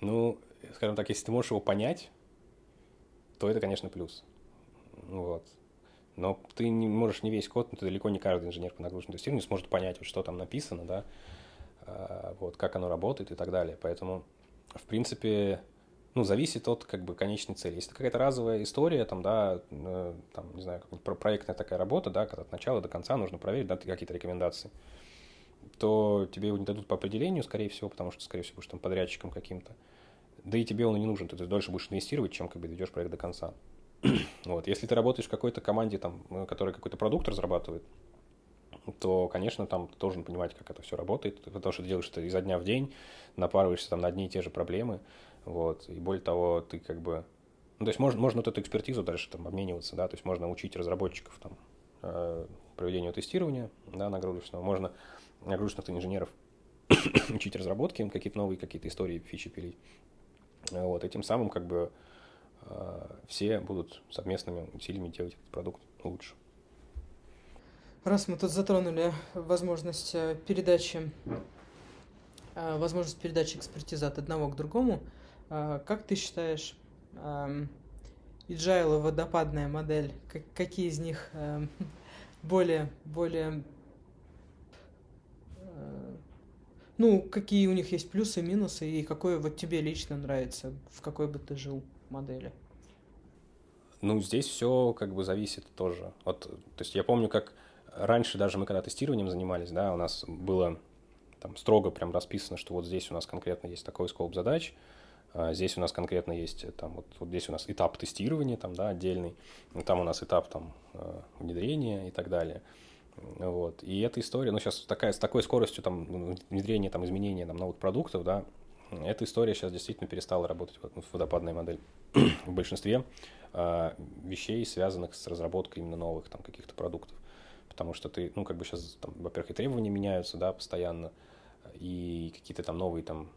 Ну, 0.00 0.38
скажем 0.74 0.96
так, 0.96 1.08
если 1.08 1.26
ты 1.26 1.32
можешь 1.32 1.50
его 1.50 1.60
понять, 1.60 2.10
то 3.38 3.50
это, 3.50 3.60
конечно, 3.60 3.88
плюс. 3.88 4.24
Вот. 5.08 5.46
Но 6.16 6.38
ты 6.54 6.68
не 6.68 6.88
можешь 6.88 7.22
не 7.22 7.30
весь 7.30 7.48
код, 7.48 7.72
но 7.72 7.78
ты 7.78 7.86
далеко 7.86 8.08
не 8.08 8.18
каждый 8.18 8.48
инженер 8.48 8.72
по 8.72 8.82
нагрузочному 8.82 9.16
тестированию 9.16 9.42
сможет 9.42 9.68
понять, 9.68 9.98
вот, 9.98 10.06
что 10.06 10.22
там 10.22 10.38
написано, 10.38 10.84
да, 10.84 11.04
а, 11.86 12.36
вот, 12.40 12.56
как 12.56 12.76
оно 12.76 12.88
работает 12.88 13.32
и 13.32 13.34
так 13.34 13.50
далее. 13.50 13.76
Поэтому, 13.80 14.24
в 14.74 14.82
принципе, 14.82 15.60
ну, 16.14 16.22
зависит 16.22 16.68
от, 16.68 16.84
как 16.84 17.04
бы, 17.04 17.14
конечной 17.14 17.56
цели. 17.56 17.76
Если 17.76 17.90
какая-то 17.90 18.18
разовая 18.18 18.62
история, 18.62 19.04
там, 19.04 19.22
да, 19.22 19.60
э, 19.70 20.14
там, 20.32 20.54
не 20.54 20.62
знаю, 20.62 20.82
проектная 21.02 21.56
такая 21.56 21.78
работа, 21.78 22.10
да, 22.10 22.26
когда 22.26 22.42
от 22.42 22.52
начала 22.52 22.80
до 22.80 22.88
конца 22.88 23.16
нужно 23.16 23.38
проверить, 23.38 23.66
да, 23.66 23.76
какие-то 23.76 24.14
рекомендации, 24.14 24.70
то 25.78 26.28
тебе 26.30 26.48
его 26.48 26.58
не 26.58 26.64
дадут 26.64 26.86
по 26.86 26.94
определению, 26.94 27.42
скорее 27.42 27.68
всего, 27.68 27.88
потому 27.88 28.12
что, 28.12 28.22
скорее 28.22 28.44
всего, 28.44 28.56
будешь 28.56 28.68
там 28.68 28.78
подрядчиком 28.78 29.30
каким-то 29.30 29.72
да 30.44 30.58
и 30.58 30.64
тебе 30.64 30.86
он 30.86 30.96
и 30.96 31.00
не 31.00 31.06
нужен, 31.06 31.26
ты, 31.26 31.36
ты 31.36 31.46
дольше 31.46 31.70
будешь 31.70 31.88
инвестировать, 31.90 32.32
чем 32.32 32.48
как 32.48 32.60
бы 32.60 32.68
ведешь 32.68 32.90
проект 32.90 33.10
до 33.10 33.16
конца. 33.16 33.54
вот. 34.44 34.66
Если 34.66 34.86
ты 34.86 34.94
работаешь 34.94 35.26
в 35.26 35.30
какой-то 35.30 35.60
команде, 35.60 35.98
там, 35.98 36.22
э, 36.30 36.46
которая 36.46 36.74
какой-то 36.74 36.96
продукт 36.96 37.28
разрабатывает, 37.28 37.82
то, 39.00 39.28
конечно, 39.28 39.66
там 39.66 39.88
ты 39.88 39.98
должен 39.98 40.24
понимать, 40.24 40.54
как 40.54 40.70
это 40.70 40.82
все 40.82 40.96
работает, 40.96 41.42
потому 41.42 41.72
что 41.72 41.82
ты 41.82 41.88
делаешь 41.88 42.08
это 42.10 42.20
изо 42.20 42.40
дня 42.42 42.58
в 42.58 42.64
день, 42.64 42.92
напарываешься 43.36 43.88
там 43.88 44.00
на 44.00 44.08
одни 44.08 44.26
и 44.26 44.28
те 44.28 44.42
же 44.42 44.50
проблемы, 44.50 45.00
вот, 45.46 45.88
и 45.88 45.94
более 45.94 46.20
того, 46.20 46.60
ты 46.60 46.78
как 46.78 47.00
бы, 47.00 47.24
ну, 47.78 47.86
то 47.86 47.90
есть 47.90 47.98
можно, 47.98 48.20
можно 48.20 48.40
вот 48.40 48.48
эту 48.48 48.60
экспертизу 48.60 49.02
дальше 49.02 49.30
там 49.30 49.46
обмениваться, 49.46 49.96
да, 49.96 50.06
то 50.06 50.14
есть 50.14 50.26
можно 50.26 50.50
учить 50.50 50.76
разработчиков 50.76 51.38
там 51.40 51.56
э, 52.02 52.46
проведению 52.76 53.14
тестирования, 53.14 53.70
да, 53.86 54.10
нагрузочного, 54.10 54.62
можно 54.62 54.92
нагрузочных 55.46 55.88
инженеров 55.88 56.28
учить 57.30 57.56
разработки, 57.56 58.06
какие-то 58.10 58.36
новые 58.36 58.58
какие-то 58.58 58.88
истории, 58.88 59.18
фичи 59.18 59.48
пилить. 59.48 59.78
Вот, 60.70 61.04
и 61.04 61.08
тем 61.08 61.22
самым 61.22 61.48
как 61.48 61.66
бы 61.66 61.90
э, 61.90 62.13
все 63.28 63.60
будут 63.60 64.02
совместными 64.10 64.70
усилиями 64.72 65.08
делать 65.08 65.34
этот 65.34 65.50
продукт 65.50 65.82
лучше. 66.02 66.34
Раз 68.04 68.28
мы 68.28 68.36
тут 68.36 68.50
затронули 68.50 69.14
возможность 69.32 70.14
э, 70.14 70.36
передачи, 70.46 71.10
э, 72.54 72.76
возможность 72.76 73.18
передачи 73.18 73.56
экспертизы 73.56 74.04
от 74.04 74.18
одного 74.18 74.50
к 74.50 74.56
другому, 74.56 75.00
как 75.48 76.04
ты 76.06 76.14
считаешь, 76.14 76.76
эм, 77.22 77.68
agile 78.48 78.98
водопадная 79.00 79.68
модель, 79.68 80.12
какие 80.54 80.88
из 80.88 80.98
них 80.98 81.30
более, 82.42 82.90
более 83.04 83.62
ну, 86.96 87.22
какие 87.22 87.66
у 87.66 87.72
них 87.72 87.92
есть 87.92 88.10
плюсы, 88.10 88.42
минусы, 88.42 88.88
и 88.88 89.02
какой 89.02 89.38
вот 89.38 89.56
тебе 89.56 89.80
лично 89.80 90.16
нравится, 90.16 90.72
в 90.90 91.00
какой 91.00 91.26
бы 91.26 91.38
ты 91.38 91.56
жил 91.56 91.82
модели? 92.10 92.52
Ну, 94.00 94.20
здесь 94.20 94.46
все 94.46 94.92
как 94.92 95.14
бы 95.14 95.24
зависит 95.24 95.64
тоже. 95.76 96.12
Вот, 96.24 96.40
то 96.40 96.80
есть 96.80 96.94
я 96.94 97.04
помню, 97.04 97.28
как 97.28 97.52
раньше 97.94 98.38
даже 98.38 98.58
мы 98.58 98.66
когда 98.66 98.82
тестированием 98.82 99.30
занимались, 99.30 99.70
да, 99.70 99.92
у 99.94 99.96
нас 99.96 100.24
было 100.26 100.78
там 101.40 101.56
строго 101.56 101.90
прям 101.90 102.12
расписано, 102.12 102.56
что 102.56 102.74
вот 102.74 102.86
здесь 102.86 103.10
у 103.10 103.14
нас 103.14 103.26
конкретно 103.26 103.68
есть 103.68 103.84
такой 103.84 104.08
скоп 104.08 104.34
задач, 104.34 104.74
а 105.32 105.52
здесь 105.52 105.76
у 105.76 105.80
нас 105.80 105.92
конкретно 105.92 106.32
есть 106.32 106.64
там 106.76 106.92
вот, 106.92 107.06
вот 107.18 107.28
здесь 107.28 107.48
у 107.48 107.52
нас 107.52 107.64
этап 107.68 107.96
тестирования 107.96 108.56
там, 108.56 108.74
да, 108.74 108.88
отдельный, 108.88 109.34
там 109.84 110.00
у 110.00 110.04
нас 110.04 110.22
этап 110.22 110.48
там 110.48 110.72
э, 110.94 111.20
внедрения 111.40 112.08
и 112.08 112.10
так 112.10 112.28
далее. 112.28 112.62
Вот. 113.16 113.82
И 113.82 114.00
эта 114.00 114.20
история, 114.20 114.50
ну, 114.50 114.58
сейчас 114.58 114.80
такая, 114.80 115.12
с 115.12 115.18
такой 115.18 115.42
скоростью 115.42 115.82
там, 115.82 116.36
внедрения, 116.50 116.90
там, 116.90 117.04
изменения 117.04 117.46
там, 117.46 117.56
новых 117.56 117.76
продуктов, 117.76 118.24
да, 118.24 118.44
эта 119.04 119.24
история 119.24 119.54
сейчас 119.54 119.72
действительно 119.72 120.08
перестала 120.08 120.46
работать 120.46 120.78
в 120.82 121.12
водопадной 121.12 121.52
модели. 121.52 121.80
в 122.46 122.52
большинстве 122.52 123.04
э, 123.52 123.92
вещей, 124.24 124.64
связанных 124.64 125.14
с 125.14 125.26
разработкой 125.26 125.82
именно 125.82 125.96
новых 125.96 126.28
там, 126.28 126.42
каких-то 126.42 126.74
продуктов. 126.74 127.16
Потому 127.68 127.92
что 127.94 128.08
ты, 128.08 128.32
ну, 128.36 128.44
как 128.44 128.56
бы 128.56 128.64
сейчас, 128.64 128.96
там, 129.00 129.14
во-первых, 129.16 129.50
и 129.50 129.54
требования 129.54 129.90
меняются, 129.90 130.36
да, 130.36 130.52
постоянно, 130.52 131.12
и 131.74 132.32
какие-то 132.34 132.62
там 132.62 132.78
новые 132.78 133.02
там 133.02 133.30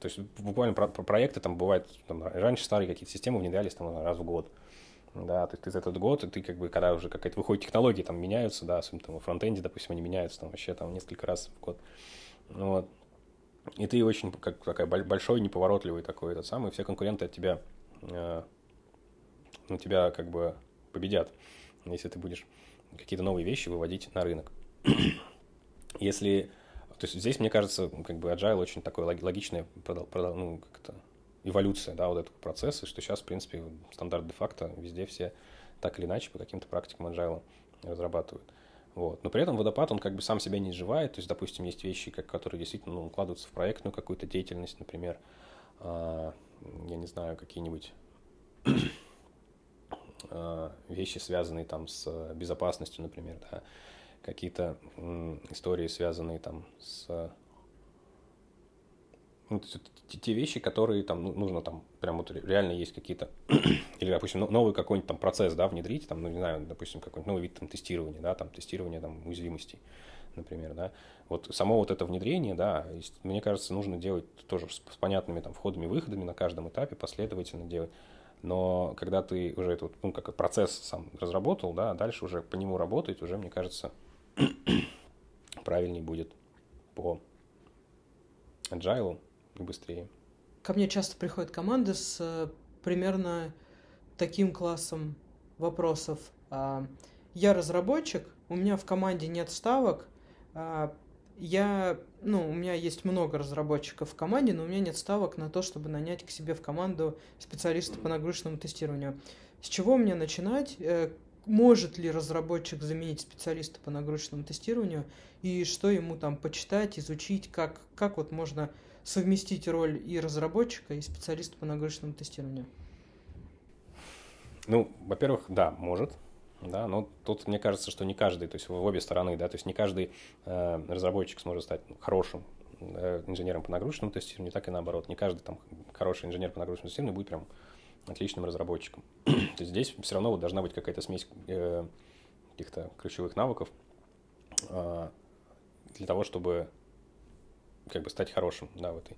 то 0.00 0.06
есть 0.06 0.18
буквально 0.38 0.74
про, 0.74 0.88
про 0.88 1.02
проекты 1.02 1.40
там 1.40 1.56
бывает, 1.56 1.88
там, 2.08 2.24
раньше 2.24 2.64
старые 2.64 2.88
какие-то 2.88 3.12
системы 3.12 3.38
внедрялись 3.38 3.74
там 3.74 4.02
раз 4.02 4.18
в 4.18 4.24
год 4.24 4.50
да, 5.14 5.46
то 5.46 5.56
ты 5.56 5.70
за 5.70 5.78
этот 5.78 5.96
год, 5.98 6.24
и 6.24 6.28
ты 6.28 6.42
как 6.42 6.56
бы, 6.56 6.68
когда 6.68 6.92
уже 6.92 7.08
какая-то 7.08 7.38
выходит 7.38 7.64
технологии, 7.64 8.02
там 8.02 8.16
меняются, 8.16 8.64
да, 8.64 8.78
особенно 8.78 9.04
там 9.04 9.18
в 9.20 9.22
фронтенде, 9.22 9.62
допустим, 9.62 9.92
они 9.92 10.00
меняются 10.00 10.40
там 10.40 10.50
вообще 10.50 10.74
там 10.74 10.92
несколько 10.92 11.26
раз 11.26 11.50
в 11.56 11.64
год, 11.64 11.78
вот, 12.50 12.88
и 13.76 13.86
ты 13.86 14.04
очень 14.04 14.30
как 14.32 14.62
такая 14.62 14.86
большой, 14.86 15.40
неповоротливый 15.40 16.02
такой 16.02 16.32
этот 16.32 16.46
самый, 16.46 16.70
все 16.70 16.84
конкуренты 16.84 17.24
от 17.24 17.32
тебя, 17.32 17.60
э, 18.02 18.42
ну, 19.68 19.78
тебя 19.78 20.10
как 20.10 20.30
бы 20.30 20.54
победят, 20.92 21.32
если 21.84 22.08
ты 22.08 22.18
будешь 22.18 22.46
какие-то 22.96 23.24
новые 23.24 23.44
вещи 23.44 23.68
выводить 23.68 24.14
на 24.14 24.22
рынок. 24.22 24.52
если... 26.00 26.50
То 26.98 27.06
есть 27.06 27.18
здесь, 27.18 27.40
мне 27.40 27.50
кажется, 27.50 27.88
как 27.88 28.18
бы 28.18 28.30
agile 28.30 28.54
очень 28.54 28.80
такое 28.80 29.04
логичное, 29.20 29.66
ну, 29.86 30.58
как-то 30.58 30.94
эволюция, 31.42 31.94
да, 31.94 32.08
вот 32.08 32.18
этого 32.18 32.36
процесса, 32.36 32.86
что 32.86 33.00
сейчас, 33.00 33.20
в 33.20 33.24
принципе, 33.24 33.64
стандарт 33.92 34.26
де-факто 34.26 34.72
везде 34.76 35.04
все 35.06 35.32
так 35.80 35.98
или 35.98 36.06
иначе 36.06 36.30
по 36.30 36.38
каким-то 36.38 36.66
практикам 36.68 37.08
agile 37.08 37.42
разрабатывают. 37.82 38.48
Вот. 38.94 39.24
Но 39.24 39.30
при 39.30 39.42
этом 39.42 39.56
водопад, 39.56 39.90
он 39.90 39.98
как 39.98 40.14
бы 40.14 40.22
сам 40.22 40.38
себя 40.38 40.58
не 40.58 40.70
изживает. 40.70 41.12
То 41.12 41.18
есть, 41.18 41.28
допустим, 41.28 41.64
есть 41.64 41.82
вещи, 41.84 42.10
как, 42.10 42.26
которые 42.26 42.58
действительно 42.58 42.94
ну, 42.94 43.06
укладываются 43.06 43.48
в 43.48 43.50
проектную 43.50 43.92
какую-то 43.92 44.26
деятельность, 44.26 44.78
например, 44.78 45.18
э, 45.80 46.32
я 46.88 46.96
не 46.96 47.06
знаю, 47.06 47.36
какие-нибудь 47.36 47.92
э, 50.30 50.70
вещи, 50.88 51.18
связанные 51.18 51.64
там 51.64 51.88
с 51.88 52.32
безопасностью, 52.34 53.02
например, 53.02 53.38
да, 53.50 53.62
какие-то 54.22 54.78
э, 54.96 55.38
истории, 55.50 55.88
связанные 55.88 56.38
там 56.38 56.64
с 56.78 57.30
ну, 59.54 59.80
те 60.08 60.32
вещи, 60.32 60.60
которые 60.60 61.02
там 61.02 61.22
ну, 61.22 61.34
нужно 61.34 61.62
там 61.62 61.82
прям 62.00 62.18
вот 62.18 62.30
реально 62.30 62.72
есть 62.72 62.92
какие-то 62.92 63.30
или 63.98 64.10
допустим 64.10 64.40
новый 64.40 64.74
какой-нибудь 64.74 65.08
там 65.08 65.16
процесс 65.16 65.54
да 65.54 65.68
внедрить 65.68 66.08
там 66.08 66.22
ну 66.22 66.28
не 66.28 66.38
знаю 66.38 66.66
допустим 66.66 67.00
какой-нибудь 67.00 67.26
новый 67.26 67.42
вид 67.42 67.54
там 67.54 67.68
тестирования 67.68 68.20
да 68.20 68.34
там 68.34 68.48
тестирование 68.48 69.00
там 69.00 69.26
уязвимостей 69.26 69.78
например 70.36 70.74
да. 70.74 70.92
Вот 71.28 71.48
само 71.52 71.78
вот 71.78 71.90
это 71.90 72.04
внедрение 72.04 72.54
да 72.54 72.86
мне 73.22 73.40
кажется 73.40 73.72
нужно 73.72 73.96
делать 73.96 74.24
тоже 74.46 74.68
с, 74.68 74.82
с 74.90 74.96
понятными 74.96 75.40
там 75.40 75.54
входами 75.54 75.86
выходами 75.86 76.24
на 76.24 76.34
каждом 76.34 76.68
этапе 76.68 76.96
последовательно 76.96 77.64
делать. 77.64 77.90
Но 78.42 78.94
когда 78.96 79.22
ты 79.22 79.54
уже 79.56 79.72
этот 79.72 79.94
ну 80.02 80.12
как 80.12 80.34
процесс 80.34 80.72
сам 80.72 81.08
разработал 81.18 81.72
да 81.72 81.94
дальше 81.94 82.24
уже 82.24 82.42
по 82.42 82.56
нему 82.56 82.76
работать 82.76 83.22
уже 83.22 83.38
мне 83.38 83.50
кажется 83.50 83.90
правильнее 85.64 86.02
будет 86.02 86.30
по 86.94 87.20
agile 88.70 89.18
быстрее. 89.62 90.08
Ко 90.62 90.72
мне 90.72 90.88
часто 90.88 91.16
приходят 91.16 91.50
команды 91.50 91.94
с 91.94 92.18
э, 92.20 92.48
примерно 92.82 93.52
таким 94.16 94.52
классом 94.52 95.14
вопросов. 95.58 96.18
А, 96.50 96.86
я 97.34 97.54
разработчик, 97.54 98.26
у 98.48 98.56
меня 98.56 98.76
в 98.76 98.84
команде 98.84 99.26
нет 99.26 99.50
ставок, 99.50 100.08
а, 100.54 100.94
я, 101.38 101.98
ну, 102.22 102.48
у 102.48 102.52
меня 102.52 102.74
есть 102.74 103.04
много 103.04 103.38
разработчиков 103.38 104.10
в 104.10 104.14
команде, 104.14 104.52
но 104.52 104.62
у 104.62 104.66
меня 104.66 104.80
нет 104.80 104.96
ставок 104.96 105.36
на 105.36 105.50
то, 105.50 105.62
чтобы 105.62 105.88
нанять 105.88 106.24
к 106.24 106.30
себе 106.30 106.54
в 106.54 106.62
команду 106.62 107.18
специалиста 107.38 107.98
по 107.98 108.08
нагрузочному 108.08 108.56
тестированию. 108.56 109.20
С 109.60 109.68
чего 109.68 109.96
мне 109.96 110.14
начинать? 110.14 110.76
Э, 110.78 111.10
может 111.44 111.98
ли 111.98 112.10
разработчик 112.10 112.82
заменить 112.82 113.20
специалиста 113.20 113.80
по 113.80 113.90
нагрузочному 113.90 114.44
тестированию? 114.44 115.04
И 115.42 115.64
что 115.64 115.90
ему 115.90 116.16
там 116.16 116.36
почитать, 116.36 116.98
изучить, 116.98 117.50
как, 117.50 117.80
как 117.96 118.16
вот 118.16 118.30
можно 118.30 118.70
совместить 119.04 119.68
роль 119.68 120.02
и 120.04 120.18
разработчика, 120.18 120.94
и 120.94 121.00
специалиста 121.00 121.56
по 121.56 121.66
нагрузочному 121.66 122.14
тестированию? 122.14 122.66
Ну, 124.66 124.90
во-первых, 125.06 125.44
да, 125.48 125.70
может, 125.72 126.12
да, 126.62 126.88
но 126.88 127.08
тут 127.24 127.46
мне 127.46 127.58
кажется, 127.58 127.90
что 127.90 128.04
не 128.04 128.14
каждый, 128.14 128.48
то 128.48 128.56
есть 128.56 128.68
в 128.68 128.72
обе 128.72 129.00
стороны, 129.00 129.36
да, 129.36 129.48
то 129.48 129.56
есть 129.56 129.66
не 129.66 129.74
каждый 129.74 130.10
э, 130.46 130.84
разработчик 130.88 131.38
сможет 131.40 131.64
стать 131.64 131.82
хорошим 132.00 132.42
э, 132.80 133.22
инженером 133.26 133.62
по 133.62 133.70
нагрузочному 133.70 134.10
тестированию, 134.10 134.52
так 134.52 134.66
и 134.68 134.70
наоборот, 134.70 135.08
не 135.08 135.16
каждый 135.16 135.40
там 135.40 135.58
хороший 135.92 136.26
инженер 136.26 136.50
по 136.50 136.60
нагрузочному 136.60 136.88
тестированию 136.88 137.14
будет 137.14 137.28
прям 137.28 137.46
отличным 138.06 138.46
разработчиком. 138.46 139.02
то 139.24 139.32
есть 139.32 139.70
здесь 139.70 139.94
все 140.00 140.14
равно 140.14 140.30
вот 140.30 140.40
должна 140.40 140.62
быть 140.62 140.72
какая-то 140.72 141.02
смесь 141.02 141.28
э, 141.46 141.84
каких-то 142.52 142.90
ключевых 142.98 143.36
навыков 143.36 143.68
э, 144.70 145.08
для 145.96 146.06
того, 146.06 146.24
чтобы 146.24 146.68
как 147.90 148.02
бы 148.02 148.10
стать 148.10 148.32
хорошим, 148.32 148.68
да, 148.74 148.92
в 148.92 148.98
этой 148.98 149.16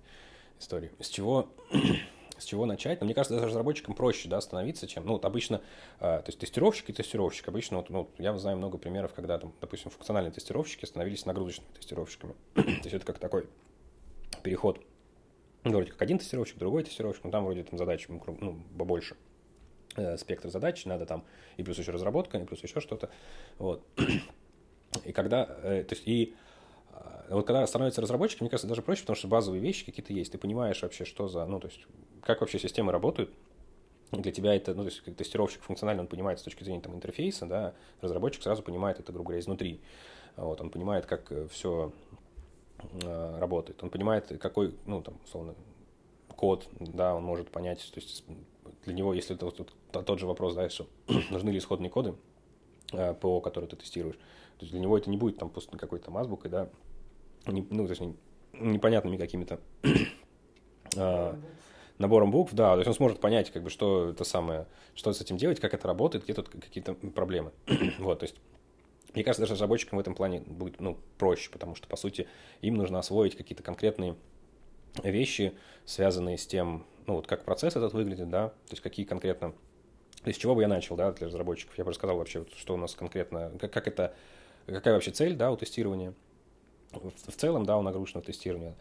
истории. 0.59 0.91
С 0.99 1.09
чего, 1.09 1.49
с 2.37 2.43
чего 2.43 2.65
начать? 2.65 2.99
Ну, 2.99 3.05
мне 3.05 3.13
кажется, 3.13 3.35
даже 3.35 3.47
разработчикам 3.47 3.93
проще, 3.93 4.29
да, 4.29 4.41
становиться, 4.41 4.87
чем, 4.87 5.05
ну, 5.05 5.13
вот 5.13 5.25
обычно, 5.25 5.61
э, 5.99 6.19
то 6.19 6.25
есть 6.27 6.39
тестировщик 6.39 6.89
и 6.89 6.93
тестировщик, 6.93 7.47
обычно, 7.47 7.77
вот, 7.77 7.89
ну, 7.89 8.09
я 8.17 8.37
знаю 8.37 8.57
много 8.57 8.77
примеров, 8.77 9.13
когда, 9.13 9.37
там, 9.37 9.53
допустим, 9.61 9.91
функциональные 9.91 10.31
тестировщики 10.31 10.85
становились 10.85 11.25
нагрузочными 11.25 11.71
тестировщиками. 11.73 12.35
то 12.53 12.61
есть 12.61 12.93
это 12.93 13.05
как 13.05 13.19
такой 13.19 13.47
переход, 14.43 14.81
ну, 15.63 15.71
вроде 15.71 15.91
как 15.91 16.01
один 16.01 16.19
тестировщик, 16.19 16.57
другой 16.57 16.83
тестировщик, 16.83 17.23
но 17.23 17.31
там 17.31 17.45
вроде 17.45 17.63
там 17.63 17.77
задачи, 17.77 18.07
ну, 18.09 18.63
побольше 18.77 19.15
э, 19.95 20.17
спектр 20.17 20.49
задач, 20.49 20.85
надо 20.85 21.05
там 21.05 21.25
и 21.57 21.63
плюс 21.63 21.77
еще 21.77 21.91
разработка, 21.91 22.37
и 22.37 22.45
плюс 22.45 22.61
еще 22.63 22.79
что-то, 22.79 23.09
вот. 23.57 23.85
И 25.03 25.11
когда, 25.11 25.43
э, 25.63 25.83
то 25.83 25.95
есть, 25.95 26.07
и 26.07 26.33
вот 27.29 27.45
когда 27.45 27.65
становится 27.67 28.01
разработчиком, 28.01 28.45
мне 28.45 28.49
кажется, 28.49 28.67
даже 28.67 28.81
проще, 28.81 29.01
потому 29.01 29.15
что 29.15 29.27
базовые 29.27 29.61
вещи 29.61 29.85
какие-то 29.85 30.13
есть. 30.13 30.31
Ты 30.31 30.37
понимаешь 30.37 30.81
вообще, 30.81 31.05
что 31.05 31.27
за, 31.27 31.45
ну, 31.45 31.59
то 31.59 31.67
есть, 31.67 31.85
как 32.21 32.41
вообще 32.41 32.59
системы 32.59 32.91
работают. 32.91 33.31
Для 34.11 34.31
тебя 34.31 34.55
это, 34.55 34.73
ну, 34.73 34.83
то 34.83 34.89
есть, 34.89 35.01
как 35.01 35.15
тестировщик 35.15 35.61
функционально, 35.61 36.03
он 36.03 36.07
понимает 36.07 36.39
с 36.39 36.43
точки 36.43 36.63
зрения 36.63 36.79
там, 36.79 36.95
интерфейса, 36.95 37.45
да, 37.45 37.73
разработчик 37.99 38.41
сразу 38.41 38.63
понимает 38.63 38.99
это, 38.99 39.11
грубо 39.11 39.27
говоря, 39.27 39.41
изнутри. 39.41 39.81
Вот, 40.37 40.61
он 40.61 40.69
понимает, 40.69 41.05
как 41.05 41.29
э, 41.31 41.47
все 41.51 41.91
э, 43.01 43.39
работает. 43.39 43.83
Он 43.83 43.89
понимает, 43.89 44.31
какой, 44.39 44.75
ну, 44.85 45.01
там, 45.01 45.15
условно, 45.25 45.55
код, 46.37 46.67
да, 46.79 47.15
он 47.15 47.23
может 47.23 47.49
понять, 47.49 47.79
то 47.93 47.99
есть 47.99 48.23
для 48.85 48.93
него, 48.93 49.13
если 49.13 49.35
это 49.35 49.45
вот, 49.45 49.73
тот 49.91 50.19
же 50.19 50.27
вопрос, 50.27 50.55
да, 50.55 50.69
что 50.69 50.87
нужны 51.31 51.49
ли 51.49 51.57
исходные 51.57 51.89
коды 51.89 52.15
э, 52.93 53.13
ПО, 53.15 53.41
которые 53.41 53.69
ты 53.69 53.75
тестируешь, 53.75 54.15
то 54.15 54.61
есть 54.61 54.71
для 54.71 54.79
него 54.79 54.97
это 54.97 55.09
не 55.09 55.17
будет 55.17 55.37
там 55.37 55.49
какой-то 55.49 56.05
там 56.05 56.17
азбукой, 56.17 56.49
да, 56.49 56.69
не, 57.51 57.65
ну, 57.69 57.87
точнее, 57.87 58.15
непонятными 58.53 59.17
какими-то 59.17 59.59
а, 60.97 61.39
набором 61.97 62.31
букв, 62.31 62.53
да, 62.53 62.73
то 62.73 62.79
есть 62.79 62.87
он 62.87 62.93
сможет 62.93 63.19
понять, 63.19 63.51
как 63.51 63.63
бы, 63.63 63.69
что 63.69 64.09
это 64.09 64.23
самое, 64.23 64.67
что 64.95 65.11
с 65.13 65.21
этим 65.21 65.37
делать, 65.37 65.59
как 65.59 65.73
это 65.73 65.87
работает, 65.87 66.23
где 66.23 66.33
тут 66.33 66.49
какие-то 66.49 66.93
проблемы. 66.93 67.51
вот, 67.99 68.19
то 68.19 68.23
есть 68.23 68.35
мне 69.13 69.23
кажется, 69.23 69.41
даже 69.41 69.53
разработчикам 69.53 69.97
в 69.97 70.01
этом 70.01 70.13
плане 70.13 70.41
будет 70.41 70.79
ну, 70.79 70.97
проще, 71.17 71.49
потому 71.49 71.75
что, 71.75 71.87
по 71.87 71.95
сути, 71.95 72.27
им 72.61 72.75
нужно 72.75 72.99
освоить 72.99 73.35
какие-то 73.35 73.63
конкретные 73.63 74.15
вещи, 75.03 75.53
связанные 75.85 76.37
с 76.37 76.45
тем, 76.45 76.85
ну, 77.07 77.15
вот 77.15 77.27
как 77.27 77.43
процесс 77.43 77.75
этот 77.75 77.93
выглядит, 77.93 78.29
да, 78.29 78.49
то 78.49 78.71
есть 78.71 78.81
какие 78.81 79.05
конкретно, 79.05 79.53
то 80.21 80.27
есть 80.27 80.39
с 80.39 80.41
чего 80.41 80.55
бы 80.55 80.61
я 80.61 80.67
начал, 80.67 80.95
да, 80.95 81.11
для 81.11 81.27
разработчиков, 81.27 81.77
я 81.77 81.83
бы 81.83 81.91
рассказал 81.91 82.17
вообще, 82.17 82.45
что 82.55 82.73
у 82.73 82.77
нас 82.77 82.95
конкретно, 82.95 83.51
как, 83.59 83.71
как 83.71 83.87
это, 83.87 84.13
какая 84.65 84.93
вообще 84.93 85.11
цель, 85.11 85.35
да, 85.35 85.51
у 85.51 85.57
тестирования, 85.57 86.13
в 86.91 87.35
целом, 87.35 87.65
да, 87.65 87.77
у 87.77 87.81
нагрузочного 87.81 88.25
тестирования, 88.25 88.75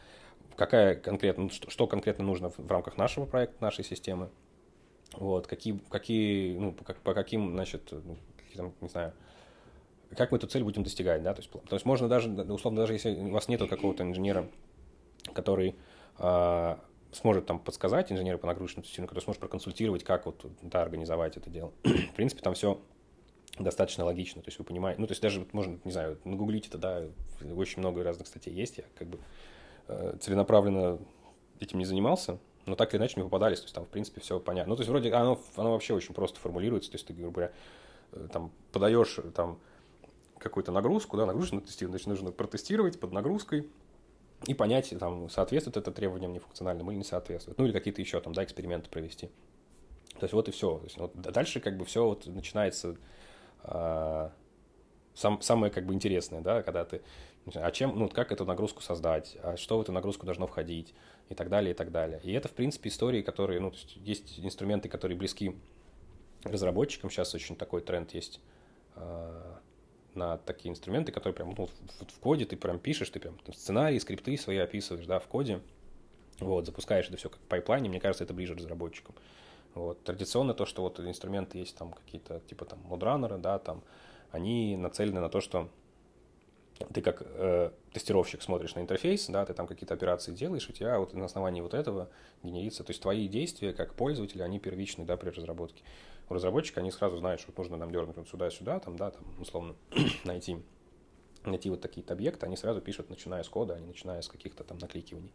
какая 0.56 0.94
конкретно, 0.94 1.44
ну, 1.44 1.50
что, 1.50 1.70
что 1.70 1.86
конкретно 1.86 2.24
нужно 2.24 2.50
в, 2.50 2.58
в 2.58 2.70
рамках 2.70 2.96
нашего 2.96 3.26
проекта, 3.26 3.62
нашей 3.62 3.84
системы, 3.84 4.30
вот, 5.12 5.46
какие, 5.46 5.78
какие 5.90 6.56
ну, 6.56 6.72
по, 6.72 6.94
по 6.94 7.14
каким, 7.14 7.52
значит, 7.52 7.90
ну, 7.92 8.16
там, 8.54 8.72
не 8.80 8.88
знаю, 8.88 9.12
как 10.16 10.30
мы 10.30 10.38
эту 10.38 10.46
цель 10.46 10.62
будем 10.62 10.82
достигать, 10.82 11.22
да, 11.22 11.34
то 11.34 11.40
есть, 11.40 11.50
то 11.50 11.74
есть 11.76 11.84
можно 11.84 12.08
даже, 12.08 12.30
условно, 12.30 12.80
даже 12.80 12.92
если 12.92 13.14
у 13.14 13.30
вас 13.30 13.48
нету 13.48 13.66
какого-то 13.68 14.02
инженера, 14.04 14.48
который 15.34 15.74
э, 16.18 16.76
сможет 17.12 17.46
там 17.46 17.58
подсказать, 17.58 18.12
инженера 18.12 18.38
по 18.38 18.46
нагрузочному 18.46 18.84
тестированию, 18.84 19.08
который 19.08 19.24
сможет 19.24 19.40
проконсультировать, 19.40 20.04
как 20.04 20.26
вот, 20.26 20.46
да, 20.62 20.82
организовать 20.82 21.36
это 21.36 21.50
дело. 21.50 21.72
в 21.82 22.14
принципе, 22.14 22.42
там 22.42 22.54
все 22.54 22.80
достаточно 23.58 24.04
логично. 24.04 24.42
То 24.42 24.48
есть 24.48 24.58
вы 24.58 24.64
понимаете, 24.64 25.00
ну, 25.00 25.06
то 25.06 25.12
есть 25.12 25.22
даже 25.22 25.40
вот 25.40 25.52
можно, 25.52 25.78
не 25.84 25.92
знаю, 25.92 26.18
нагуглить 26.24 26.68
это, 26.68 26.78
да, 26.78 27.02
очень 27.54 27.80
много 27.80 28.02
разных 28.02 28.26
статей 28.26 28.52
есть. 28.52 28.78
Я 28.78 28.84
как 28.98 29.08
бы 29.08 29.18
э, 29.88 30.16
целенаправленно 30.20 30.98
этим 31.60 31.78
не 31.78 31.84
занимался, 31.84 32.38
но 32.66 32.74
так 32.74 32.92
или 32.92 33.00
иначе 33.00 33.14
мне 33.16 33.24
попадались, 33.24 33.60
то 33.60 33.64
есть 33.64 33.74
там, 33.74 33.84
в 33.84 33.88
принципе, 33.88 34.20
все 34.20 34.38
понятно. 34.38 34.70
Ну, 34.70 34.76
то 34.76 34.82
есть 34.82 34.90
вроде 34.90 35.12
оно, 35.12 35.40
оно 35.56 35.72
вообще 35.72 35.94
очень 35.94 36.14
просто 36.14 36.38
формулируется, 36.40 36.90
то 36.90 36.96
есть 36.96 37.06
ты, 37.06 37.14
грубо 37.14 37.32
говоря, 37.32 37.52
э, 38.12 38.28
там 38.32 38.52
подаешь 38.72 39.18
там 39.34 39.58
какую-то 40.38 40.72
нагрузку, 40.72 41.16
да, 41.16 41.26
нагрузку 41.26 41.56
на 41.56 41.60
тестирование, 41.62 41.98
значит, 41.98 42.08
нужно 42.08 42.32
протестировать 42.32 43.00
под 43.00 43.12
нагрузкой 43.12 43.68
и 44.46 44.54
понять, 44.54 44.92
там, 44.98 45.30
соответствует 45.30 45.76
это 45.76 45.90
требованиям 45.92 46.32
нефункциональным 46.32 46.90
или 46.90 46.98
не 46.98 47.04
соответствует. 47.04 47.58
Ну, 47.58 47.64
или 47.64 47.72
какие-то 47.72 48.00
еще 48.02 48.20
там, 48.20 48.34
да, 48.34 48.44
эксперименты 48.44 48.90
провести. 48.90 49.30
То 50.18 50.24
есть 50.24 50.32
вот 50.32 50.48
и 50.48 50.50
все. 50.50 50.78
То 50.78 50.84
есть, 50.84 50.98
вот 50.98 51.12
дальше 51.14 51.60
как 51.60 51.76
бы 51.76 51.84
все 51.84 52.04
вот 52.04 52.26
начинается 52.26 52.96
сам, 53.62 55.40
самое 55.40 55.72
как 55.72 55.86
бы 55.86 55.94
интересное, 55.94 56.40
да, 56.40 56.62
когда 56.62 56.84
ты, 56.84 57.02
а 57.54 57.70
чем, 57.70 57.98
ну, 57.98 58.08
как 58.08 58.32
эту 58.32 58.44
нагрузку 58.44 58.82
создать, 58.82 59.36
а 59.42 59.56
что 59.56 59.78
в 59.78 59.80
эту 59.80 59.92
нагрузку 59.92 60.26
должно 60.26 60.46
входить 60.46 60.94
и 61.28 61.34
так 61.34 61.48
далее, 61.48 61.72
и 61.72 61.74
так 61.74 61.90
далее. 61.90 62.20
И 62.22 62.32
это, 62.32 62.48
в 62.48 62.52
принципе, 62.52 62.90
истории, 62.90 63.22
которые, 63.22 63.60
ну, 63.60 63.72
есть, 63.72 63.96
есть 63.96 64.40
инструменты, 64.40 64.88
которые 64.88 65.16
близки 65.16 65.56
разработчикам, 66.44 67.10
сейчас 67.10 67.34
очень 67.34 67.56
такой 67.56 67.80
тренд 67.80 68.12
есть 68.14 68.40
э, 68.96 69.54
на 70.14 70.38
такие 70.38 70.70
инструменты, 70.70 71.12
которые 71.12 71.34
прям 71.34 71.54
ну, 71.56 71.66
в, 71.66 71.70
в 71.70 72.20
коде 72.20 72.44
ты 72.44 72.56
прям 72.56 72.78
пишешь, 72.78 73.10
ты 73.10 73.20
прям 73.20 73.38
там, 73.38 73.54
сценарии, 73.54 73.98
скрипты 73.98 74.36
свои 74.36 74.58
описываешь, 74.58 75.06
да, 75.06 75.18
в 75.18 75.26
коде, 75.26 75.60
вот, 76.40 76.66
запускаешь 76.66 77.08
это 77.08 77.16
все 77.16 77.30
как 77.30 77.40
пайплайне, 77.40 77.88
мне 77.88 78.00
кажется, 78.00 78.24
это 78.24 78.34
ближе 78.34 78.54
разработчикам. 78.54 79.14
Вот. 79.76 80.02
Традиционно 80.04 80.54
то, 80.54 80.64
что 80.64 80.80
вот 80.80 80.98
инструменты 81.00 81.58
есть 81.58 81.76
там 81.76 81.92
какие-то, 81.92 82.40
типа 82.40 82.64
там 82.64 82.80
модранеры, 82.84 83.36
да, 83.36 83.58
там, 83.58 83.82
они 84.30 84.74
нацелены 84.74 85.20
на 85.20 85.28
то, 85.28 85.42
что 85.42 85.68
ты 86.94 87.02
как 87.02 87.22
э, 87.22 87.70
тестировщик 87.92 88.40
смотришь 88.40 88.74
на 88.74 88.80
интерфейс, 88.80 89.26
да, 89.28 89.44
ты 89.44 89.52
там 89.52 89.66
какие-то 89.66 89.92
операции 89.92 90.32
делаешь, 90.32 90.66
у 90.70 90.72
тебя 90.72 90.98
вот 90.98 91.12
на 91.12 91.26
основании 91.26 91.60
вот 91.60 91.74
этого 91.74 92.08
генерится, 92.42 92.84
то 92.84 92.90
есть 92.90 93.02
твои 93.02 93.28
действия 93.28 93.74
как 93.74 93.94
пользователя, 93.94 94.44
они 94.44 94.58
первичны, 94.58 95.04
да, 95.04 95.18
при 95.18 95.28
разработке. 95.28 95.82
У 96.30 96.34
разработчика 96.34 96.80
они 96.80 96.90
сразу 96.90 97.18
знают, 97.18 97.42
что 97.42 97.52
нужно 97.54 97.76
нам 97.76 97.92
дернуть 97.92 98.16
вот 98.16 98.28
сюда-сюда, 98.30 98.80
там, 98.80 98.96
да, 98.96 99.10
там, 99.10 99.24
условно, 99.38 99.76
найти, 100.24 100.56
найти 101.44 101.68
вот 101.68 101.82
такие-то 101.82 102.14
объекты, 102.14 102.46
они 102.46 102.56
сразу 102.56 102.80
пишут, 102.80 103.10
начиная 103.10 103.42
с 103.42 103.48
кода, 103.50 103.74
а 103.74 103.78
не 103.78 103.86
начиная 103.86 104.22
с 104.22 104.28
каких-то 104.28 104.64
там 104.64 104.78
накликиваний. 104.78 105.32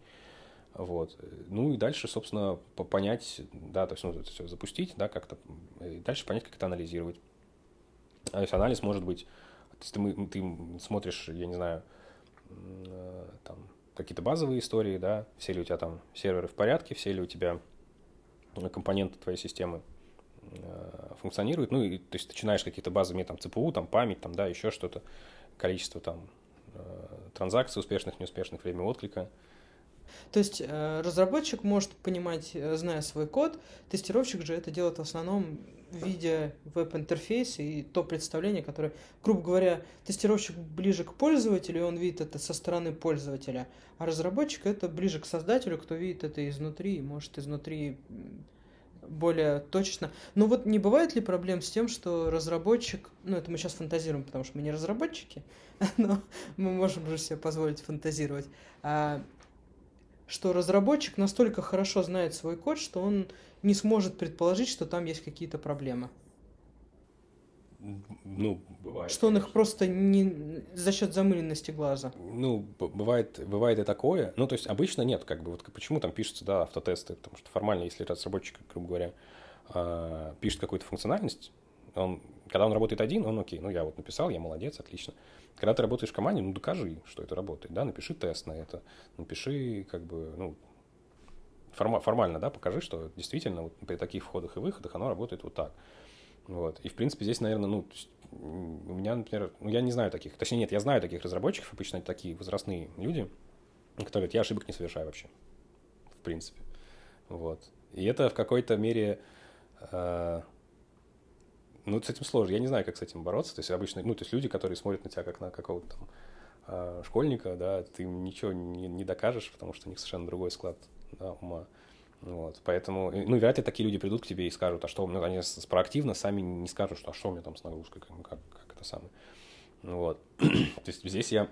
Вот. 0.74 1.17
Ну 1.49 1.74
и 1.74 1.78
дальше, 1.78 2.07
собственно, 2.07 2.55
понять, 2.76 3.41
да, 3.51 3.88
то 3.88 3.93
есть, 3.93 4.03
ну, 4.03 4.11
это 4.11 4.30
все 4.30 4.47
запустить, 4.47 4.93
да, 4.97 5.07
как-то, 5.09 5.38
и 5.82 5.99
дальше 5.99 6.26
понять, 6.26 6.43
как 6.43 6.55
это 6.55 6.65
анализировать. 6.65 7.19
То 8.32 8.39
есть 8.39 8.53
анализ 8.53 8.82
может 8.82 9.03
быть 9.03 9.28
то 9.82 10.01
есть 10.03 10.17
ты, 10.17 10.28
ты 10.28 10.80
смотришь, 10.80 11.28
я 11.30 11.47
не 11.47 11.55
знаю, 11.55 11.82
э, 12.49 13.26
там 13.43 13.57
какие-то 13.95 14.22
базовые 14.22 14.59
истории, 14.59 14.97
да, 14.97 15.26
все 15.38 15.53
ли 15.53 15.61
у 15.61 15.63
тебя 15.63 15.78
там 15.78 16.01
серверы 16.13 16.47
в 16.47 16.53
порядке, 16.53 16.93
все 16.93 17.11
ли 17.11 17.22
у 17.22 17.26
тебя 17.26 17.59
компоненты 18.72 19.17
твоей 19.17 19.39
системы 19.39 19.82
э, 20.51 21.13
функционируют, 21.19 21.72
ну, 21.72 21.82
и, 21.82 21.97
то 21.97 22.15
есть 22.15 22.28
начинаешь 22.28 22.63
какие-то 22.63 22.91
базовые, 22.91 23.26
там, 23.26 23.39
ЦПУ, 23.39 23.72
там, 23.72 23.88
память, 23.88 24.22
там, 24.22 24.36
да, 24.36 24.45
еще 24.45 24.69
что-то, 24.69 25.01
количество 25.57 25.99
там 25.99 26.28
э, 26.76 27.07
транзакций 27.34 27.80
успешных, 27.80 28.19
неуспешных, 28.19 28.63
время 28.63 28.84
отклика, 28.84 29.30
то 30.32 30.39
есть 30.39 30.62
э, 30.66 31.01
разработчик 31.01 31.64
может 31.64 31.91
понимать, 31.91 32.51
э, 32.53 32.76
зная 32.78 33.01
свой 33.01 33.28
код, 33.28 33.59
тестировщик 33.89 34.45
же 34.45 34.53
это 34.53 34.72
делает 34.72 34.97
в 34.97 35.01
основном 35.01 35.59
видя 35.91 36.53
веб-интерфейс 36.74 37.59
и 37.59 37.84
то 37.84 38.03
представление, 38.03 38.64
которое, 38.64 38.93
грубо 39.24 39.41
говоря, 39.41 39.82
тестировщик 40.05 40.55
ближе 40.55 41.03
к 41.03 41.14
пользователю, 41.14 41.82
и 41.82 41.84
он 41.84 41.97
видит 41.97 42.22
это 42.22 42.39
со 42.39 42.53
стороны 42.53 42.93
пользователя, 42.93 43.68
а 43.97 44.05
разработчик 44.05 44.66
это 44.66 44.88
ближе 44.88 45.20
к 45.20 45.26
создателю, 45.26 45.78
кто 45.78 45.95
видит 45.95 46.24
это 46.24 46.47
изнутри, 46.47 46.95
и 46.95 47.01
может 47.01 47.38
изнутри 47.38 47.97
более 49.07 49.59
точечно. 49.59 50.12
Но 50.36 50.45
вот 50.45 50.66
не 50.66 50.80
бывает 50.80 51.16
ли 51.16 51.22
проблем 51.22 51.62
с 51.62 51.70
тем, 51.70 51.88
что 51.88 52.30
разработчик, 52.30 53.09
ну 53.24 53.36
это 53.36 53.51
мы 53.51 53.57
сейчас 53.57 53.74
фантазируем, 53.74 54.24
потому 54.24 54.43
что 54.43 54.57
мы 54.57 54.64
не 54.64 54.72
разработчики, 54.72 55.43
но 55.97 56.22
мы 56.57 56.72
можем 56.72 57.05
же 57.07 57.18
себе 57.18 57.38
позволить 57.38 57.82
фантазировать, 57.82 58.47
а 58.84 59.22
что 60.32 60.54
разработчик 60.54 61.18
настолько 61.18 61.62
хорошо 61.62 62.04
знает 62.04 62.34
свой 62.34 62.56
код, 62.56 62.80
что 62.80 63.02
он 63.02 63.28
не 63.64 63.74
сможет 63.74 64.18
предположить, 64.18 64.70
что 64.70 64.86
там 64.86 65.04
есть 65.04 65.22
какие-то 65.22 65.58
проблемы. 65.58 66.10
Ну, 68.24 68.62
бывает. 68.82 69.12
Что 69.12 69.28
он 69.28 69.38
их 69.38 69.52
просто 69.52 69.88
не 69.88 70.64
за 70.74 70.94
счет 70.94 71.14
замыленности 71.14 71.72
глаза. 71.72 72.14
Ну, 72.16 72.66
бывает, 72.80 73.46
бывает 73.46 73.80
и 73.80 73.84
такое. 73.84 74.34
Ну, 74.38 74.48
то 74.48 74.54
есть 74.54 74.68
обычно 74.68 75.02
нет, 75.02 75.26
как 75.26 75.44
бы 75.44 75.52
вот 75.52 75.64
почему 75.64 76.00
там 76.00 76.14
пишутся, 76.14 76.46
да, 76.46 76.62
автотесты, 76.62 77.16
потому 77.16 77.38
что 77.38 77.50
формально, 77.50 77.84
если 77.84 78.04
разработчик, 78.04 78.58
грубо 78.72 78.88
говоря, 78.88 79.12
а, 79.68 80.34
пишет 80.40 80.62
какую-то 80.62 80.86
функциональность, 80.86 81.52
он, 81.94 82.22
когда 82.48 82.68
он 82.68 82.72
работает 82.72 83.02
один, 83.02 83.26
он 83.26 83.38
окей, 83.40 83.60
ну 83.60 83.70
я 83.70 83.84
вот 83.84 83.98
написал, 83.98 84.30
я 84.30 84.40
молодец, 84.40 84.80
отлично. 84.80 85.14
Когда 85.56 85.74
ты 85.74 85.82
работаешь 85.82 86.12
в 86.12 86.16
команде, 86.16 86.41
ну 86.41 86.54
докажи, 86.54 87.02
что 87.06 87.24
это 87.24 87.36
работает, 87.36 87.74
да, 87.74 87.86
напиши 87.86 88.14
тест 88.14 88.47
на 88.47 88.54
это, 88.54 88.82
напиши 89.18 89.86
как 89.89 90.04
бы, 90.04 90.34
ну, 90.38 90.56
форма, 91.74 91.99
формально, 91.99 92.39
да, 92.39 92.49
покажи, 92.49 92.82
что 92.82 93.12
действительно 93.16 93.64
вот 93.64 93.76
при 93.78 93.95
таких 93.95 94.24
входах 94.24 94.58
и 94.58 94.60
выходах 94.60 94.95
оно 94.95 95.10
работает 95.10 95.43
вот 95.43 95.54
так. 95.54 95.72
Вот. 96.47 96.80
И, 96.82 96.89
в 96.89 96.95
принципе, 96.95 97.26
здесь, 97.26 97.41
наверное, 97.41 97.68
ну, 97.68 97.88
у 98.32 98.93
меня, 98.93 99.16
например, 99.16 99.52
ну, 99.60 99.70
я 99.70 99.82
не 99.82 99.91
знаю 99.91 100.10
таких, 100.10 100.38
точнее, 100.38 100.60
нет, 100.60 100.72
я 100.72 100.80
знаю 100.80 101.02
таких 101.02 101.22
разработчиков, 101.22 101.74
обычно 101.74 101.97
это 101.97 102.08
такие 102.08 102.36
возрастные 102.36 102.89
люди, 102.97 103.30
которые 103.97 104.14
говорят, 104.14 104.34
я 104.34 104.41
ошибок 104.41 104.68
не 104.68 104.74
совершаю 104.74 105.06
вообще, 105.06 105.28
в 106.12 106.24
принципе. 106.24 106.62
Вот. 107.30 107.70
И 107.93 108.06
это 108.06 108.30
в 108.30 108.34
какой-то 108.34 108.78
мере 108.78 109.20
э, 109.80 110.41
ну, 111.86 112.02
с 112.02 112.10
этим 112.10 112.24
сложно. 112.24 112.54
Я 112.54 112.60
не 112.60 112.68
знаю, 112.68 112.86
как 112.86 112.98
с 112.98 113.02
этим 113.02 113.24
бороться. 113.24 113.56
То 113.56 113.60
есть 113.60 113.72
обычно, 113.72 114.02
ну, 114.04 114.16
то 114.16 114.24
есть 114.24 114.34
люди, 114.34 114.48
которые 114.48 114.76
смотрят 114.76 115.04
на 115.04 115.10
тебя 115.10 115.24
как 115.24 115.40
на 115.40 115.50
какого-то 115.50 115.88
там 115.88 116.10
э, 116.68 117.04
школьника, 117.06 117.56
да, 117.56 117.84
ты 117.84 118.04
ничего 118.04 118.52
не, 118.52 118.88
не 118.88 119.04
докажешь, 119.04 119.52
потому 119.52 119.74
что 119.74 119.88
у 119.88 119.90
них 119.90 120.00
совершенно 120.00 120.26
другой 120.26 120.52
склад 120.52 120.78
да, 121.20 121.34
ума. 121.34 121.68
Вот, 122.22 122.62
поэтому, 122.64 123.12
ну, 123.12 123.38
вряд 123.40 123.58
ли 123.58 123.64
такие 123.64 123.84
люди 123.84 123.98
придут 123.98 124.22
к 124.22 124.28
тебе 124.28 124.46
и 124.46 124.52
скажут, 124.52 124.86
а 124.86 124.88
что, 124.88 125.08
ну, 125.08 125.24
они 125.24 125.40
проактивно 125.68 126.14
сами 126.14 126.42
не 126.42 126.68
скажут, 126.68 127.00
что, 127.00 127.10
а 127.10 127.14
что 127.14 127.30
у 127.30 127.32
меня 127.32 127.42
там 127.42 127.56
с 127.56 127.64
нагрузкой, 127.64 128.00
как, 128.00 128.16
как, 128.22 128.40
как 128.68 128.76
это 128.76 128.84
самое. 128.84 129.10
Вот. 129.82 130.22
То 130.38 130.48
есть 130.86 131.04
здесь 131.04 131.32
я, 131.32 131.50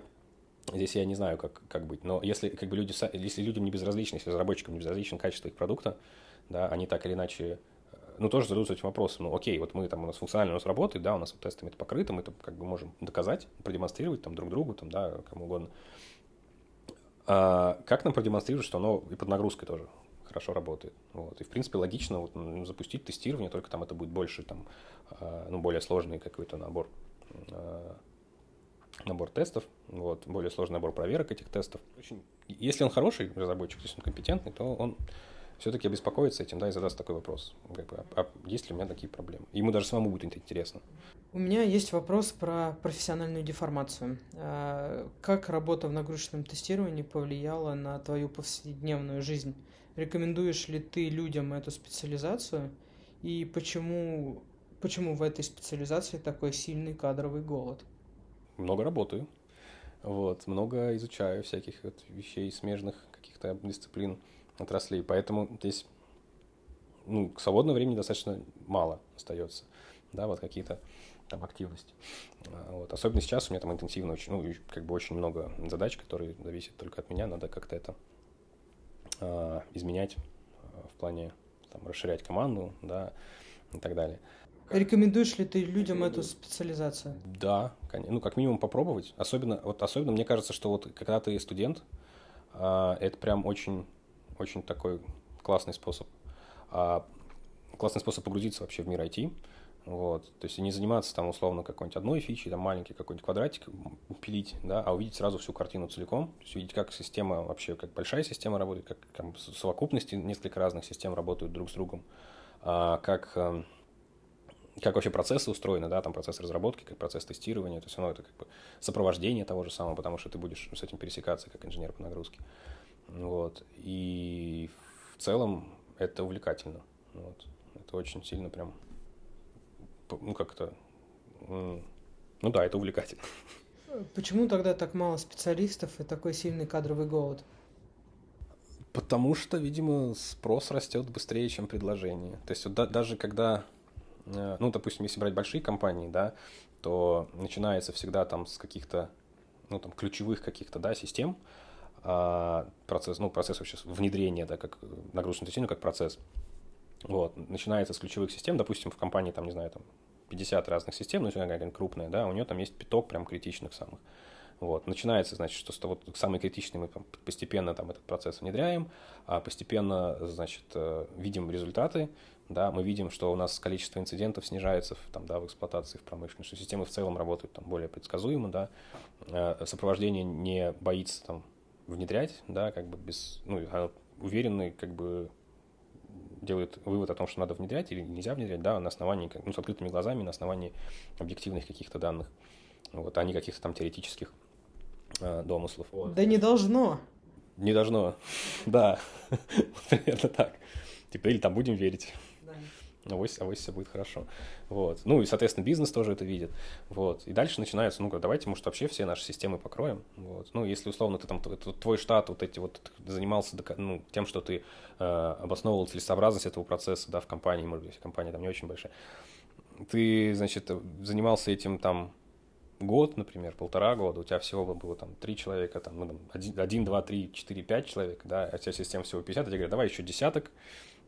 здесь 0.72 0.94
я 0.94 1.04
не 1.04 1.16
знаю, 1.16 1.38
как, 1.38 1.60
как 1.68 1.86
быть. 1.86 2.04
Но 2.04 2.22
если, 2.22 2.50
как 2.50 2.68
бы 2.68 2.76
люди, 2.76 2.94
если 3.16 3.42
людям 3.42 3.64
не 3.64 3.72
безразлично, 3.72 4.16
если 4.16 4.30
разработчикам 4.30 4.74
не 4.74 4.78
безразлично 4.78 5.18
качество 5.18 5.48
их 5.48 5.54
продукта, 5.54 5.96
да, 6.48 6.68
они 6.68 6.86
так 6.86 7.04
или 7.04 7.14
иначе 7.14 7.58
ну, 8.20 8.28
тоже 8.28 8.46
задаются 8.46 8.74
этим 8.74 8.84
вопросом. 8.84 9.24
Ну, 9.24 9.34
окей, 9.34 9.58
вот 9.58 9.72
мы 9.72 9.88
там, 9.88 10.04
у 10.04 10.06
нас 10.06 10.18
функционально 10.18 10.52
у 10.52 10.56
нас 10.56 10.66
работает, 10.66 11.02
да, 11.02 11.14
у 11.14 11.18
нас 11.18 11.32
вот 11.32 11.40
тестами 11.40 11.70
это 11.70 11.78
покрыто, 11.78 12.12
мы 12.12 12.20
это 12.20 12.32
как 12.42 12.54
бы 12.54 12.66
можем 12.66 12.92
доказать, 13.00 13.48
продемонстрировать 13.64 14.20
там 14.20 14.34
друг 14.34 14.50
другу, 14.50 14.74
там, 14.74 14.90
да, 14.90 15.22
кому 15.30 15.46
угодно. 15.46 15.70
А 17.26 17.80
как 17.86 18.04
нам 18.04 18.12
продемонстрировать, 18.12 18.66
что 18.66 18.76
оно 18.76 19.02
и 19.10 19.14
под 19.14 19.28
нагрузкой 19.28 19.66
тоже 19.66 19.88
хорошо 20.26 20.52
работает. 20.52 20.92
Вот. 21.14 21.40
И, 21.40 21.44
в 21.44 21.48
принципе, 21.48 21.78
логично 21.78 22.20
вот, 22.20 22.66
запустить 22.66 23.04
тестирование, 23.04 23.48
только 23.48 23.70
там 23.70 23.82
это 23.82 23.94
будет 23.94 24.10
больше, 24.10 24.42
там, 24.42 24.66
а, 25.12 25.48
ну, 25.48 25.58
более 25.58 25.80
сложный 25.80 26.18
какой-то 26.18 26.58
набор, 26.58 26.88
а, 27.50 27.96
набор 29.06 29.30
тестов, 29.30 29.64
вот, 29.88 30.26
более 30.26 30.50
сложный 30.50 30.74
набор 30.74 30.92
проверок 30.92 31.32
этих 31.32 31.48
тестов. 31.48 31.80
Очень... 31.98 32.22
Если 32.48 32.84
он 32.84 32.90
хороший 32.90 33.32
разработчик, 33.34 33.80
если 33.80 33.96
он 33.96 34.02
компетентный, 34.02 34.52
то 34.52 34.74
он 34.74 34.98
все-таки 35.60 35.86
обеспокоится 35.88 36.42
этим, 36.42 36.58
да, 36.58 36.68
и 36.68 36.72
задаст 36.72 36.96
такой 36.96 37.14
вопрос, 37.14 37.54
как 37.74 37.86
бы, 37.86 37.96
а, 37.98 38.22
а 38.22 38.26
есть 38.46 38.68
ли 38.68 38.74
у 38.74 38.78
меня 38.78 38.88
такие 38.88 39.08
проблемы? 39.08 39.46
Ему 39.52 39.70
даже 39.70 39.86
самому 39.86 40.10
будет 40.10 40.36
интересно. 40.36 40.80
У 41.32 41.38
меня 41.38 41.62
есть 41.62 41.92
вопрос 41.92 42.32
про 42.32 42.78
профессиональную 42.82 43.44
деформацию. 43.44 44.18
А, 44.34 45.08
как 45.20 45.50
работа 45.50 45.88
в 45.88 45.92
нагрузочном 45.92 46.44
тестировании 46.44 47.02
повлияла 47.02 47.74
на 47.74 47.98
твою 47.98 48.28
повседневную 48.28 49.22
жизнь? 49.22 49.54
Рекомендуешь 49.96 50.68
ли 50.68 50.80
ты 50.80 51.10
людям 51.10 51.52
эту 51.52 51.70
специализацию? 51.70 52.70
И 53.22 53.44
почему, 53.44 54.42
почему 54.80 55.14
в 55.14 55.22
этой 55.22 55.44
специализации 55.44 56.16
такой 56.16 56.54
сильный 56.54 56.94
кадровый 56.94 57.42
голод? 57.42 57.84
Много 58.56 58.82
работаю. 58.82 59.28
Вот, 60.02 60.46
много 60.46 60.96
изучаю 60.96 61.42
всяких 61.42 61.84
вот 61.84 62.02
вещей, 62.08 62.50
смежных 62.50 62.96
каких-то 63.12 63.58
дисциплин 63.62 64.18
отраслей. 64.62 65.02
Поэтому 65.02 65.48
здесь 65.60 65.86
ну, 67.06 67.32
свободного 67.38 67.76
времени 67.76 67.96
достаточно 67.96 68.40
мало 68.66 69.00
остается, 69.16 69.64
да, 70.12 70.26
вот 70.26 70.40
какие-то 70.40 70.78
там 71.28 71.44
активности. 71.44 71.94
А, 72.48 72.72
вот. 72.72 72.92
Особенно 72.92 73.20
сейчас 73.20 73.48
у 73.48 73.52
меня 73.52 73.60
там 73.60 73.72
интенсивно 73.72 74.12
очень, 74.12 74.32
ну, 74.32 74.54
как 74.68 74.84
бы 74.84 74.94
очень 74.94 75.16
много 75.16 75.52
задач, 75.68 75.96
которые 75.96 76.34
зависят 76.42 76.76
только 76.76 77.00
от 77.00 77.08
меня, 77.08 77.26
надо 77.26 77.48
как-то 77.48 77.76
это 77.76 77.94
э, 79.20 79.60
изменять 79.74 80.16
а, 80.74 80.88
в 80.88 80.92
плане 80.94 81.32
там, 81.70 81.86
расширять 81.86 82.22
команду, 82.22 82.74
да, 82.82 83.12
и 83.72 83.78
так 83.78 83.94
далее. 83.94 84.18
Рекомендуешь 84.70 85.36
ли 85.38 85.44
ты 85.44 85.64
людям 85.64 86.04
эту 86.04 86.22
специализацию? 86.22 87.14
Да, 87.24 87.74
конечно. 87.90 88.12
ну 88.12 88.20
как 88.20 88.36
минимум 88.36 88.58
попробовать. 88.58 89.14
Особенно, 89.16 89.60
вот 89.64 89.82
особенно 89.82 90.12
мне 90.12 90.24
кажется, 90.24 90.52
что 90.52 90.70
вот 90.70 90.92
когда 90.94 91.18
ты 91.18 91.38
студент, 91.40 91.82
э, 92.54 92.96
это 93.00 93.16
прям 93.16 93.46
очень 93.46 93.86
очень 94.40 94.62
такой 94.62 95.00
классный 95.42 95.74
способ. 95.74 96.06
А, 96.70 97.06
классный 97.78 98.00
способ 98.00 98.24
погрузиться 98.24 98.62
вообще 98.62 98.82
в 98.82 98.88
мир 98.88 99.00
IT. 99.00 99.32
Вот. 99.86 100.24
То 100.38 100.46
есть 100.46 100.58
не 100.58 100.70
заниматься 100.70 101.14
там 101.14 101.28
условно 101.28 101.62
какой-нибудь 101.62 101.96
одной 101.96 102.20
фичей, 102.20 102.50
там 102.50 102.60
маленький 102.60 102.92
какой-нибудь 102.92 103.24
квадратик 103.24 103.66
пилить, 104.20 104.54
да, 104.62 104.82
а 104.82 104.92
увидеть 104.94 105.14
сразу 105.14 105.38
всю 105.38 105.52
картину 105.52 105.88
целиком, 105.88 106.28
то 106.28 106.42
есть 106.42 106.54
увидеть, 106.54 106.74
как 106.74 106.92
система 106.92 107.42
вообще, 107.42 107.74
как 107.74 107.92
большая 107.92 108.22
система 108.22 108.58
работает, 108.58 108.86
как 108.86 108.98
там, 109.16 109.34
совокупности 109.36 110.14
несколько 110.14 110.60
разных 110.60 110.84
систем 110.84 111.14
работают 111.14 111.52
друг 111.52 111.70
с 111.70 111.72
другом, 111.72 112.02
а, 112.60 112.98
как, 112.98 113.32
эм, 113.36 113.64
как 114.82 114.94
вообще 114.94 115.10
процессы 115.10 115.50
устроены, 115.50 115.88
да, 115.88 116.02
там 116.02 116.12
процесс 116.12 116.40
разработки, 116.40 116.84
как 116.84 116.98
процесс 116.98 117.24
тестирования, 117.24 117.80
то 117.80 117.86
есть 117.86 117.96
оно 117.98 118.10
это 118.10 118.22
как 118.22 118.36
бы 118.36 118.46
сопровождение 118.80 119.46
того 119.46 119.64
же 119.64 119.70
самого, 119.70 119.94
потому 119.94 120.18
что 120.18 120.28
ты 120.28 120.36
будешь 120.36 120.68
с 120.74 120.82
этим 120.82 120.98
пересекаться 120.98 121.48
как 121.48 121.64
инженер 121.64 121.92
по 121.92 122.02
нагрузке. 122.02 122.38
Вот. 123.14 123.64
И 123.76 124.70
в 125.16 125.22
целом 125.22 125.68
это 125.98 126.24
увлекательно. 126.24 126.80
Вот. 127.14 127.46
Это 127.74 127.96
очень 127.96 128.24
сильно 128.24 128.50
прям, 128.50 128.72
ну 130.10 130.34
как-то, 130.34 130.72
ну 131.48 131.82
да, 132.42 132.64
это 132.64 132.76
увлекательно. 132.76 133.22
Почему 134.14 134.48
тогда 134.48 134.74
так 134.74 134.94
мало 134.94 135.16
специалистов 135.16 135.98
и 135.98 136.04
такой 136.04 136.32
сильный 136.32 136.66
кадровый 136.66 137.06
голод? 137.06 137.42
Потому 138.92 139.34
что, 139.34 139.56
видимо, 139.56 140.14
спрос 140.14 140.70
растет 140.70 141.08
быстрее, 141.10 141.48
чем 141.48 141.66
предложение. 141.66 142.38
То 142.46 142.52
есть 142.52 142.64
вот 142.64 142.74
да, 142.74 142.86
даже 142.86 143.16
когда, 143.16 143.64
э, 144.26 144.56
ну, 144.58 144.70
допустим, 144.70 145.04
если 145.04 145.20
брать 145.20 145.34
большие 145.34 145.60
компании, 145.60 146.08
да, 146.08 146.34
то 146.80 147.28
начинается 147.34 147.92
всегда 147.92 148.24
там 148.24 148.46
с 148.46 148.58
каких-то 148.58 149.10
ну, 149.68 149.78
там, 149.78 149.92
ключевых 149.92 150.42
каких-то, 150.42 150.78
да, 150.78 150.94
систем, 150.94 151.36
процесс, 152.02 153.18
ну, 153.18 153.30
процесс 153.30 153.58
вообще 153.60 153.76
внедрения, 153.84 154.46
да, 154.46 154.56
как 154.56 154.78
нагрузочное 155.12 155.46
тестирование, 155.46 155.68
как 155.68 155.80
процесс. 155.80 156.18
Вот, 157.02 157.36
начинается 157.36 157.94
с 157.94 157.98
ключевых 157.98 158.30
систем, 158.30 158.56
допустим, 158.56 158.90
в 158.90 158.96
компании, 158.96 159.32
там, 159.32 159.46
не 159.46 159.52
знаю, 159.52 159.70
там, 159.70 159.82
50 160.28 160.68
разных 160.68 160.94
систем, 160.94 161.22
ну, 161.22 161.28
если 161.28 161.40
какая-нибудь 161.40 161.74
крупная, 161.74 162.08
да, 162.08 162.26
у 162.26 162.32
нее 162.32 162.44
там 162.44 162.58
есть 162.58 162.74
пяток 162.74 163.08
прям 163.08 163.24
критичных 163.24 163.72
самых. 163.74 163.98
Вот. 164.60 164.86
Начинается, 164.86 165.36
значит, 165.36 165.72
что 165.72 165.88
вот 165.88 166.02
самый 166.14 166.38
критичный 166.38 166.80
мы 166.80 166.88
постепенно 167.24 167.74
там 167.74 167.90
этот 167.90 168.02
процесс 168.02 168.42
внедряем, 168.42 168.90
а 169.26 169.40
постепенно, 169.40 170.18
значит, 170.26 170.64
э, 170.74 171.06
видим 171.16 171.50
результаты, 171.50 172.10
да, 172.50 172.70
мы 172.70 172.82
видим, 172.82 173.10
что 173.10 173.32
у 173.32 173.36
нас 173.36 173.58
количество 173.58 174.00
инцидентов 174.00 174.44
снижается 174.44 174.96
там, 175.12 175.24
да, 175.24 175.40
в 175.40 175.46
эксплуатации, 175.46 175.96
в 175.98 176.02
промышленности, 176.02 176.48
что 176.48 176.56
системы 176.56 176.84
в 176.84 176.90
целом 176.90 177.16
работают 177.16 177.54
там, 177.54 177.64
более 177.64 177.88
предсказуемо, 177.88 178.50
да, 178.50 178.68
э, 179.28 179.64
сопровождение 179.64 180.24
не 180.24 180.72
боится 180.72 181.24
там, 181.24 181.42
внедрять, 181.90 182.42
да, 182.48 182.72
как 182.72 182.86
бы 182.86 182.96
без, 182.96 183.40
ну, 183.44 183.60
а 183.70 183.90
уверенный, 184.18 184.70
как 184.70 184.94
бы 184.94 185.30
делает 186.40 186.78
вывод 186.84 187.10
о 187.10 187.14
том, 187.14 187.26
что 187.26 187.40
надо 187.40 187.54
внедрять 187.54 187.92
или 187.92 188.00
нельзя 188.00 188.34
внедрять, 188.34 188.62
да, 188.62 188.78
на 188.80 188.88
основании, 188.88 189.30
ну, 189.44 189.52
с 189.52 189.58
открытыми 189.58 189.88
глазами, 189.88 190.22
на 190.22 190.30
основании 190.30 190.72
объективных 191.18 191.66
каких-то 191.66 191.98
данных, 191.98 192.30
вот, 192.92 193.16
а 193.18 193.24
не 193.24 193.32
каких-то 193.32 193.60
там 193.60 193.74
теоретических 193.74 194.32
э, 195.20 195.42
домыслов. 195.44 195.86
Вот. 195.92 196.14
Да 196.14 196.24
не 196.24 196.38
должно. 196.38 196.98
Не 197.56 197.72
должно, 197.72 198.16
да, 198.66 198.98
примерно 199.90 200.28
так. 200.28 200.56
Типа, 201.10 201.28
или 201.28 201.38
там 201.38 201.54
будем 201.54 201.74
верить. 201.74 202.14
Авось, 203.12 203.38
авось 203.38 203.58
все 203.58 203.72
будет 203.72 203.88
хорошо. 203.88 204.26
Вот. 204.68 205.00
Ну 205.04 205.22
и, 205.22 205.26
соответственно, 205.26 205.64
бизнес 205.64 205.90
тоже 205.92 206.12
это 206.12 206.24
видит. 206.24 206.50
Вот. 206.88 207.26
И 207.26 207.32
дальше 207.32 207.60
начинается, 207.60 208.02
ну-ка, 208.02 208.18
давайте, 208.18 208.48
может, 208.48 208.64
вообще 208.66 208.88
все 208.88 209.04
наши 209.04 209.24
системы 209.24 209.58
покроем. 209.58 210.02
Вот. 210.16 210.48
Ну, 210.52 210.64
если, 210.64 210.88
условно, 210.90 211.18
ты 211.18 211.26
там, 211.26 211.40
твой 211.40 211.96
штат 211.96 212.28
вот 212.28 212.42
эти 212.42 212.58
вот 212.58 212.80
занимался 213.06 213.56
ну, 213.76 214.02
тем, 214.10 214.26
что 214.26 214.40
ты 214.40 214.62
э, 214.98 215.04
обосновывал 215.04 215.86
целесообразность 215.86 216.46
этого 216.46 216.64
процесса, 216.64 217.10
да, 217.10 217.20
в 217.20 217.26
компании, 217.26 217.66
может 217.66 217.86
быть, 217.86 217.98
компания 217.98 218.32
там 218.32 218.42
не 218.42 218.48
очень 218.48 218.68
большая. 218.68 218.92
Ты, 219.90 220.34
значит, 220.34 220.70
занимался 221.02 221.50
этим 221.50 221.78
там 221.78 222.12
год, 222.80 223.16
например, 223.16 223.54
полтора 223.54 223.94
года, 223.94 224.20
у 224.20 224.24
тебя 224.24 224.38
всего 224.38 224.74
было 224.74 224.96
там 224.96 225.14
три 225.16 225.36
человека, 225.36 225.80
там, 225.80 225.98
ну, 225.98 226.06
там, 226.06 226.18
один, 226.32 226.58
один, 226.58 226.84
два, 226.84 227.02
три, 227.02 227.30
четыре, 227.32 227.62
пять 227.62 227.86
человек, 227.86 228.22
да, 228.24 228.48
а 228.50 228.56
у 228.56 228.58
тебя 228.58 228.72
система 228.72 229.04
всего 229.04 229.22
50, 229.22 229.42
а 229.42 229.46
тебе 229.46 229.58
говорят, 229.58 229.70
давай 229.70 229.88
еще 229.88 230.02
десяток, 230.02 230.50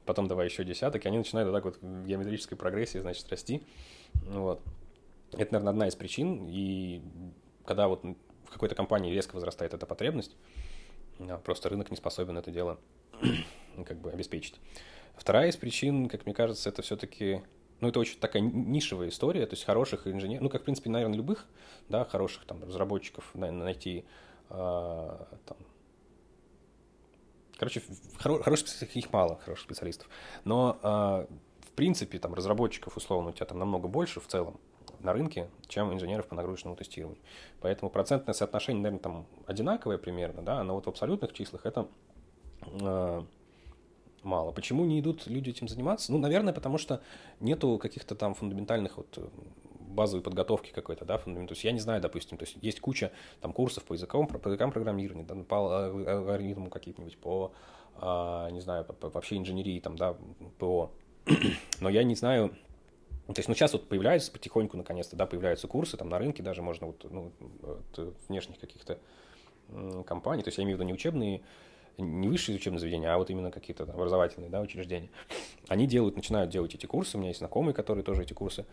потом 0.05 0.29
давай 0.29 0.47
еще 0.47 0.65
десяток, 0.65 1.05
и 1.05 1.09
они 1.09 1.19
начинают 1.19 1.49
вот 1.49 1.55
так 1.55 1.65
вот 1.65 1.79
в 1.81 2.07
геометрической 2.07 2.57
прогрессии, 2.57 2.99
значит, 2.99 3.29
расти. 3.29 3.63
Вот. 4.15 4.61
Это, 5.33 5.53
наверное, 5.53 5.71
одна 5.71 5.89
из 5.89 5.95
причин, 5.95 6.47
и 6.49 7.03
когда 7.65 7.89
вот 7.89 8.05
в 8.05 8.51
какой-то 8.51 8.75
компании 8.75 9.13
резко 9.13 9.35
возрастает 9.35 9.75
эта 9.75 9.87
потребность, 9.87 10.37
просто 11.45 11.69
рынок 11.69 11.91
не 11.91 11.97
способен 11.97 12.37
это 12.37 12.51
дело 12.51 12.79
как 13.87 13.99
бы 13.99 14.11
обеспечить. 14.11 14.57
Вторая 15.17 15.49
из 15.49 15.57
причин, 15.57 16.09
как 16.09 16.27
мне 16.27 16.35
кажется, 16.35 16.69
это 16.69 16.83
все-таки 16.83 17.43
ну, 17.83 17.89
это 17.89 17.99
очень 17.99 18.19
такая 18.21 18.41
нишевая 18.43 19.09
история, 19.09 19.45
то 19.45 19.55
есть 19.55 19.65
хороших 19.65 20.07
инженеров, 20.07 20.45
ну, 20.45 20.49
как, 20.49 20.63
в 20.63 20.65
принципе, 20.65 20.89
наверное, 20.89 21.17
любых, 21.17 21.49
да, 21.89 22.05
хороших 22.05 22.45
там 22.45 22.63
разработчиков 22.63 23.29
наверное, 23.35 23.65
найти, 23.65 24.05
э, 24.51 24.55
там, 25.47 25.57
короче, 27.63 27.81
хоро, 28.19 28.43
хороших 28.43 28.67
специалистов, 28.67 28.97
их 28.97 29.13
мало, 29.13 29.39
хороших 29.45 29.65
специалистов, 29.67 30.09
но, 30.45 30.79
э, 30.83 31.27
в 31.61 31.71
принципе, 31.77 32.19
там, 32.19 32.35
разработчиков, 32.35 32.97
условно, 32.97 33.31
у 33.31 33.33
тебя 33.33 33.47
там 33.47 33.61
намного 33.61 33.87
больше 33.87 34.19
в 34.19 34.27
целом 34.27 34.59
на 34.99 35.13
рынке, 35.13 35.49
чем 35.69 35.93
инженеров 35.93 36.27
по 36.27 36.35
нагрузочному 36.35 36.75
тестированию. 36.75 37.23
Поэтому 37.61 37.89
процентное 37.89 38.35
соотношение, 38.35 38.83
наверное, 38.83 39.03
там 39.03 39.27
одинаковое 39.47 39.97
примерно, 39.97 40.43
да, 40.43 40.65
но 40.65 40.75
вот 40.75 40.87
в 40.87 40.89
абсолютных 40.89 41.33
числах 41.35 41.65
это 41.65 41.87
э, 42.67 43.23
мало. 44.25 44.51
Почему 44.51 44.85
не 44.85 44.99
идут 44.99 45.29
люди 45.29 45.51
этим 45.51 45.69
заниматься? 45.69 46.11
Ну, 46.11 46.19
наверное, 46.19 46.53
потому 46.53 46.79
что 46.79 47.01
нету 47.39 47.79
каких-то 47.79 48.17
там 48.17 48.35
фундаментальных 48.35 48.97
вот 48.97 49.19
базовой 49.93 50.23
подготовки 50.23 50.73
какой-то, 50.73 51.05
да, 51.05 51.19
фундамент. 51.19 51.49
То 51.49 51.53
есть 51.53 51.65
я 51.65 51.73
не 51.73 51.81
знаю, 51.81 52.01
допустим, 52.01 52.39
то 52.39 52.45
есть 52.45 52.57
есть 52.61 52.81
куча 52.81 53.13
там 53.41 53.53
курсов 53.53 53.85
по 53.85 53.93
языкам, 53.95 54.27
по 54.27 54.49
языкам 54.49 54.73
программирования, 54.73 55.25
да, 55.25 55.35
по 55.35 55.87
алгоритму 55.87 56.71
каким-нибудь, 56.71 57.19
по, 57.19 57.53
а, 57.97 58.49
не 58.51 58.61
знаю, 58.61 58.85
по, 58.85 58.93
по, 58.93 59.11
вообще 59.11 59.37
инженерии, 59.37 59.81
там, 59.81 59.97
да, 59.97 60.17
ПО. 60.59 60.91
Но 61.81 61.89
я 61.89 62.03
не 62.03 62.15
знаю, 62.15 62.51
то 63.27 63.39
есть, 63.39 63.49
ну, 63.49 63.55
сейчас 63.55 63.73
вот 63.73 63.89
появляются 63.89 64.33
потихоньку, 64.33 64.77
наконец-то, 64.77 65.17
да, 65.17 65.27
появляются 65.27 65.69
курсы, 65.69 65.97
там, 65.97 66.09
на 66.09 66.19
рынке 66.19 66.43
даже 66.43 66.63
можно 66.63 66.89
вот, 66.89 67.07
ну, 67.11 67.33
от 67.63 68.15
внешних 68.29 68.59
каких-то 68.59 68.99
компаний, 70.07 70.43
то 70.43 70.49
есть 70.49 70.59
я 70.59 70.65
имею 70.65 70.77
в 70.77 70.81
виду 70.81 70.87
не 70.89 70.93
учебные 70.93 71.43
не 71.99 72.29
высшие 72.29 72.57
учебные 72.57 72.81
заведения, 72.81 73.13
а 73.13 73.19
вот 73.19 73.31
именно 73.31 73.51
какие-то 73.51 73.85
образовательные 73.85 74.51
да, 74.51 74.61
учреждения, 74.61 75.11
они 75.69 75.87
делают, 75.87 76.17
начинают 76.17 76.51
делать 76.51 76.75
эти 76.75 76.87
курсы. 76.87 77.17
У 77.17 77.21
меня 77.21 77.29
есть 77.29 77.39
знакомые, 77.39 77.75
которые 77.75 78.05
тоже 78.05 78.23
эти 78.23 78.33
курсы 78.33 78.65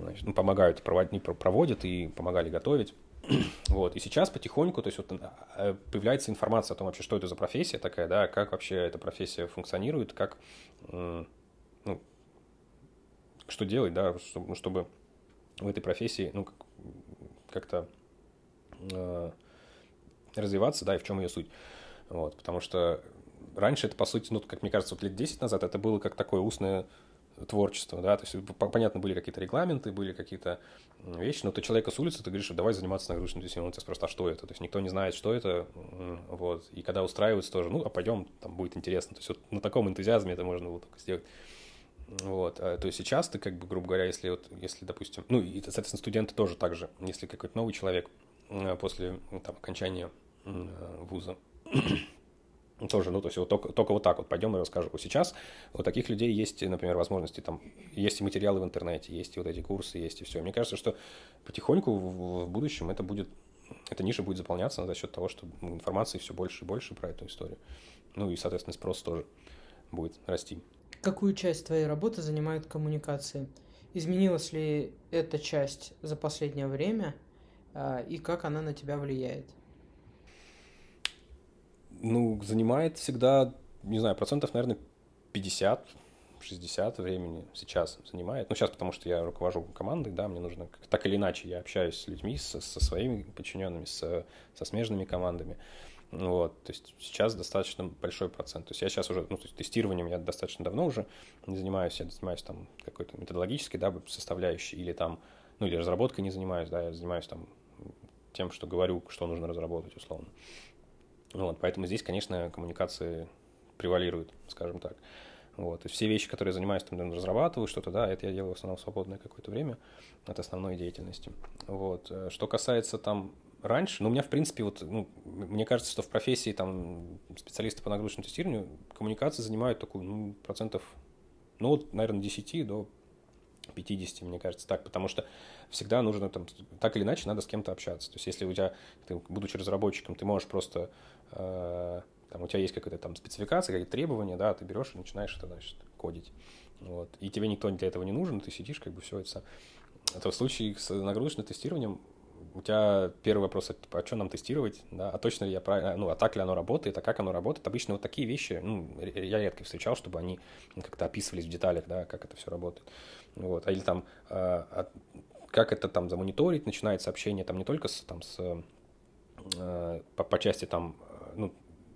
значит, 0.00 0.26
ну, 0.26 0.32
помогают, 0.32 0.82
проводят 0.82 1.84
и 1.84 2.08
помогали 2.08 2.50
готовить. 2.50 2.94
Вот. 3.68 3.96
И 3.96 4.00
сейчас 4.00 4.30
потихоньку, 4.30 4.82
то 4.82 4.88
есть 4.88 4.98
вот 4.98 5.12
э, 5.56 5.74
появляется 5.90 6.30
информация 6.30 6.74
о 6.74 6.78
том 6.78 6.86
вообще, 6.86 7.02
что 7.02 7.16
это 7.16 7.26
за 7.26 7.34
профессия 7.34 7.78
такая, 7.78 8.08
да, 8.08 8.28
как 8.28 8.52
вообще 8.52 8.76
эта 8.76 8.98
профессия 8.98 9.46
функционирует, 9.46 10.12
как, 10.12 10.36
ну, 10.92 11.26
что 13.48 13.64
делать, 13.64 13.94
да, 13.94 14.18
чтобы, 14.18 14.48
ну, 14.48 14.54
чтобы 14.54 14.86
в 15.60 15.68
этой 15.68 15.80
профессии, 15.80 16.30
ну, 16.32 16.46
как-то 17.50 17.88
э, 18.92 19.30
развиваться, 20.34 20.84
да, 20.84 20.96
и 20.96 20.98
в 20.98 21.02
чем 21.02 21.20
ее 21.20 21.28
суть. 21.28 21.48
Вот, 22.08 22.36
потому 22.36 22.60
что 22.60 23.00
раньше 23.54 23.86
это, 23.86 23.96
по 23.96 24.04
сути, 24.04 24.32
ну, 24.32 24.40
как 24.40 24.62
мне 24.62 24.70
кажется, 24.70 24.94
вот 24.94 25.02
лет 25.02 25.16
10 25.16 25.40
назад 25.40 25.62
это 25.62 25.78
было 25.78 25.98
как 25.98 26.14
такое 26.14 26.40
устное 26.40 26.86
творчество, 27.48 28.00
да, 28.00 28.16
то 28.16 28.24
есть, 28.24 28.46
понятно, 28.58 29.00
были 29.00 29.14
какие-то 29.14 29.40
регламенты, 29.40 29.92
были 29.92 30.12
какие-то 30.12 30.58
вещи, 31.04 31.40
но 31.44 31.52
ты 31.52 31.60
человека 31.60 31.90
с 31.90 31.98
улицы, 31.98 32.22
ты 32.22 32.30
говоришь, 32.30 32.48
давай 32.48 32.72
заниматься 32.72 33.10
нагрузочным 33.10 33.40
движением, 33.40 33.66
он 33.66 33.72
тебя 33.72 33.82
спросит, 33.82 34.04
а 34.04 34.08
что 34.08 34.28
это? 34.30 34.46
То 34.46 34.52
есть, 34.52 34.60
никто 34.60 34.80
не 34.80 34.88
знает, 34.88 35.14
что 35.14 35.34
это, 35.34 35.66
вот, 36.28 36.68
и 36.72 36.82
когда 36.82 37.02
устраиваются 37.02 37.52
тоже, 37.52 37.68
ну, 37.68 37.82
а 37.84 37.90
пойдем, 37.90 38.26
там 38.40 38.56
будет 38.56 38.76
интересно, 38.76 39.14
то 39.14 39.20
есть, 39.20 39.28
вот 39.28 39.38
на 39.50 39.60
таком 39.60 39.88
энтузиазме 39.88 40.32
это 40.32 40.44
можно 40.44 40.68
было 40.68 40.80
только 40.80 40.98
сделать. 40.98 41.24
Вот, 42.22 42.60
а, 42.60 42.78
то 42.78 42.86
есть 42.86 42.98
сейчас 42.98 43.28
ты, 43.28 43.38
как 43.38 43.58
бы, 43.58 43.66
грубо 43.66 43.88
говоря, 43.88 44.04
если 44.04 44.30
вот, 44.30 44.46
если, 44.60 44.84
допустим, 44.84 45.24
ну, 45.28 45.40
и, 45.40 45.60
соответственно, 45.60 45.98
студенты 45.98 46.34
тоже 46.34 46.56
так 46.56 46.74
же, 46.74 46.88
если 47.00 47.26
какой-то 47.26 47.56
новый 47.56 47.72
человек 47.72 48.08
после, 48.80 49.18
ну, 49.30 49.40
там, 49.40 49.56
окончания 49.56 50.08
вуза 50.44 51.36
тоже, 52.88 53.10
ну, 53.10 53.22
то 53.22 53.28
есть 53.28 53.38
вот 53.38 53.48
только, 53.48 53.72
только 53.72 53.92
вот 53.92 54.02
так 54.02 54.18
вот 54.18 54.28
пойдем 54.28 54.54
и 54.56 54.60
расскажу. 54.60 54.90
Сейчас 54.98 55.34
у 55.72 55.82
таких 55.82 56.08
людей 56.10 56.30
есть, 56.30 56.62
например, 56.62 56.96
возможности, 56.96 57.40
там, 57.40 57.62
есть 57.92 58.20
и 58.20 58.24
материалы 58.24 58.60
в 58.60 58.64
интернете, 58.64 59.16
есть 59.16 59.36
и 59.36 59.40
вот 59.40 59.46
эти 59.46 59.60
курсы, 59.60 59.98
есть 59.98 60.20
и 60.20 60.24
все. 60.24 60.42
Мне 60.42 60.52
кажется, 60.52 60.76
что 60.76 60.96
потихоньку 61.44 61.92
в, 61.92 62.44
в 62.44 62.48
будущем 62.48 62.90
это 62.90 63.02
будет, 63.02 63.28
эта 63.90 64.02
ниша 64.02 64.22
будет 64.22 64.36
заполняться 64.36 64.84
за 64.84 64.94
счет 64.94 65.10
того, 65.12 65.28
что 65.28 65.46
информации 65.62 66.18
все 66.18 66.34
больше 66.34 66.64
и 66.64 66.68
больше 66.68 66.94
про 66.94 67.08
эту 67.10 67.26
историю. 67.26 67.56
Ну 68.14 68.30
и, 68.30 68.36
соответственно, 68.36 68.74
спрос 68.74 69.02
тоже 69.02 69.24
будет 69.90 70.18
расти. 70.26 70.60
Какую 71.00 71.34
часть 71.34 71.66
твоей 71.66 71.86
работы 71.86 72.20
занимают 72.20 72.66
коммуникации? 72.66 73.48
Изменилась 73.94 74.52
ли 74.52 74.92
эта 75.10 75.38
часть 75.38 75.94
за 76.02 76.16
последнее 76.16 76.66
время 76.66 77.14
а, 77.72 78.00
и 78.00 78.18
как 78.18 78.44
она 78.44 78.60
на 78.60 78.74
тебя 78.74 78.98
влияет? 78.98 79.46
Ну, 82.00 82.40
занимает 82.42 82.98
всегда, 82.98 83.54
не 83.82 83.98
знаю, 83.98 84.16
процентов, 84.16 84.54
наверное, 84.54 84.78
50, 85.32 85.86
60 86.40 86.98
времени 86.98 87.44
сейчас 87.54 87.98
занимает. 88.10 88.48
Ну, 88.48 88.56
сейчас, 88.56 88.70
потому 88.70 88.92
что 88.92 89.08
я 89.08 89.22
руковожу 89.22 89.62
командой, 89.62 90.12
да, 90.12 90.28
мне 90.28 90.40
нужно, 90.40 90.68
так 90.88 91.06
или 91.06 91.16
иначе, 91.16 91.48
я 91.48 91.60
общаюсь 91.60 91.96
с 91.96 92.08
людьми, 92.08 92.36
со, 92.36 92.60
со 92.60 92.82
своими 92.82 93.22
подчиненными, 93.22 93.84
со, 93.84 94.24
со 94.54 94.64
смежными 94.64 95.04
командами. 95.04 95.56
Вот, 96.12 96.62
то 96.62 96.72
есть 96.72 96.94
сейчас 97.00 97.34
достаточно 97.34 97.84
большой 97.84 98.28
процент. 98.28 98.66
То 98.66 98.72
есть 98.72 98.82
я 98.82 98.88
сейчас 98.88 99.10
уже, 99.10 99.26
ну, 99.28 99.36
то 99.36 99.42
есть 99.42 99.56
тестированием 99.56 100.06
я 100.06 100.18
достаточно 100.18 100.64
давно 100.64 100.86
уже 100.86 101.06
не 101.46 101.56
занимаюсь, 101.56 101.98
я 101.98 102.08
занимаюсь 102.08 102.42
там 102.42 102.68
какой-то 102.84 103.18
методологической, 103.18 103.80
да, 103.80 103.92
составляющей, 104.06 104.76
или 104.76 104.92
там, 104.92 105.18
ну, 105.58 105.66
или 105.66 105.74
разработкой 105.74 106.22
не 106.22 106.30
занимаюсь, 106.30 106.70
да, 106.70 106.82
я 106.82 106.92
занимаюсь 106.92 107.26
там 107.26 107.48
тем, 108.32 108.52
что 108.52 108.66
говорю, 108.66 109.02
что 109.08 109.26
нужно 109.26 109.48
разработать, 109.48 109.96
условно. 109.96 110.28
Вот, 111.36 111.58
поэтому 111.60 111.86
здесь, 111.86 112.02
конечно, 112.02 112.50
коммуникации 112.50 113.28
превалируют, 113.76 114.32
скажем 114.48 114.78
так. 114.78 114.96
Вот. 115.56 115.84
И 115.84 115.88
все 115.88 116.06
вещи, 116.06 116.28
которые 116.28 116.50
я 116.50 116.54
занимаюсь, 116.54 116.82
там, 116.82 117.12
разрабатываю 117.12 117.66
что-то, 117.66 117.90
да, 117.90 118.10
это 118.10 118.26
я 118.26 118.32
делаю 118.32 118.54
в 118.54 118.56
основном 118.56 118.76
в 118.76 118.80
свободное 118.80 119.18
какое-то 119.18 119.50
время 119.50 119.78
от 120.26 120.38
основной 120.38 120.76
деятельности. 120.76 121.30
Вот. 121.66 122.10
Э, 122.10 122.28
что 122.30 122.46
касается 122.46 122.98
там 122.98 123.32
раньше, 123.62 124.02
ну, 124.02 124.08
у 124.08 124.12
меня, 124.12 124.22
в 124.22 124.28
принципе, 124.28 124.64
вот, 124.64 124.82
ну, 124.82 125.08
мне 125.24 125.64
кажется, 125.64 125.92
что 125.92 126.02
в 126.02 126.08
профессии 126.08 126.52
там 126.52 127.18
специалисты 127.36 127.82
по 127.82 127.90
нагрузочному 127.90 128.24
тестированию 128.24 128.66
коммуникации 128.94 129.42
занимают 129.42 129.78
такую, 129.78 130.04
ну, 130.04 130.34
процентов, 130.42 130.82
ну, 131.58 131.68
вот, 131.68 131.92
наверное, 131.92 132.22
10 132.22 132.66
до 132.66 132.86
50, 133.72 134.22
мне 134.22 134.38
кажется, 134.38 134.66
так, 134.66 134.84
потому 134.84 135.08
что 135.08 135.24
всегда 135.70 136.02
нужно 136.02 136.28
там, 136.28 136.46
так 136.80 136.96
или 136.96 137.04
иначе, 137.04 137.28
надо 137.28 137.40
с 137.40 137.46
кем-то 137.46 137.72
общаться. 137.72 138.10
То 138.10 138.16
есть, 138.16 138.26
если 138.26 138.44
у 138.44 138.52
тебя, 138.52 138.74
ты, 139.06 139.20
будучи 139.28 139.56
разработчиком, 139.56 140.14
ты 140.14 140.24
можешь 140.24 140.48
просто, 140.48 140.90
э, 141.32 142.00
там, 142.30 142.42
у 142.42 142.48
тебя 142.48 142.60
есть 142.60 142.74
какая-то 142.74 142.98
там 142.98 143.16
спецификация, 143.16 143.72
какие-то 143.72 143.92
требования, 143.92 144.36
да, 144.36 144.54
ты 144.54 144.64
берешь 144.64 144.92
и 144.94 144.98
начинаешь 144.98 145.36
это, 145.36 145.46
значит, 145.46 145.76
кодить. 145.96 146.32
Вот. 146.80 147.08
И 147.20 147.30
тебе 147.30 147.48
никто 147.48 147.70
для 147.70 147.88
этого 147.88 148.02
не 148.02 148.12
нужен, 148.12 148.40
ты 148.40 148.50
сидишь, 148.50 148.80
как 148.80 148.92
бы 148.92 149.00
все 149.00 149.20
это. 149.20 149.42
Это 150.14 150.30
в 150.30 150.34
случае 150.34 150.76
с 150.76 150.90
нагрузочным 150.90 151.44
тестированием 151.44 152.00
у 152.54 152.62
тебя 152.62 153.12
первый 153.22 153.42
вопрос, 153.42 153.70
а 153.70 154.06
что 154.06 154.16
нам 154.16 154.28
тестировать, 154.28 154.82
да, 154.90 155.10
а 155.10 155.18
точно 155.18 155.44
ли 155.44 155.52
я 155.52 155.60
правильно, 155.60 155.96
ну, 155.96 156.08
а 156.08 156.16
так 156.16 156.36
ли 156.36 156.42
оно 156.42 156.54
работает, 156.54 156.96
а 156.96 157.00
как 157.00 157.20
оно 157.20 157.32
работает. 157.32 157.66
Обычно 157.66 157.94
вот 157.94 158.02
такие 158.02 158.26
вещи, 158.26 158.60
ну, 158.62 158.88
я 159.00 159.38
редко 159.38 159.64
встречал, 159.64 159.96
чтобы 159.96 160.18
они 160.18 160.38
как-то 160.74 161.04
описывались 161.04 161.44
в 161.44 161.48
деталях, 161.48 161.84
да, 161.86 162.04
как 162.04 162.24
это 162.24 162.36
все 162.36 162.50
работает. 162.50 162.88
Вот, 163.36 163.66
а 163.66 163.72
или 163.72 163.80
там, 163.80 164.04
а, 164.28 164.88
как 165.48 165.72
это 165.72 165.88
там 165.88 166.10
замониторить, 166.10 166.66
начинает 166.66 167.02
сообщение 167.02 167.44
там 167.44 167.58
не 167.58 167.64
только 167.64 167.88
с, 167.88 168.00
там, 168.02 168.22
с, 168.22 168.38
а, 169.58 170.02
по, 170.16 170.24
по 170.24 170.38
части 170.38 170.64
там, 170.64 170.96
ну, 171.36 171.52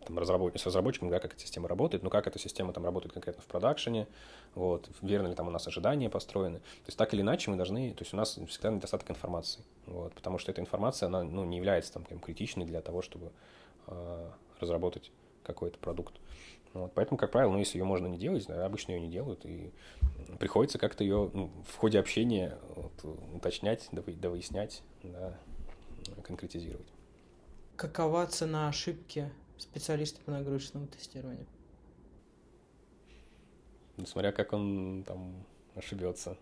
там, 0.07 0.19
разработчик, 0.19 0.61
с 0.61 0.67
разработчиком, 0.67 1.09
да, 1.09 1.19
как 1.19 1.35
эта 1.35 1.41
система 1.41 1.69
работает, 1.69 2.03
но 2.03 2.11
как 2.11 2.27
эта 2.27 2.39
система 2.39 2.73
там 2.73 2.85
работает 2.85 3.13
конкретно 3.13 3.43
в 3.43 3.47
продакшене, 3.47 4.07
вот, 4.55 4.91
верно 5.03 5.29
ли 5.29 5.35
там 5.35 5.49
у 5.49 5.51
нас 5.51 5.67
ожидания 5.67 6.11
построены. 6.11 6.59
То 6.59 6.87
есть 6.87 6.99
так 6.99 7.13
или 7.15 7.23
иначе 7.23 7.51
мы 7.51 7.57
должны, 7.57 7.93
то 7.93 8.03
есть 8.03 8.13
у 8.13 8.17
нас 8.17 8.39
всегда 8.49 8.71
недостаток 8.71 9.11
информации, 9.11 9.63
вот, 9.87 10.13
потому 10.15 10.39
что 10.39 10.51
эта 10.53 10.61
информация, 10.61 11.07
она 11.07 11.23
ну, 11.23 11.45
не 11.45 11.57
является 11.57 11.93
там 11.93 12.05
критичной 12.05 12.67
для 12.67 12.81
того, 12.81 13.03
чтобы 13.03 13.33
э, 13.87 14.31
разработать 14.61 15.11
какой-то 15.43 15.79
продукт. 15.79 16.15
Вот, 16.73 16.93
поэтому, 16.95 17.19
как 17.19 17.33
правило, 17.33 17.53
ну, 17.53 17.59
если 17.59 17.79
ее 17.79 17.85
можно 17.85 18.07
не 18.07 18.17
делать, 18.17 18.47
да, 18.47 18.65
обычно 18.65 18.93
ее 18.93 19.01
не 19.01 19.11
делают, 19.11 19.45
и 19.45 19.73
приходится 20.39 20.79
как-то 20.79 21.03
ее 21.03 21.31
ну, 21.35 21.51
в 21.67 21.77
ходе 21.77 21.99
общения 21.99 22.59
вот, 22.77 22.93
уточнять, 23.35 23.89
довыяснять, 23.91 24.83
да, 25.03 25.37
конкретизировать. 26.23 26.87
Какова 27.77 28.27
цена 28.27 28.69
ошибки 28.69 29.31
специалиста 29.59 30.21
по 30.23 30.31
нагрузочному 30.31 30.87
тестированию? 30.87 31.47
Ну, 33.97 34.07
смотря 34.07 34.31
как 34.31 34.53
он 34.53 35.05
там 35.07 35.45
ошибется. 35.75 36.37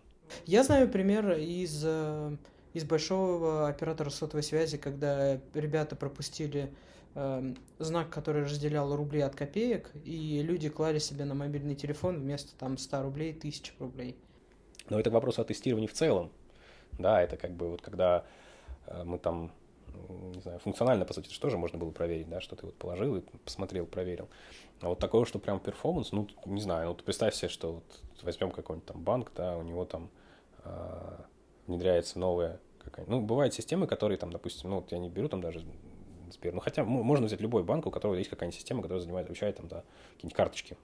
Я 0.45 0.63
знаю 0.63 0.89
пример 0.89 1.31
из, 1.31 1.81
э, 1.83 2.37
из 2.73 2.83
большого 2.83 3.67
оператора 3.67 4.09
сотовой 4.09 4.43
связи, 4.43 4.77
когда 4.77 5.39
ребята 5.53 5.95
пропустили 5.95 6.71
э, 7.15 7.53
знак, 7.79 8.09
который 8.09 8.43
разделял 8.43 8.95
рубли 8.95 9.21
от 9.21 9.35
копеек, 9.35 9.91
и 10.03 10.41
люди 10.41 10.69
клали 10.69 10.99
себе 10.99 11.25
на 11.25 11.35
мобильный 11.35 11.75
телефон 11.75 12.19
вместо 12.19 12.55
там 12.57 12.77
100 12.77 13.03
рублей 13.03 13.31
1000 13.31 13.73
рублей. 13.79 14.17
Но 14.89 14.99
это 14.99 15.11
вопрос 15.11 15.39
о 15.39 15.43
тестировании 15.43 15.87
в 15.87 15.93
целом. 15.93 16.31
Да, 16.97 17.21
это 17.21 17.37
как 17.37 17.51
бы 17.51 17.69
вот 17.69 17.81
когда 17.81 18.25
э, 18.87 19.03
мы 19.03 19.19
там 19.19 19.51
не 20.09 20.41
знаю, 20.41 20.59
функционально, 20.59 21.05
по 21.05 21.13
сути, 21.13 21.37
тоже 21.39 21.57
можно 21.57 21.77
было 21.77 21.91
проверить, 21.91 22.29
да, 22.29 22.41
что 22.41 22.55
ты 22.55 22.65
вот 22.65 22.75
положил 22.75 23.17
и 23.17 23.21
посмотрел, 23.43 23.85
проверил. 23.85 24.29
А 24.81 24.89
вот 24.89 24.99
такого, 24.99 25.25
что 25.25 25.39
прям 25.39 25.59
перформанс, 25.59 26.11
ну, 26.11 26.27
не 26.45 26.61
знаю, 26.61 26.89
вот 26.89 27.03
представь 27.03 27.35
себе, 27.35 27.49
что 27.49 27.73
вот 27.73 27.83
возьмем 28.23 28.51
какой-нибудь 28.51 28.87
там 28.87 29.01
банк, 29.01 29.31
да, 29.35 29.57
у 29.57 29.61
него 29.61 29.85
там 29.85 30.09
э, 30.63 31.17
внедряется 31.67 32.19
новая 32.19 32.59
какая-нибудь, 32.83 33.19
ну, 33.19 33.25
бывают 33.25 33.53
системы, 33.53 33.87
которые 33.87 34.17
там, 34.17 34.31
допустим, 34.31 34.69
ну, 34.69 34.77
вот 34.77 34.91
я 34.91 34.99
не 34.99 35.09
беру 35.09 35.27
там 35.27 35.41
даже 35.41 35.65
Сбер, 36.31 36.53
ну, 36.53 36.59
хотя 36.59 36.83
можно 36.83 37.25
взять 37.25 37.41
любой 37.41 37.63
банк, 37.63 37.85
у 37.85 37.91
которого 37.91 38.15
есть 38.15 38.29
какая-нибудь 38.29 38.57
система, 38.57 38.81
которая 38.81 39.01
занимает, 39.01 39.25
отвечает 39.25 39.57
там, 39.57 39.67
да, 39.67 39.83
какие-нибудь 40.15 40.35
карточки, 40.35 40.77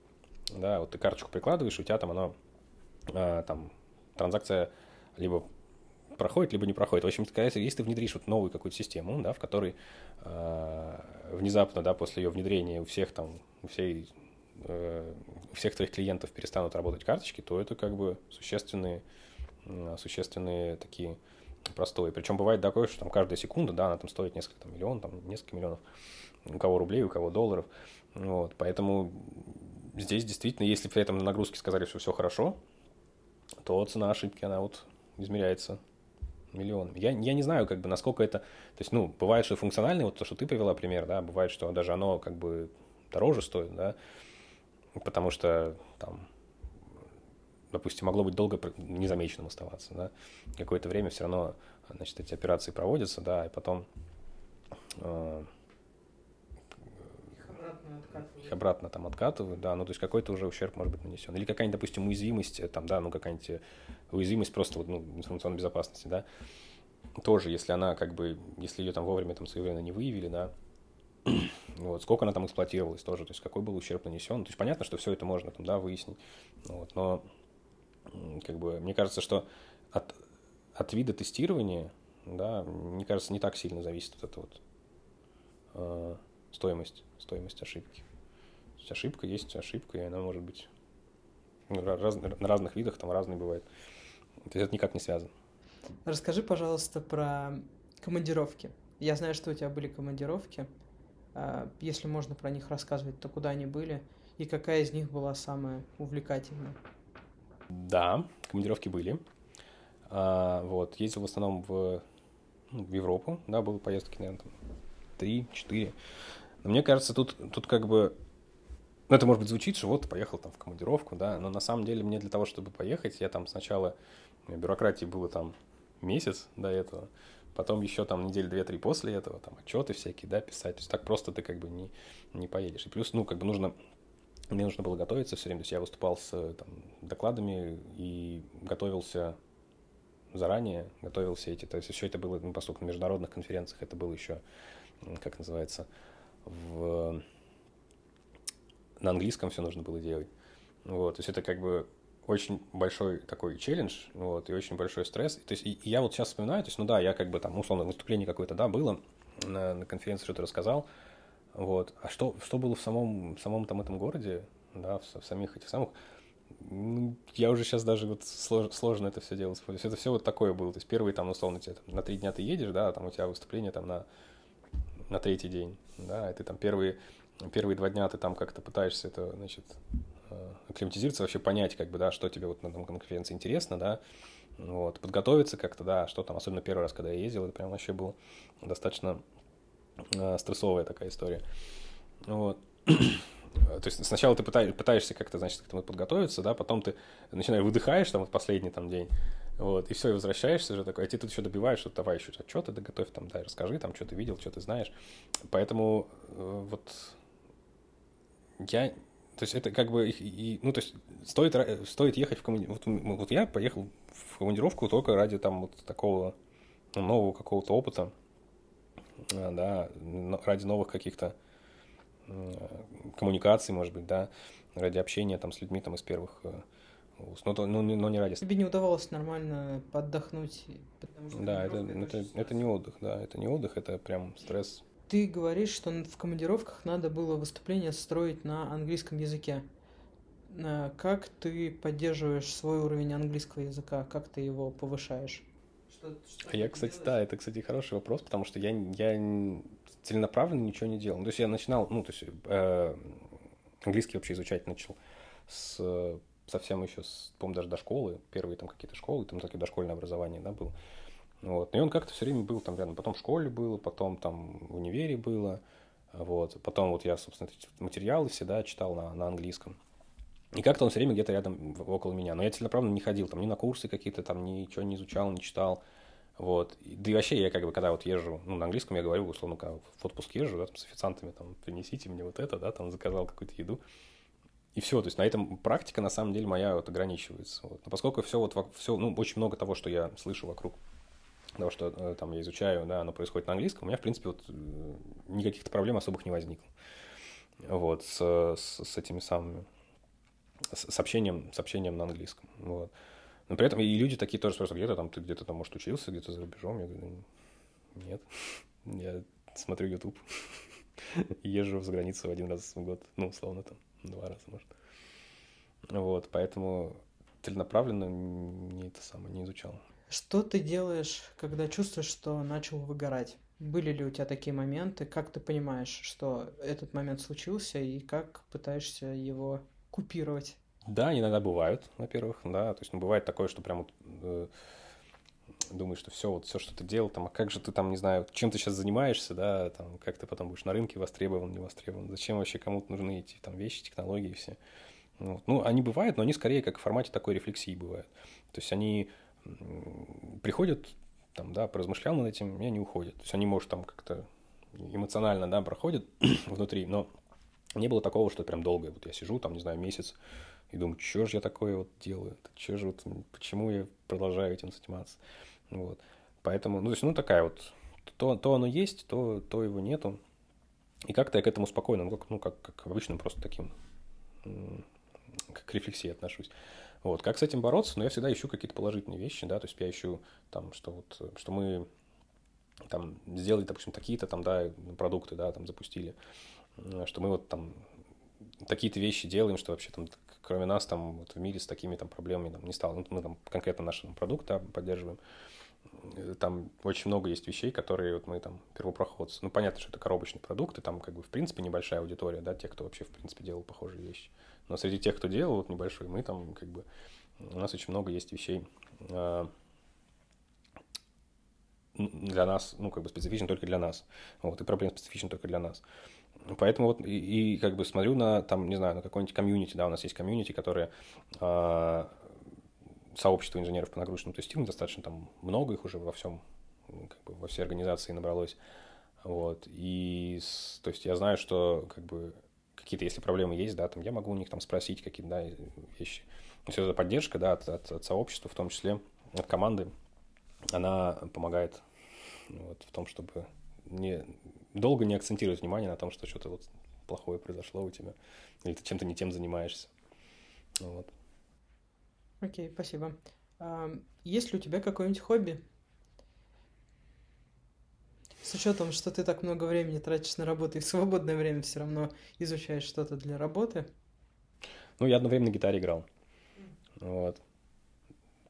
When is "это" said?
17.60-17.76, 38.24-38.40, 75.12-75.26, 94.68-94.74, 119.16-119.28, 142.08-142.18, 143.82-143.96, 151.30-151.42, 169.08-169.22, 169.86-169.96, 179.08-179.32, 187.44-187.54, 209.56-209.72, 231.66-231.78, 231.78-232.26, 232.34-232.54, 233.22-233.40, 233.78-233.98, 247.22-247.38, 282.40-282.58, 318.88-319.02, 399.90-400.00, 436.84-436.94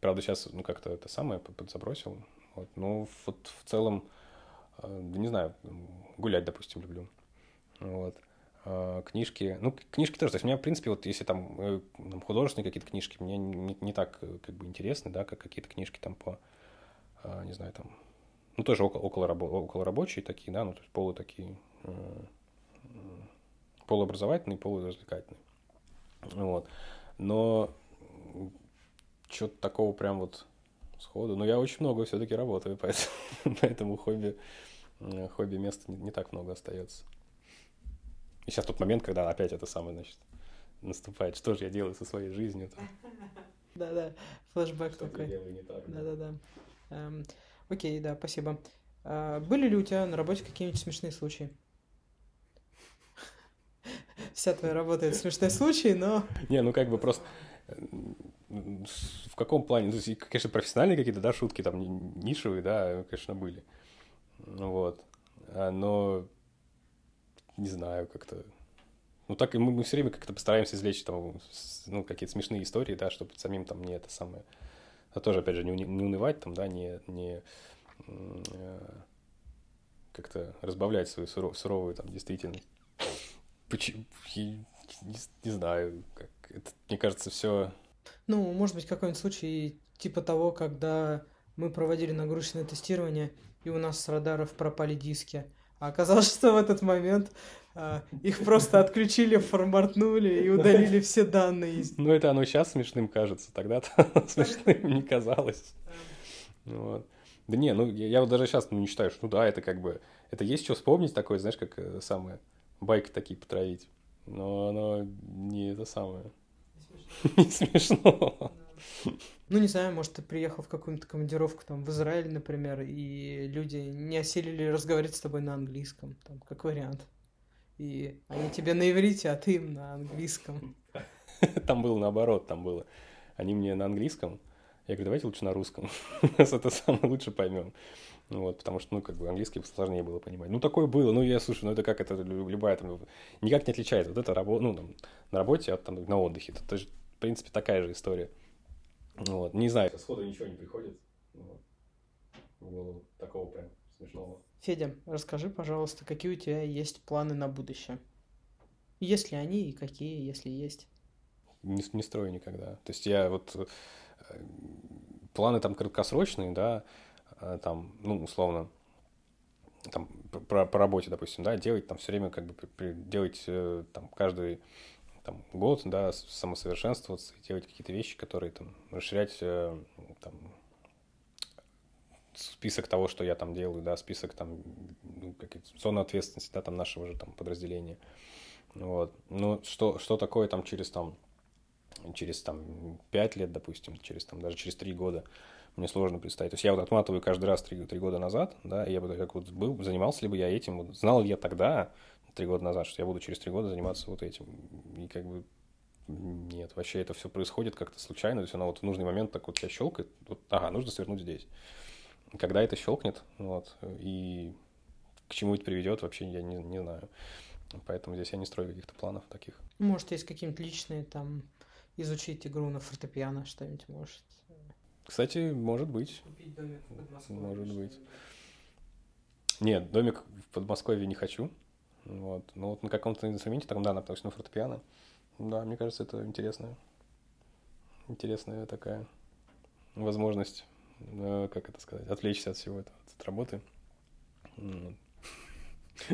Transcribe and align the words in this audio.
Правда, 0.01 0.21
сейчас, 0.21 0.49
ну, 0.51 0.63
как-то 0.63 0.91
это 0.91 1.07
самое 1.07 1.39
подзабросил. 1.39 2.17
Вот. 2.55 2.69
Ну, 2.75 3.07
вот 3.25 3.37
в 3.61 3.69
целом, 3.69 4.03
да 4.81 5.19
не 5.19 5.27
знаю, 5.27 5.53
гулять, 6.17 6.45
допустим, 6.45 6.81
люблю. 6.81 7.07
Вот. 7.79 8.15
э, 8.65 9.01
книжки, 9.05 9.57
ну, 9.61 9.73
книжки 9.91 10.17
тоже, 10.17 10.31
то 10.31 10.35
есть 10.35 10.45
у 10.45 10.47
меня, 10.47 10.57
в 10.57 10.61
принципе, 10.61 10.89
вот 10.89 11.05
если 11.05 11.23
там, 11.23 11.55
э, 11.59 11.79
там 11.97 12.21
художественные 12.21 12.65
какие-то 12.65 12.89
книжки, 12.89 13.17
мне 13.19 13.37
не, 13.37 13.77
не 13.81 13.93
так 13.93 14.17
э, 14.21 14.37
как 14.41 14.55
бы 14.55 14.65
интересны, 14.65 15.11
да, 15.11 15.23
как 15.23 15.39
какие-то 15.39 15.69
книжки 15.69 15.99
там 15.99 16.15
по, 16.15 16.39
э, 17.23 17.43
не 17.45 17.53
знаю, 17.53 17.73
там, 17.73 17.91
ну, 18.57 18.63
тоже 18.63 18.83
около, 18.83 19.01
около, 19.01 19.27
рабо, 19.27 19.45
около 19.45 19.85
рабочие 19.85 20.23
такие, 20.23 20.53
да, 20.53 20.63
ну, 20.63 20.73
то 20.73 20.79
есть 20.79 20.91
полу 20.91 21.13
такие, 21.13 21.55
э, 21.83 22.21
полуобразовательные, 23.87 24.57
полуразвлекательные. 24.57 25.41
Вот. 26.33 26.67
Но 27.17 27.71
что-то 29.29 29.57
такого 29.59 29.93
прям 29.93 30.19
вот 30.19 30.45
сходу. 30.99 31.35
Но 31.35 31.45
я 31.45 31.59
очень 31.59 31.77
много 31.79 32.05
все-таки 32.05 32.35
работаю, 32.35 32.77
поэтому, 32.81 33.57
поэтому 33.61 33.97
хобби, 33.97 34.37
э, 34.99 35.27
хобби 35.29 35.57
места 35.57 35.91
не, 35.91 35.97
не 35.97 36.11
так 36.11 36.31
много 36.31 36.53
остается. 36.53 37.03
И 38.45 38.51
сейчас 38.51 38.65
тот 38.65 38.79
момент, 38.79 39.03
когда 39.03 39.29
опять 39.29 39.51
это 39.51 39.65
самое, 39.65 39.95
значит, 39.95 40.17
наступает. 40.81 41.35
Что 41.35 41.53
же 41.53 41.65
я 41.65 41.69
делаю 41.69 41.95
со 41.95 42.05
своей 42.05 42.29
жизнью? 42.29 42.69
Да-да, 43.75 44.13
флешбэк 44.53 44.95
такой. 44.95 45.27
Да-да-да. 45.87 46.33
Эм, 46.91 47.25
окей, 47.67 47.99
да, 47.99 48.15
спасибо. 48.15 48.57
А, 49.03 49.41
были 49.41 49.67
ли 49.67 49.75
у 49.75 49.81
тебя 49.81 50.05
на 50.05 50.15
работе 50.15 50.45
какие-нибудь 50.45 50.79
смешные 50.79 51.11
случаи? 51.11 51.49
Вся 54.33 54.53
твоя 54.53 54.73
работа 54.73 55.07
это 55.07 55.17
смешные 55.17 55.49
случаи, 55.49 55.93
но... 55.93 56.23
Не, 56.47 56.61
ну 56.61 56.71
как 56.71 56.89
бы 56.89 56.97
просто 56.97 57.21
в 58.55 59.35
каком 59.35 59.63
плане? 59.63 59.91
Ну, 59.91 60.15
конечно, 60.29 60.49
профессиональные 60.49 60.97
какие-то, 60.97 61.21
да, 61.21 61.33
шутки 61.33 61.61
там 61.61 62.17
нишевые, 62.19 62.61
да, 62.61 63.03
конечно, 63.09 63.35
были. 63.35 63.63
Ну 64.39 64.71
вот. 64.71 65.03
А, 65.49 65.71
но 65.71 66.27
не 67.57 67.67
знаю, 67.67 68.07
как-то... 68.07 68.45
Ну, 69.27 69.35
так 69.35 69.55
и 69.55 69.57
мы, 69.57 69.71
мы 69.71 69.83
все 69.83 69.97
время 69.97 70.11
как-то 70.11 70.33
постараемся 70.33 70.75
извлечь 70.75 71.03
там, 71.03 71.39
ну, 71.87 72.03
какие-то 72.03 72.33
смешные 72.33 72.63
истории, 72.63 72.95
да, 72.95 73.09
чтобы 73.09 73.31
самим 73.37 73.65
там 73.65 73.83
не 73.83 73.93
это 73.93 74.09
самое... 74.09 74.43
А 75.13 75.19
тоже, 75.21 75.39
опять 75.39 75.55
же, 75.55 75.63
не, 75.63 75.71
не 75.71 76.03
унывать 76.03 76.41
там, 76.41 76.53
да, 76.53 76.67
не, 76.67 76.99
не 77.07 77.41
э, 78.07 78.79
как-то 80.11 80.53
разбавлять 80.61 81.07
свою 81.07 81.27
суров, 81.27 81.57
суровую 81.57 81.95
там 81.95 82.09
действительность. 82.09 82.67
Почему? 83.69 84.03
Не, 84.35 84.65
не 85.43 85.51
знаю, 85.51 86.03
как 86.13 86.29
это, 86.49 86.71
мне 86.89 86.97
кажется, 86.97 87.29
все 87.29 87.71
ну, 88.27 88.51
может 88.53 88.75
быть, 88.75 88.85
какой-нибудь 88.85 89.19
случай 89.19 89.79
типа 89.97 90.21
того, 90.21 90.51
когда 90.51 91.23
мы 91.55 91.69
проводили 91.69 92.11
нагрузочное 92.11 92.63
тестирование, 92.63 93.31
и 93.63 93.69
у 93.69 93.77
нас 93.77 93.99
с 93.99 94.09
радаров 94.09 94.51
пропали 94.51 94.95
диски. 94.95 95.45
А 95.79 95.87
оказалось, 95.87 96.31
что 96.33 96.53
в 96.53 96.57
этот 96.57 96.81
момент 96.81 97.31
а, 97.73 98.03
их 98.23 98.39
просто 98.39 98.79
отключили, 98.79 99.37
форматнули 99.37 100.43
и 100.43 100.49
удалили 100.49 100.99
все 100.99 101.25
данные. 101.25 101.83
Ну, 101.97 102.11
это 102.11 102.31
оно 102.31 102.45
сейчас 102.45 102.71
смешным 102.71 103.07
кажется, 103.07 103.53
тогда-то 103.53 104.25
смешным 104.27 104.95
не 104.95 105.01
казалось. 105.01 105.73
Вот. 106.65 107.07
Да 107.47 107.57
не, 107.57 107.73
ну 107.73 107.85
я, 107.85 108.07
я 108.07 108.21
вот 108.21 108.29
даже 108.29 108.47
сейчас 108.47 108.71
ну, 108.71 108.79
не 108.79 108.87
считаю, 108.87 109.11
что 109.11 109.19
ну 109.23 109.29
да, 109.29 109.47
это 109.47 109.61
как 109.61 109.79
бы, 109.79 110.01
это 110.31 110.43
есть 110.43 110.63
что 110.63 110.73
вспомнить 110.73 111.13
такое, 111.13 111.37
знаешь, 111.37 111.57
как 111.57 111.77
э, 111.77 111.99
самое, 112.01 112.39
байки 112.81 113.11
такие 113.11 113.37
потравить. 113.37 113.87
Но 114.25 114.69
оно 114.69 115.03
не 115.03 115.73
это 115.73 115.85
самое. 115.85 116.31
Не 117.37 117.49
смешно. 117.49 118.51
Ну, 119.49 119.59
не 119.59 119.67
знаю, 119.67 119.93
может, 119.93 120.13
ты 120.13 120.21
приехал 120.21 120.63
в 120.63 120.67
какую-нибудь 120.67 121.07
командировку 121.07 121.63
там 121.65 121.83
в 121.83 121.89
Израиль, 121.89 122.33
например, 122.33 122.81
и 122.81 123.47
люди 123.47 123.77
не 123.77 124.17
осилили 124.17 124.65
разговаривать 124.65 125.15
с 125.15 125.21
тобой 125.21 125.41
на 125.41 125.53
английском, 125.53 126.15
там, 126.25 126.39
как 126.47 126.63
вариант. 126.63 127.07
И 127.77 128.19
они 128.27 128.49
тебе 128.49 128.73
на 128.73 128.89
иврите, 128.89 129.29
а 129.29 129.35
ты 129.35 129.55
им 129.55 129.73
на 129.73 129.93
английском. 129.93 130.75
Там 131.67 131.81
было 131.81 131.97
наоборот, 131.99 132.47
там 132.47 132.63
было. 132.63 132.85
Они 133.35 133.53
мне 133.53 133.75
на 133.75 133.85
английском, 133.85 134.39
я 134.87 134.95
говорю, 134.95 135.05
давайте 135.05 135.27
лучше 135.27 135.43
на 135.43 135.53
русском. 135.53 135.89
это 136.37 136.69
самое 136.69 137.07
лучше 137.07 137.31
поймем. 137.31 137.73
Ну 138.29 138.41
вот, 138.41 138.59
потому 138.59 138.79
что, 138.79 138.95
ну, 138.95 139.01
как 139.01 139.15
бы 139.15 139.27
английский 139.27 139.61
сложнее 139.63 140.03
было 140.03 140.19
понимать. 140.19 140.49
Ну, 140.49 140.59
такое 140.59 140.87
было. 140.87 141.11
Ну, 141.11 141.21
я 141.21 141.39
слушаю, 141.39 141.65
ну, 141.65 141.71
это 141.71 141.83
как 141.83 142.01
это 142.01 142.15
любая 142.15 142.75
там, 142.75 142.99
никак 143.41 143.67
не 143.67 143.71
отличается. 143.71 144.13
Вот 144.13 144.19
это 144.19 144.33
работа, 144.33 144.63
ну, 144.63 144.75
там, 144.75 144.95
на 145.31 145.39
работе, 145.39 145.73
а 145.73 145.77
там 145.77 146.03
на 146.05 146.19
отдыхе. 146.19 146.53
Это, 146.53 146.77
же, 146.77 146.87
в 147.15 147.19
принципе, 147.19 147.49
такая 147.51 147.81
же 147.83 147.91
история. 147.91 148.29
Вот, 149.15 149.53
не 149.53 149.69
знаю. 149.69 149.97
Сходу 149.97 150.23
ничего 150.23 150.45
не 150.47 150.55
приходит. 150.55 150.97
Вот. 151.33 151.61
В 152.59 152.69
голову 152.69 153.05
такого 153.17 153.49
прям 153.49 153.69
смешного. 153.97 154.41
Федя, 154.61 154.95
расскажи, 155.05 155.49
пожалуйста, 155.49 156.05
какие 156.05 156.33
у 156.33 156.35
тебя 156.35 156.61
есть 156.61 157.01
планы 157.03 157.33
на 157.33 157.47
будущее? 157.47 157.99
Есть 158.99 159.31
ли 159.31 159.37
они 159.37 159.69
и 159.69 159.73
какие, 159.73 160.25
если 160.25 160.49
есть? 160.49 160.87
Не, 161.63 161.83
не 161.93 162.03
строю 162.03 162.31
никогда. 162.31 162.75
То 162.75 162.91
есть 162.91 163.05
я 163.05 163.29
вот 163.29 163.55
э, 163.55 163.65
планы 165.33 165.59
там 165.59 165.75
краткосрочные, 165.75 166.51
да, 166.51 166.83
Э, 167.41 167.59
там, 167.61 167.91
ну, 168.01 168.23
условно, 168.23 168.69
там, 169.91 170.07
по, 170.47 170.65
по 170.65 170.79
работе, 170.79 171.09
допустим, 171.09 171.43
да, 171.43 171.57
делать 171.57 171.87
там 171.87 171.97
все 171.97 172.11
время, 172.11 172.29
как 172.29 172.45
бы, 172.45 172.55
делать 172.93 173.43
э, 173.47 173.83
там 173.93 174.07
каждый 174.09 174.61
там, 175.25 175.43
год, 175.53 175.81
да, 175.85 176.11
самосовершенствоваться, 176.11 177.33
делать 177.47 177.65
какие-то 177.65 177.91
вещи, 177.91 178.15
которые 178.15 178.51
там, 178.51 178.73
расширять 178.91 179.37
э, 179.41 179.77
там, 180.21 180.33
список 182.33 182.87
того, 182.87 183.07
что 183.07 183.23
я 183.23 183.35
там 183.35 183.53
делаю, 183.53 183.81
да, 183.81 183.97
список 183.97 184.33
там, 184.33 184.61
ну, 185.21 185.35
зоны 185.77 185.99
ответственности, 185.99 186.51
да, 186.53 186.61
там, 186.61 186.77
нашего 186.77 187.07
же 187.07 187.17
там 187.17 187.31
подразделения. 187.33 187.97
Вот. 188.75 189.13
Ну, 189.29 189.61
что, 189.63 189.99
что 189.99 190.17
такое 190.17 190.47
там 190.47 190.63
через 190.63 190.89
там, 190.89 191.15
через 192.13 192.41
там 192.41 192.99
пять 193.09 193.35
лет, 193.35 193.51
допустим, 193.51 193.97
через 193.97 194.25
там, 194.25 194.41
даже 194.41 194.57
через 194.57 194.75
три 194.75 194.93
года, 194.93 195.23
мне 195.75 195.87
сложно 195.87 196.19
представить. 196.19 196.51
То 196.51 196.55
есть 196.55 196.63
я 196.63 196.73
вот 196.73 196.81
отматываю 196.81 197.21
каждый 197.21 197.45
раз 197.45 197.63
три, 197.63 197.83
три 197.85 197.99
года 197.99 198.19
назад, 198.19 198.55
да, 198.63 198.85
и 198.85 198.93
я 198.93 199.01
бы 199.01 199.13
как 199.15 199.35
вот 199.35 199.49
был, 199.49 199.81
занимался 199.83 200.21
ли 200.21 200.27
бы 200.27 200.37
я 200.37 200.49
этим, 200.49 200.77
вот, 200.77 200.95
знал 200.95 201.21
ли 201.21 201.29
я 201.29 201.37
тогда, 201.37 201.91
три 202.35 202.45
года 202.45 202.63
назад, 202.63 202.85
что 202.85 203.01
я 203.01 203.05
буду 203.05 203.19
через 203.19 203.39
три 203.39 203.51
года 203.51 203.69
заниматься 203.69 204.09
вот 204.09 204.21
этим. 204.21 204.45
И 204.97 205.07
как 205.07 205.25
бы 205.25 205.43
нет, 206.07 206.75
вообще 206.75 207.01
это 207.01 207.13
все 207.13 207.29
происходит 207.29 207.75
как-то 207.75 207.99
случайно, 207.99 208.41
то 208.41 208.43
есть 208.43 208.53
оно 208.53 208.67
вот 208.67 208.79
в 208.79 208.83
нужный 208.83 209.05
момент 209.05 209.31
так 209.31 209.47
вот 209.47 209.57
тебя 209.57 209.69
щелкает, 209.69 210.07
вот, 210.27 210.39
ага, 210.49 210.69
нужно 210.69 210.91
свернуть 210.91 211.21
здесь. 211.21 211.47
Когда 212.37 212.61
это 212.61 212.75
щелкнет, 212.75 213.23
вот, 213.39 213.75
и 213.81 214.53
к 215.27 215.33
чему 215.33 215.55
это 215.55 215.63
приведет, 215.63 216.03
вообще 216.03 216.29
я 216.29 216.43
не, 216.43 216.61
не 216.61 216.79
знаю. 216.81 217.09
Поэтому 217.87 218.15
здесь 218.15 218.31
я 218.31 218.37
не 218.37 218.45
строю 218.45 218.69
каких-то 218.69 218.93
планов 218.93 219.23
таких. 219.29 219.59
Может, 219.79 220.11
есть 220.11 220.25
какие-нибудь 220.25 220.59
личные 220.59 221.03
там 221.03 221.41
изучить 221.97 222.45
игру 222.45 222.69
на 222.69 222.79
фортепиано, 222.79 223.45
что-нибудь 223.45 223.87
может. 223.89 224.21
Кстати, 225.05 225.51
может 225.51 225.87
быть. 225.87 226.21
Купить 226.23 226.53
домик 226.53 226.81
в 226.89 226.95
Подмосковье. 226.95 227.41
Может 227.41 227.75
быть. 227.75 227.99
Нет, 229.59 229.91
домик 229.91 230.23
в 230.47 230.53
Подмосковье 230.53 231.05
не 231.07 231.15
хочу. 231.15 231.49
Вот. 232.05 232.43
Но 232.55 232.71
вот 232.71 232.83
на 232.83 232.89
каком-то 232.89 233.27
инструменте, 233.27 233.67
там, 233.67 233.83
да, 233.83 233.93
на, 233.93 234.01
на 234.01 234.31
фортепиано. 234.31 234.79
Да, 235.37 235.65
мне 235.65 235.75
кажется, 235.75 236.03
это 236.03 236.23
интересная, 236.23 236.75
интересная 238.07 238.65
такая 238.65 239.05
возможность, 239.95 240.65
э, 240.99 241.49
как 241.51 241.67
это 241.67 241.81
сказать, 241.81 242.07
отвлечься 242.07 242.51
от 242.51 242.57
всего 242.57 242.79
этого, 242.79 242.95
от 243.17 243.25
работы. 243.25 243.59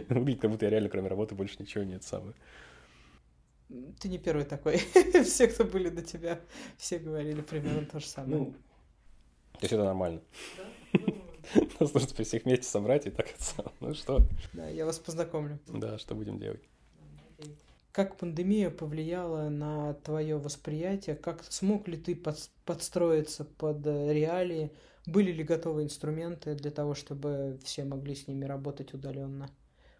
Выглядит, 0.09 0.41
как 0.41 0.49
будто 0.49 0.65
я 0.65 0.71
реально, 0.71 0.89
кроме 0.89 1.07
работы, 1.07 1.35
больше 1.35 1.57
ничего 1.59 1.83
нет 1.83 2.03
самое. 2.03 2.33
Ты 3.99 4.09
не 4.09 4.17
первый 4.17 4.45
такой. 4.45 4.77
все, 5.23 5.47
кто 5.47 5.63
были 5.63 5.89
до 5.89 6.01
тебя, 6.01 6.41
все 6.77 6.99
говорили 6.99 7.41
примерно 7.41 7.85
то 7.85 7.99
же 7.99 8.05
самое. 8.07 8.37
Ну, 8.37 8.53
то 9.53 9.59
есть 9.61 9.73
это 9.73 9.83
нормально. 9.83 10.21
Нас 11.79 11.93
нужно 11.93 12.15
при 12.15 12.23
всех 12.23 12.45
вместе 12.45 12.65
собрать 12.65 13.07
и 13.07 13.09
так 13.09 13.27
это 13.27 13.71
Ну 13.79 13.93
что? 13.93 14.19
Да, 14.53 14.67
я 14.69 14.85
вас 14.85 14.99
познакомлю. 14.99 15.59
Да, 15.67 15.97
что 15.97 16.15
будем 16.15 16.39
делать? 16.39 16.61
Как 17.91 18.17
пандемия 18.17 18.69
повлияла 18.69 19.49
на 19.49 19.95
твое 19.95 20.37
восприятие? 20.37 21.15
Как 21.15 21.43
смог 21.43 21.89
ли 21.89 21.97
ты 21.97 22.15
под, 22.15 22.37
подстроиться 22.65 23.43
под 23.43 23.85
э, 23.85 24.13
реалии? 24.13 24.71
Были 25.05 25.31
ли 25.31 25.43
готовы 25.43 25.83
инструменты 25.83 26.55
для 26.55 26.71
того, 26.71 26.93
чтобы 26.93 27.59
все 27.65 27.83
могли 27.83 28.15
с 28.15 28.27
ними 28.27 28.45
работать 28.45 28.93
удаленно? 28.93 29.49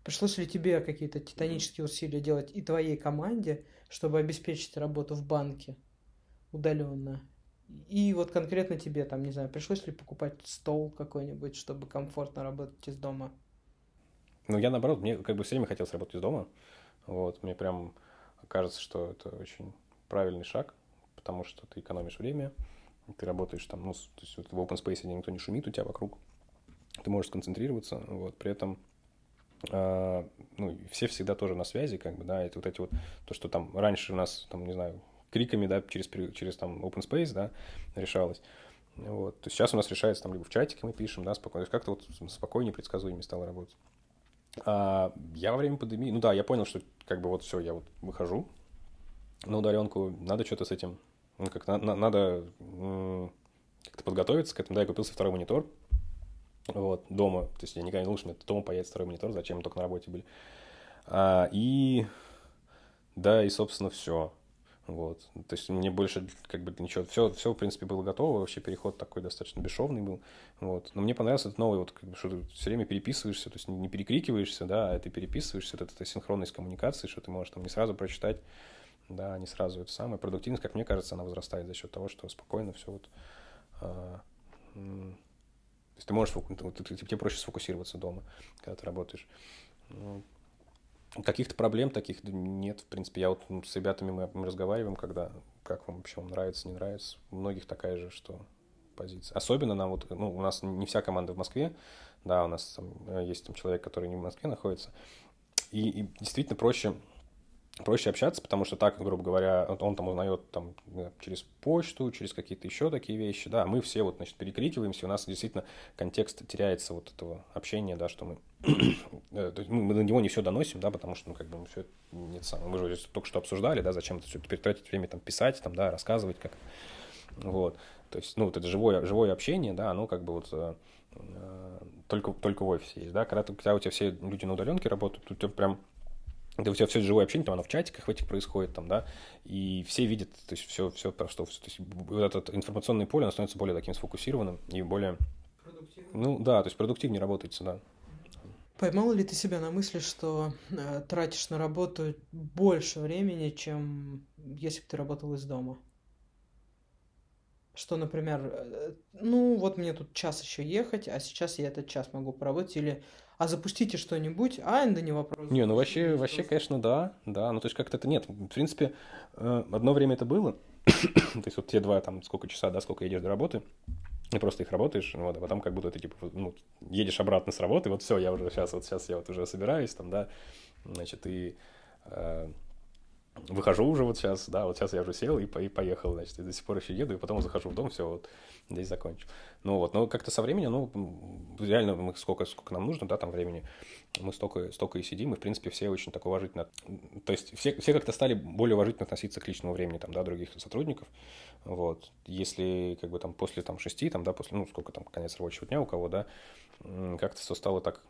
Пришлось 0.03 0.38
ли 0.38 0.47
тебе 0.47 0.80
какие-то 0.80 1.19
титанические 1.19 1.84
усилия 1.84 2.22
делать 2.22 2.51
и 2.53 2.61
твоей 2.61 2.95
команде, 2.95 3.65
чтобы 3.89 4.19
обеспечить 4.19 4.77
работу 4.77 5.15
в 5.15 5.26
банке 5.26 5.76
удаленно? 6.53 7.22
И 7.89 8.14
вот 8.14 8.31
конкретно 8.31 8.77
тебе, 8.77 9.06
там, 9.06 9.23
не 9.23 9.31
знаю, 9.31 9.49
пришлось 9.49 9.85
ли 9.85 9.93
покупать 9.93 10.35
стол 10.43 10.91
какой-нибудь, 10.91 11.56
чтобы 11.56 11.88
комфортно 11.88 12.43
работать 12.43 12.88
из 12.88 12.95
дома? 12.95 13.31
Ну, 14.48 14.57
я 14.57 14.69
наоборот, 14.69 15.02
мне 15.02 15.18
как 15.18 15.35
бы 15.35 15.43
все 15.43 15.56
время 15.56 15.68
хотелось 15.68 15.93
работать 15.93 16.15
из 16.15 16.22
дома. 16.22 16.48
Вот, 17.06 17.41
мне 17.43 17.56
прям 17.56 17.93
кажется, 18.48 18.80
что 18.80 19.11
это 19.11 19.30
очень 19.30 19.73
правильный 20.07 20.43
шаг, 20.43 20.73
потому 21.15 21.43
что 21.43 21.65
ты 21.68 21.80
экономишь 21.80 22.19
время, 22.19 22.52
ты 23.18 23.26
работаешь 23.26 23.65
там, 23.65 23.85
ну, 23.85 23.93
то 23.93 24.22
есть 24.22 24.38
вот 24.38 24.52
в 24.52 24.60
open 24.60 24.81
space 24.81 25.06
никто 25.07 25.31
не 25.31 25.39
шумит 25.39 25.68
у 25.68 25.72
тебя 25.72 25.84
вокруг, 25.84 26.18
ты 27.03 27.10
можешь 27.10 27.30
сконцентрироваться, 27.30 27.98
вот, 28.07 28.38
при 28.38 28.52
этом 28.52 28.77
а, 29.72 30.27
ну, 30.57 30.77
все 30.91 31.07
всегда 31.07 31.35
тоже 31.35 31.56
на 31.56 31.64
связи, 31.64 31.98
как 31.98 32.15
бы, 32.15 32.23
да, 32.23 32.43
это 32.43 32.60
вот 32.60 32.65
эти 32.65 32.80
вот, 32.81 32.91
то, 33.26 33.34
что 33.34 33.48
там 33.48 33.76
раньше 33.77 34.14
у 34.14 34.15
нас, 34.15 34.48
там, 34.49 34.65
не 34.65 34.73
знаю, 34.73 34.99
криками, 35.31 35.65
да, 35.65 35.81
через, 35.81 36.07
через 36.33 36.57
там 36.57 36.83
open 36.83 37.01
space, 37.01 37.33
да, 37.33 37.51
решалось. 37.95 38.41
Вот. 38.97 39.39
То 39.39 39.47
есть 39.47 39.57
сейчас 39.57 39.73
у 39.73 39.77
нас 39.77 39.89
решается 39.89 40.23
там 40.23 40.33
либо 40.33 40.43
в 40.43 40.49
чатике 40.49 40.81
мы 40.83 40.93
пишем, 40.93 41.23
да, 41.23 41.33
спокойно. 41.33 41.65
То 41.65 41.71
есть 41.75 41.85
как-то 41.85 41.91
вот 41.91 42.31
спокойнее, 42.31 42.73
предсказуемее 42.73 43.23
стало 43.23 43.45
работать. 43.45 43.75
А 44.65 45.13
я 45.33 45.51
во 45.51 45.57
время 45.57 45.77
пандемии, 45.77 46.11
ну 46.11 46.19
да, 46.19 46.33
я 46.33 46.43
понял, 46.43 46.65
что 46.65 46.81
как 47.05 47.21
бы 47.21 47.29
вот 47.29 47.41
все, 47.43 47.59
я 47.59 47.73
вот 47.73 47.85
выхожу 48.01 48.47
на 49.45 49.57
удаленку, 49.57 50.13
надо 50.19 50.45
что-то 50.45 50.65
с 50.65 50.71
этим, 50.71 50.97
ну 51.37 51.47
как 51.47 51.67
на, 51.67 51.77
на, 51.77 51.95
надо 51.95 52.43
как-то 53.85 54.03
подготовиться 54.03 54.53
к 54.53 54.59
этому. 54.59 54.75
Да, 54.75 54.81
я 54.81 54.87
купился 54.87 55.13
второй 55.13 55.31
монитор, 55.31 55.65
вот, 56.67 57.05
дома. 57.09 57.43
То 57.43 57.61
есть 57.61 57.77
я 57.77 57.81
никогда 57.81 57.99
не 57.99 58.05
думал, 58.05 58.17
что 58.17 58.27
меня 58.27 58.37
дома 58.45 58.61
появится 58.61 58.91
второй 58.91 59.07
монитор, 59.07 59.31
зачем 59.31 59.57
мы 59.57 59.63
только 59.63 59.77
на 59.77 59.83
работе 59.83 60.11
были. 60.11 60.25
А, 61.05 61.49
и 61.51 62.05
да, 63.15 63.43
и, 63.43 63.49
собственно, 63.49 63.89
все. 63.89 64.33
Вот. 64.93 65.30
То 65.47 65.55
есть 65.55 65.69
мне 65.69 65.89
больше 65.89 66.27
как 66.47 66.63
бы 66.63 66.76
ничего, 66.80 67.03
все, 67.05 67.31
все 67.31 67.53
в 67.53 67.55
принципе 67.55 67.85
было 67.85 68.03
готово, 68.03 68.39
вообще 68.39 68.61
переход 68.61 68.97
такой 68.97 69.22
достаточно 69.22 69.61
бесшовный 69.61 70.01
был. 70.01 70.22
Вот. 70.59 70.91
Но 70.93 71.01
мне 71.01 71.15
понравился 71.15 71.47
этот 71.49 71.57
новый, 71.57 71.80
вот, 71.80 71.91
как 71.91 72.09
бы, 72.09 72.15
что 72.15 72.30
ты 72.30 72.41
все 72.53 72.69
время 72.69 72.85
переписываешься, 72.85 73.49
то 73.49 73.55
есть 73.55 73.68
не 73.68 73.89
перекрикиваешься, 73.89 74.65
да, 74.65 74.91
а 74.91 74.99
ты 74.99 75.09
переписываешься, 75.09 75.77
это, 75.77 75.85
это 75.85 76.05
синхронность 76.05 76.51
коммуникации, 76.51 77.07
что 77.07 77.22
ты 77.22 77.31
можешь 77.31 77.53
там 77.53 77.63
не 77.63 77.69
сразу 77.69 77.93
прочитать, 77.93 78.38
да, 79.09 79.38
не 79.38 79.47
сразу 79.47 79.81
это 79.81 79.91
самое. 79.91 80.18
Продуктивность, 80.18 80.63
как 80.63 80.76
мне 80.76 80.85
кажется, 80.85 81.15
она 81.15 81.23
возрастает 81.23 81.68
за 81.68 81.73
счет 81.73 81.91
того, 81.91 82.07
что 82.07 82.27
спокойно 82.30 82.73
все 82.73 82.91
вот 82.91 83.09
а, 83.81 84.22
то 84.73 84.80
есть 85.97 86.07
ты 86.07 86.13
можешь, 86.13 86.34
ты, 86.34 86.95
тебе 86.95 87.18
проще 87.18 87.38
сфокусироваться 87.38 87.97
дома, 87.97 88.23
когда 88.61 88.76
ты 88.76 88.85
работаешь. 88.85 89.27
Каких-то 91.25 91.55
проблем 91.55 91.89
таких 91.89 92.23
нет, 92.23 92.81
в 92.81 92.85
принципе. 92.85 93.21
Я 93.21 93.29
вот 93.29 93.43
ну, 93.49 93.63
с 93.63 93.75
ребятами 93.75 94.11
мы, 94.11 94.29
мы 94.33 94.45
разговариваем, 94.45 94.95
когда, 94.95 95.31
как 95.63 95.88
вам 95.88 95.97
вообще, 95.97 96.21
вам 96.21 96.29
нравится, 96.29 96.67
не 96.67 96.75
нравится. 96.75 97.17
У 97.31 97.35
многих 97.35 97.65
такая 97.65 97.97
же, 97.97 98.09
что 98.09 98.39
позиция. 98.95 99.35
Особенно 99.35 99.75
нам 99.75 99.89
вот, 99.89 100.09
ну, 100.09 100.33
у 100.33 100.41
нас 100.41 100.63
не 100.63 100.85
вся 100.85 101.01
команда 101.01 101.33
в 101.33 101.38
Москве, 101.38 101.73
да, 102.23 102.45
у 102.45 102.47
нас 102.47 102.73
там 102.75 102.93
э, 103.07 103.25
есть 103.25 103.45
там 103.45 103.55
человек, 103.55 103.83
который 103.83 104.07
не 104.09 104.15
в 104.15 104.19
Москве 104.19 104.49
находится, 104.49 104.91
и, 105.71 105.89
и 105.89 106.07
действительно 106.19 106.55
проще 106.55 106.93
проще 107.77 108.10
общаться, 108.10 108.41
потому 108.41 108.65
что 108.65 108.76
так, 108.76 108.98
грубо 108.98 109.23
говоря, 109.23 109.65
он 109.80 109.95
там 109.95 110.07
узнает 110.07 110.49
там 110.52 110.76
через 111.19 111.43
почту, 111.61 112.11
через 112.11 112.34
какие-то 112.34 112.68
еще 112.68 112.89
такие 112.89 113.18
вещи, 113.18 113.49
да, 113.49 113.65
мы 113.65 113.81
все 113.81 114.03
вот, 114.03 114.18
значит, 114.18 114.35
перекрикиваемся, 114.35 115.06
у 115.06 115.10
нас 115.10 115.26
действительно 115.26 115.64
контекст 115.95 116.45
теряется 116.48 116.93
вот 116.93 117.11
этого 117.15 117.43
общения, 117.53 117.95
да, 117.95 118.10
что 118.10 118.26
мы, 118.26 118.38
э, 119.31 119.52
мы 119.68 119.93
на 119.93 120.02
него 120.02 120.19
не 120.22 120.30
все 120.30 120.41
доносим, 120.41 120.80
да, 120.80 120.91
потому 120.91 121.15
что, 121.15 121.30
ну, 121.30 121.35
как 121.35 121.48
бы, 121.48 121.60
мы 121.60 121.65
все 121.68 121.85
нет 122.11 122.43
самое, 122.45 122.69
мы 122.69 122.77
же 122.89 123.07
только 123.11 123.27
что 123.27 123.39
обсуждали, 123.39 123.81
да, 123.81 123.93
зачем 123.93 124.18
это 124.18 124.27
все 124.27 124.39
тратить 124.39 124.89
время 124.91 125.07
там 125.07 125.19
писать, 125.19 125.61
там, 125.61 125.73
да, 125.73 125.91
рассказывать 125.91 126.39
как, 126.39 126.52
вот, 127.38 127.77
то 128.10 128.19
есть, 128.19 128.35
ну, 128.38 128.45
вот 128.45 128.57
это 128.57 128.68
живое, 128.68 129.06
живое 129.06 129.31
общение, 129.31 129.73
да, 129.73 129.91
оно 129.91 130.07
как 130.07 130.23
бы 130.23 130.34
вот 130.34 130.49
э, 130.52 130.73
э, 131.14 131.80
только, 132.07 132.34
только 132.34 132.64
в 132.64 132.68
офисе 132.68 133.02
есть, 133.02 133.14
да, 133.14 133.23
когда, 133.23 133.43
когда 133.43 133.76
у 133.76 133.80
тебя 133.80 133.91
все 133.91 134.11
люди 134.11 134.43
на 134.43 134.53
удаленке 134.53 134.89
работают, 134.89 135.23
тут 135.26 135.56
прям 135.56 135.80
да 136.57 136.71
у 136.71 136.75
тебя 136.75 136.87
все 136.87 137.01
живое 137.01 137.23
общение, 137.23 137.45
там 137.45 137.53
оно 137.53 137.63
в 137.63 137.67
чатиках 137.67 138.07
в 138.07 138.09
этих 138.09 138.27
происходит, 138.27 138.73
там, 138.73 138.87
да, 138.87 139.07
и 139.45 139.83
все 139.87 140.05
видят, 140.05 140.29
то 140.31 140.55
есть 140.55 140.67
все, 140.67 140.89
все 140.89 141.11
про 141.11 141.27
что, 141.27 141.45
то 141.45 141.51
есть 141.65 141.79
вот 141.79 142.35
это 142.35 142.55
информационное 142.55 143.05
поле, 143.05 143.25
оно 143.25 143.31
становится 143.31 143.57
более 143.57 143.75
таким 143.75 143.93
сфокусированным 143.93 144.59
и 144.67 144.81
более... 144.81 145.17
Ну 146.13 146.39
да, 146.39 146.61
то 146.61 146.67
есть 146.67 146.77
продуктивнее 146.77 147.21
работается, 147.21 147.63
да. 147.63 147.79
Поймал 148.77 149.13
ли 149.13 149.23
ты 149.23 149.35
себя 149.35 149.59
на 149.59 149.69
мысли, 149.69 149.99
что 149.99 150.53
э, 150.71 151.03
тратишь 151.07 151.51
на 151.51 151.59
работу 151.59 152.15
больше 152.31 152.99
времени, 152.99 153.51
чем 153.51 154.25
если 154.37 154.81
бы 154.81 154.87
ты 154.87 154.97
работал 154.97 155.33
из 155.35 155.43
дома? 155.45 155.79
Что, 157.75 157.95
например, 157.95 158.41
э, 158.43 158.93
ну 159.13 159.55
вот 159.57 159.77
мне 159.77 159.93
тут 159.93 160.13
час 160.13 160.41
еще 160.41 160.63
ехать, 160.63 161.07
а 161.07 161.19
сейчас 161.19 161.59
я 161.59 161.67
этот 161.67 161.87
час 161.87 162.11
могу 162.11 162.33
поработать, 162.33 162.75
или 162.75 163.03
а 163.41 163.47
запустите 163.47 163.97
что-нибудь, 163.97 164.59
а, 164.63 164.85
да 164.85 165.01
не 165.01 165.11
вопрос. 165.11 165.49
Не, 165.49 165.65
ну 165.65 165.73
вообще, 165.73 166.15
вообще, 166.15 166.43
конечно, 166.43 166.80
да, 166.80 167.13
да, 167.26 167.51
ну 167.51 167.59
то 167.59 167.65
есть 167.65 167.76
как-то 167.76 167.97
это 167.97 168.07
нет. 168.07 168.26
В 168.27 168.49
принципе, 168.49 168.93
э, 169.34 169.63
одно 169.72 169.93
время 169.93 170.13
это 170.13 170.26
было, 170.26 170.57
то 170.85 171.41
есть 171.45 171.57
вот 171.57 171.65
те 171.65 171.80
два, 171.80 171.99
там, 172.01 172.22
сколько 172.22 172.47
часа, 172.47 172.69
да, 172.69 172.81
сколько 172.81 173.03
едешь 173.03 173.19
до 173.23 173.30
работы, 173.30 173.63
и 174.31 174.38
просто 174.38 174.61
их 174.61 174.72
работаешь, 174.72 175.15
вот, 175.15 175.38
а 175.38 175.39
потом 175.39 175.59
как 175.59 175.73
будто 175.73 175.89
ты, 175.89 175.97
типа, 175.97 176.30
ну, 176.34 176.53
едешь 176.91 177.19
обратно 177.19 177.51
с 177.51 177.59
работы, 177.59 177.89
вот 177.89 178.03
все, 178.03 178.19
я 178.19 178.31
уже 178.31 178.47
сейчас, 178.51 178.73
вот 178.73 178.85
сейчас 178.85 179.09
я 179.09 179.15
вот 179.15 179.27
уже 179.27 179.47
собираюсь, 179.47 179.95
там, 179.95 180.11
да, 180.11 180.27
значит, 180.85 181.26
и 181.26 181.55
э, 182.05 182.47
выхожу 183.47 183.85
уже 183.85 184.03
вот 184.03 184.17
сейчас, 184.17 184.49
да, 184.49 184.65
вот 184.65 184.77
сейчас 184.77 184.93
я 184.93 185.01
уже 185.01 185.13
сел 185.13 185.39
и, 185.39 185.45
и 185.45 185.69
поехал, 185.69 186.13
значит, 186.13 186.37
и 186.39 186.43
до 186.43 186.51
сих 186.51 186.63
пор 186.65 186.77
еще 186.77 186.93
еду, 186.93 187.13
и 187.13 187.17
потом 187.17 187.41
захожу 187.41 187.69
в 187.69 187.73
дом, 187.73 187.89
все, 187.89 188.07
вот, 188.07 188.29
здесь 188.69 188.87
закончу. 188.87 189.27
Ну 189.63 189.77
вот, 189.77 189.93
но 189.93 190.07
как-то 190.07 190.31
со 190.31 190.41
временем, 190.41 190.71
ну, 190.71 191.57
реально, 191.59 191.95
мы 191.95 192.15
сколько, 192.15 192.45
сколько 192.45 192.73
нам 192.73 192.85
нужно, 192.85 193.07
да, 193.07 193.17
там 193.17 193.31
времени, 193.31 193.63
мы 194.19 194.33
столько, 194.33 194.71
столько 194.71 194.99
и 194.99 195.03
сидим, 195.03 195.33
и, 195.33 195.37
в 195.37 195.39
принципе, 195.39 195.69
все 195.69 195.89
очень 195.89 196.11
так 196.11 196.25
уважительно, 196.25 196.67
то 197.25 197.31
есть 197.31 197.57
все, 197.57 197.79
все 197.79 197.93
как-то 197.93 198.11
стали 198.11 198.33
более 198.33 198.75
уважительно 198.75 199.03
относиться 199.03 199.39
к 199.39 199.47
личному 199.47 199.73
времени, 199.73 199.97
там, 199.97 200.11
да, 200.11 200.23
других 200.23 200.49
сотрудников, 200.57 201.07
вот, 201.63 202.11
если, 202.25 202.97
как 202.99 203.09
бы, 203.09 203.19
там, 203.19 203.33
после, 203.33 203.63
там, 203.63 203.79
шести, 203.79 204.09
там, 204.09 204.23
да, 204.23 204.33
после, 204.33 204.57
ну, 204.57 204.67
сколько 204.67 204.91
там, 204.91 205.03
конец 205.05 205.37
рабочего 205.37 205.67
дня 205.67 205.81
у 205.81 205.85
кого, 205.85 206.09
да, 206.09 206.25
как-то 207.17 207.39
все 207.39 207.55
стало 207.55 207.79
так 207.79 208.01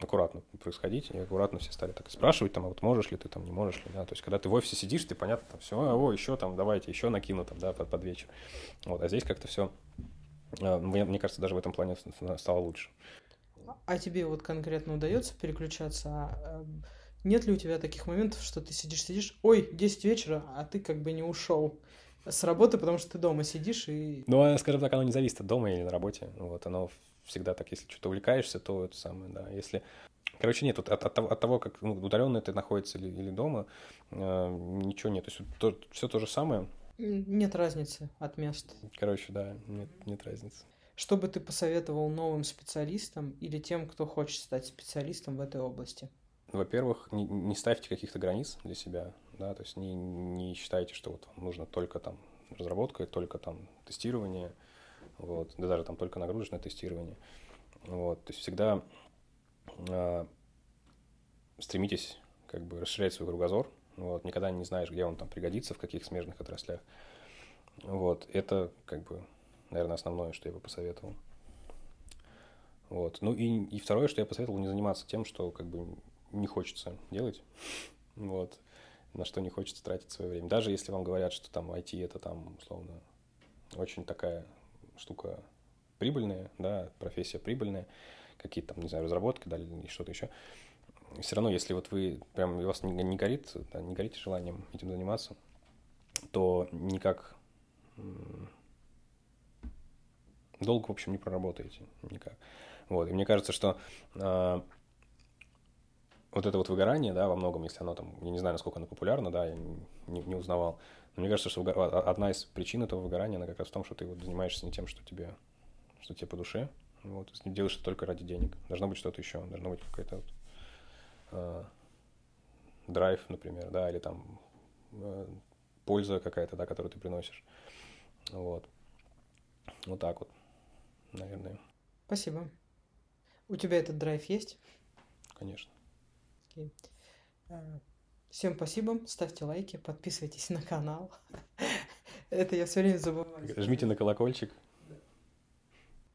аккуратно 0.00 0.42
происходить, 0.62 1.10
и 1.10 1.18
аккуратно 1.18 1.58
все 1.58 1.72
стали 1.72 1.92
так 1.92 2.10
спрашивать, 2.10 2.52
там, 2.52 2.64
а 2.64 2.68
вот 2.68 2.82
можешь 2.82 3.10
ли 3.10 3.16
ты, 3.16 3.28
там, 3.28 3.44
не 3.44 3.52
можешь 3.52 3.84
ли, 3.84 3.90
да, 3.94 4.04
то 4.04 4.12
есть, 4.12 4.22
когда 4.22 4.38
ты 4.38 4.48
в 4.48 4.52
офисе 4.52 4.76
сидишь, 4.76 5.04
ты, 5.04 5.14
понятно, 5.14 5.46
там, 5.50 5.60
все, 5.60 5.78
а, 5.78 5.94
о, 5.94 6.12
еще 6.12 6.36
там, 6.36 6.56
давайте, 6.56 6.90
еще 6.90 7.08
накину, 7.08 7.44
там, 7.44 7.58
да, 7.58 7.72
под, 7.72 7.88
под 7.90 8.02
вечер, 8.04 8.28
вот, 8.86 9.02
а 9.02 9.08
здесь 9.08 9.24
как-то 9.24 9.48
все, 9.48 9.70
а, 10.60 10.78
мне, 10.78 11.04
мне 11.04 11.18
кажется, 11.18 11.40
даже 11.40 11.54
в 11.54 11.58
этом 11.58 11.72
плане 11.72 11.96
стало 12.36 12.58
лучше. 12.58 12.90
А 13.86 13.98
тебе 13.98 14.26
вот 14.26 14.42
конкретно 14.42 14.94
удается 14.94 15.34
переключаться? 15.40 16.08
А, 16.08 16.60
эм, 16.60 16.84
нет 17.22 17.44
ли 17.46 17.52
у 17.52 17.56
тебя 17.56 17.78
таких 17.78 18.06
моментов, 18.06 18.42
что 18.42 18.60
ты 18.60 18.72
сидишь-сидишь, 18.72 19.38
ой, 19.42 19.68
10 19.72 20.04
вечера, 20.04 20.44
а 20.56 20.64
ты 20.64 20.80
как 20.80 21.02
бы 21.02 21.12
не 21.12 21.22
ушел 21.22 21.78
с 22.26 22.42
работы, 22.44 22.78
потому 22.78 22.98
что 22.98 23.12
ты 23.12 23.18
дома 23.18 23.44
сидишь 23.44 23.88
и... 23.88 24.24
Ну, 24.26 24.56
скажем 24.58 24.80
так, 24.80 24.92
оно 24.92 25.02
не 25.02 25.12
зависит 25.12 25.40
от 25.40 25.46
дома 25.46 25.72
или 25.72 25.82
на 25.82 25.90
работе. 25.90 26.30
Вот, 26.36 26.66
оно 26.66 26.90
всегда 27.30 27.54
так, 27.54 27.70
если 27.70 27.88
что-то 27.88 28.08
увлекаешься, 28.08 28.60
то 28.60 28.84
это 28.84 28.96
самое, 28.96 29.32
да. 29.32 29.48
Если 29.50 29.82
Короче, 30.38 30.64
нет, 30.64 30.78
от, 30.78 30.88
от, 30.88 31.18
от 31.18 31.40
того, 31.40 31.58
как 31.58 31.82
ну, 31.82 31.92
удаленно 31.92 32.38
это 32.38 32.54
находится 32.54 32.96
или, 32.96 33.08
или 33.08 33.30
дома, 33.30 33.66
э, 34.10 34.48
ничего 34.48 35.12
нет. 35.12 35.26
То 35.26 35.30
есть 35.30 35.58
то, 35.58 35.78
все 35.90 36.08
то 36.08 36.18
же 36.18 36.26
самое. 36.26 36.66
Нет 36.96 37.54
разницы 37.54 38.08
от 38.18 38.38
места. 38.38 38.74
Короче, 38.96 39.32
да, 39.32 39.56
нет, 39.66 39.88
нет 40.06 40.22
разницы. 40.24 40.64
Что 40.96 41.16
бы 41.16 41.28
ты 41.28 41.40
посоветовал 41.40 42.08
новым 42.08 42.44
специалистам 42.44 43.36
или 43.40 43.58
тем, 43.58 43.86
кто 43.86 44.06
хочет 44.06 44.40
стать 44.40 44.66
специалистом 44.66 45.36
в 45.36 45.40
этой 45.40 45.60
области? 45.60 46.08
Во-первых, 46.52 47.08
не, 47.12 47.24
не 47.24 47.54
ставьте 47.54 47.88
каких-то 47.88 48.18
границ 48.18 48.58
для 48.64 48.74
себя, 48.74 49.12
да, 49.38 49.54
то 49.54 49.62
есть 49.62 49.76
не, 49.76 49.94
не 49.94 50.54
считайте, 50.54 50.94
что 50.94 51.12
вот 51.12 51.28
вам 51.36 51.44
нужно 51.44 51.66
только 51.66 51.98
там 52.00 52.18
разработка, 52.58 53.06
только 53.06 53.38
там 53.38 53.68
тестирование, 53.84 54.52
вот, 55.20 55.54
да 55.58 55.68
даже 55.68 55.84
там 55.84 55.96
только 55.96 56.18
нагрузочное 56.18 56.58
тестирование. 56.58 57.16
Вот, 57.84 58.22
то 58.24 58.30
есть 58.30 58.40
всегда 58.40 58.82
э, 59.88 60.26
стремитесь 61.58 62.18
как 62.46 62.62
бы 62.62 62.80
расширять 62.80 63.14
свой 63.14 63.28
кругозор, 63.28 63.68
вот, 63.96 64.24
никогда 64.24 64.50
не 64.50 64.64
знаешь, 64.64 64.90
где 64.90 65.04
он 65.04 65.16
там 65.16 65.28
пригодится, 65.28 65.74
в 65.74 65.78
каких 65.78 66.04
смежных 66.04 66.40
отраслях. 66.40 66.80
Вот, 67.82 68.28
это 68.32 68.70
как 68.86 69.02
бы, 69.04 69.22
наверное, 69.70 69.94
основное, 69.94 70.32
что 70.32 70.48
я 70.48 70.54
бы 70.54 70.60
посоветовал. 70.60 71.14
Вот. 72.90 73.18
Ну 73.20 73.32
и, 73.32 73.64
и 73.66 73.78
второе, 73.78 74.08
что 74.08 74.20
я 74.20 74.26
посоветовал, 74.26 74.58
не 74.58 74.66
заниматься 74.66 75.06
тем, 75.06 75.24
что 75.24 75.50
как 75.50 75.66
бы 75.66 75.86
не 76.32 76.46
хочется 76.46 76.96
делать. 77.10 77.40
Вот. 78.16 78.58
На 79.14 79.24
что 79.24 79.40
не 79.40 79.48
хочется 79.48 79.82
тратить 79.82 80.10
свое 80.10 80.30
время. 80.30 80.48
Даже 80.48 80.70
если 80.70 80.92
вам 80.92 81.04
говорят, 81.04 81.32
что 81.32 81.50
там 81.50 81.70
IT 81.72 82.04
это 82.04 82.18
там, 82.18 82.56
условно, 82.60 83.00
очень 83.76 84.04
такая 84.04 84.44
штука 85.00 85.40
прибыльная, 85.98 86.50
да, 86.58 86.90
профессия 86.98 87.38
прибыльная, 87.38 87.86
какие-то 88.36 88.74
там, 88.74 88.82
не 88.82 88.88
знаю, 88.88 89.04
разработки, 89.04 89.48
да, 89.48 89.58
или 89.58 89.86
что-то 89.88 90.12
еще. 90.12 90.28
Все 91.20 91.34
равно, 91.34 91.50
если 91.50 91.72
вот 91.72 91.90
вы 91.90 92.20
прям, 92.34 92.58
у 92.58 92.66
вас 92.66 92.82
не, 92.82 92.92
не 92.92 93.16
горит, 93.16 93.50
да, 93.72 93.80
не 93.80 93.94
горите 93.94 94.18
желанием 94.18 94.64
этим 94.72 94.90
заниматься, 94.90 95.34
то 96.30 96.68
никак 96.70 97.34
долго, 100.60 100.86
в 100.86 100.90
общем, 100.90 101.12
не 101.12 101.18
проработаете 101.18 101.82
никак. 102.10 102.34
Вот, 102.88 103.08
и 103.08 103.12
мне 103.12 103.24
кажется, 103.24 103.52
что 103.52 103.78
э, 104.14 104.60
вот 106.32 106.46
это 106.46 106.58
вот 106.58 106.68
выгорание, 106.68 107.12
да, 107.12 107.28
во 107.28 107.36
многом, 107.36 107.62
если 107.62 107.80
оно 107.80 107.94
там, 107.94 108.14
я 108.22 108.30
не 108.30 108.38
знаю, 108.38 108.54
насколько 108.54 108.78
оно 108.78 108.86
популярно, 108.86 109.30
да, 109.30 109.46
я 109.46 109.54
не, 109.54 110.22
не 110.22 110.34
узнавал, 110.34 110.78
но 111.16 111.22
мне 111.22 111.30
кажется, 111.30 111.50
что 111.50 111.62
одна 112.08 112.30
из 112.30 112.44
причин 112.44 112.82
этого 112.82 113.00
выгорания, 113.00 113.36
она 113.36 113.46
как 113.46 113.58
раз 113.58 113.68
в 113.68 113.72
том, 113.72 113.84
что 113.84 113.94
ты 113.94 114.06
вот 114.06 114.22
занимаешься 114.22 114.64
не 114.64 114.72
тем, 114.72 114.86
что 114.86 115.02
тебе, 115.04 115.34
что 116.00 116.14
тебе 116.14 116.26
по 116.26 116.36
душе, 116.36 116.68
вот, 117.02 117.30
делаешь 117.44 117.74
это 117.74 117.84
только 117.84 118.06
ради 118.06 118.24
денег. 118.24 118.56
Должно 118.68 118.88
быть 118.88 118.98
что-то 118.98 119.20
еще, 119.20 119.40
должно 119.46 119.70
быть 119.70 119.80
какая-то 119.80 120.16
вот 120.16 120.24
э, 121.32 121.64
драйв, 122.88 123.24
например, 123.28 123.70
да, 123.70 123.90
или 123.90 123.98
там 123.98 124.40
э, 124.92 125.26
польза 125.84 126.20
какая-то, 126.20 126.56
да, 126.56 126.66
которую 126.66 126.92
ты 126.92 126.98
приносишь. 126.98 127.42
Вот. 128.32 128.68
Вот 129.86 129.98
так 129.98 130.20
вот, 130.20 130.28
наверное. 131.12 131.58
Спасибо. 132.06 132.48
У 133.48 133.56
тебя 133.56 133.78
этот 133.78 133.98
драйв 133.98 134.24
есть? 134.24 134.58
Конечно. 135.38 135.70
Окей. 136.50 136.72
Всем 138.30 138.54
спасибо, 138.54 139.00
ставьте 139.06 139.44
лайки, 139.44 139.76
подписывайтесь 139.76 140.50
на 140.50 140.62
канал. 140.62 141.10
Это 142.30 142.54
я 142.54 142.64
все 142.64 142.80
время 142.80 142.96
забываю. 142.96 143.54
Жмите 143.56 143.86
на 143.86 143.96
колокольчик. 143.96 144.52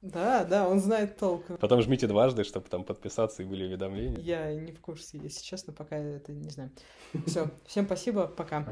Да, 0.01 0.45
да, 0.45 0.69
он 0.69 0.79
знает 0.79 1.17
толк. 1.17 1.45
Потом 1.59 1.81
жмите 1.81 2.07
дважды, 2.07 2.43
чтобы 2.43 2.69
там 2.69 2.85
подписаться 2.85 3.43
и 3.43 3.45
были 3.45 3.65
уведомления. 3.65 4.19
Я 4.19 4.53
не 4.53 4.71
в 4.71 4.79
курсе, 4.79 5.17
если 5.17 5.43
честно, 5.43 5.73
пока 5.73 5.97
это 5.97 6.31
не 6.31 6.49
знаю. 6.49 6.71
Все, 7.25 7.49
всем 7.65 7.85
спасибо, 7.85 8.27
пока. 8.27 8.65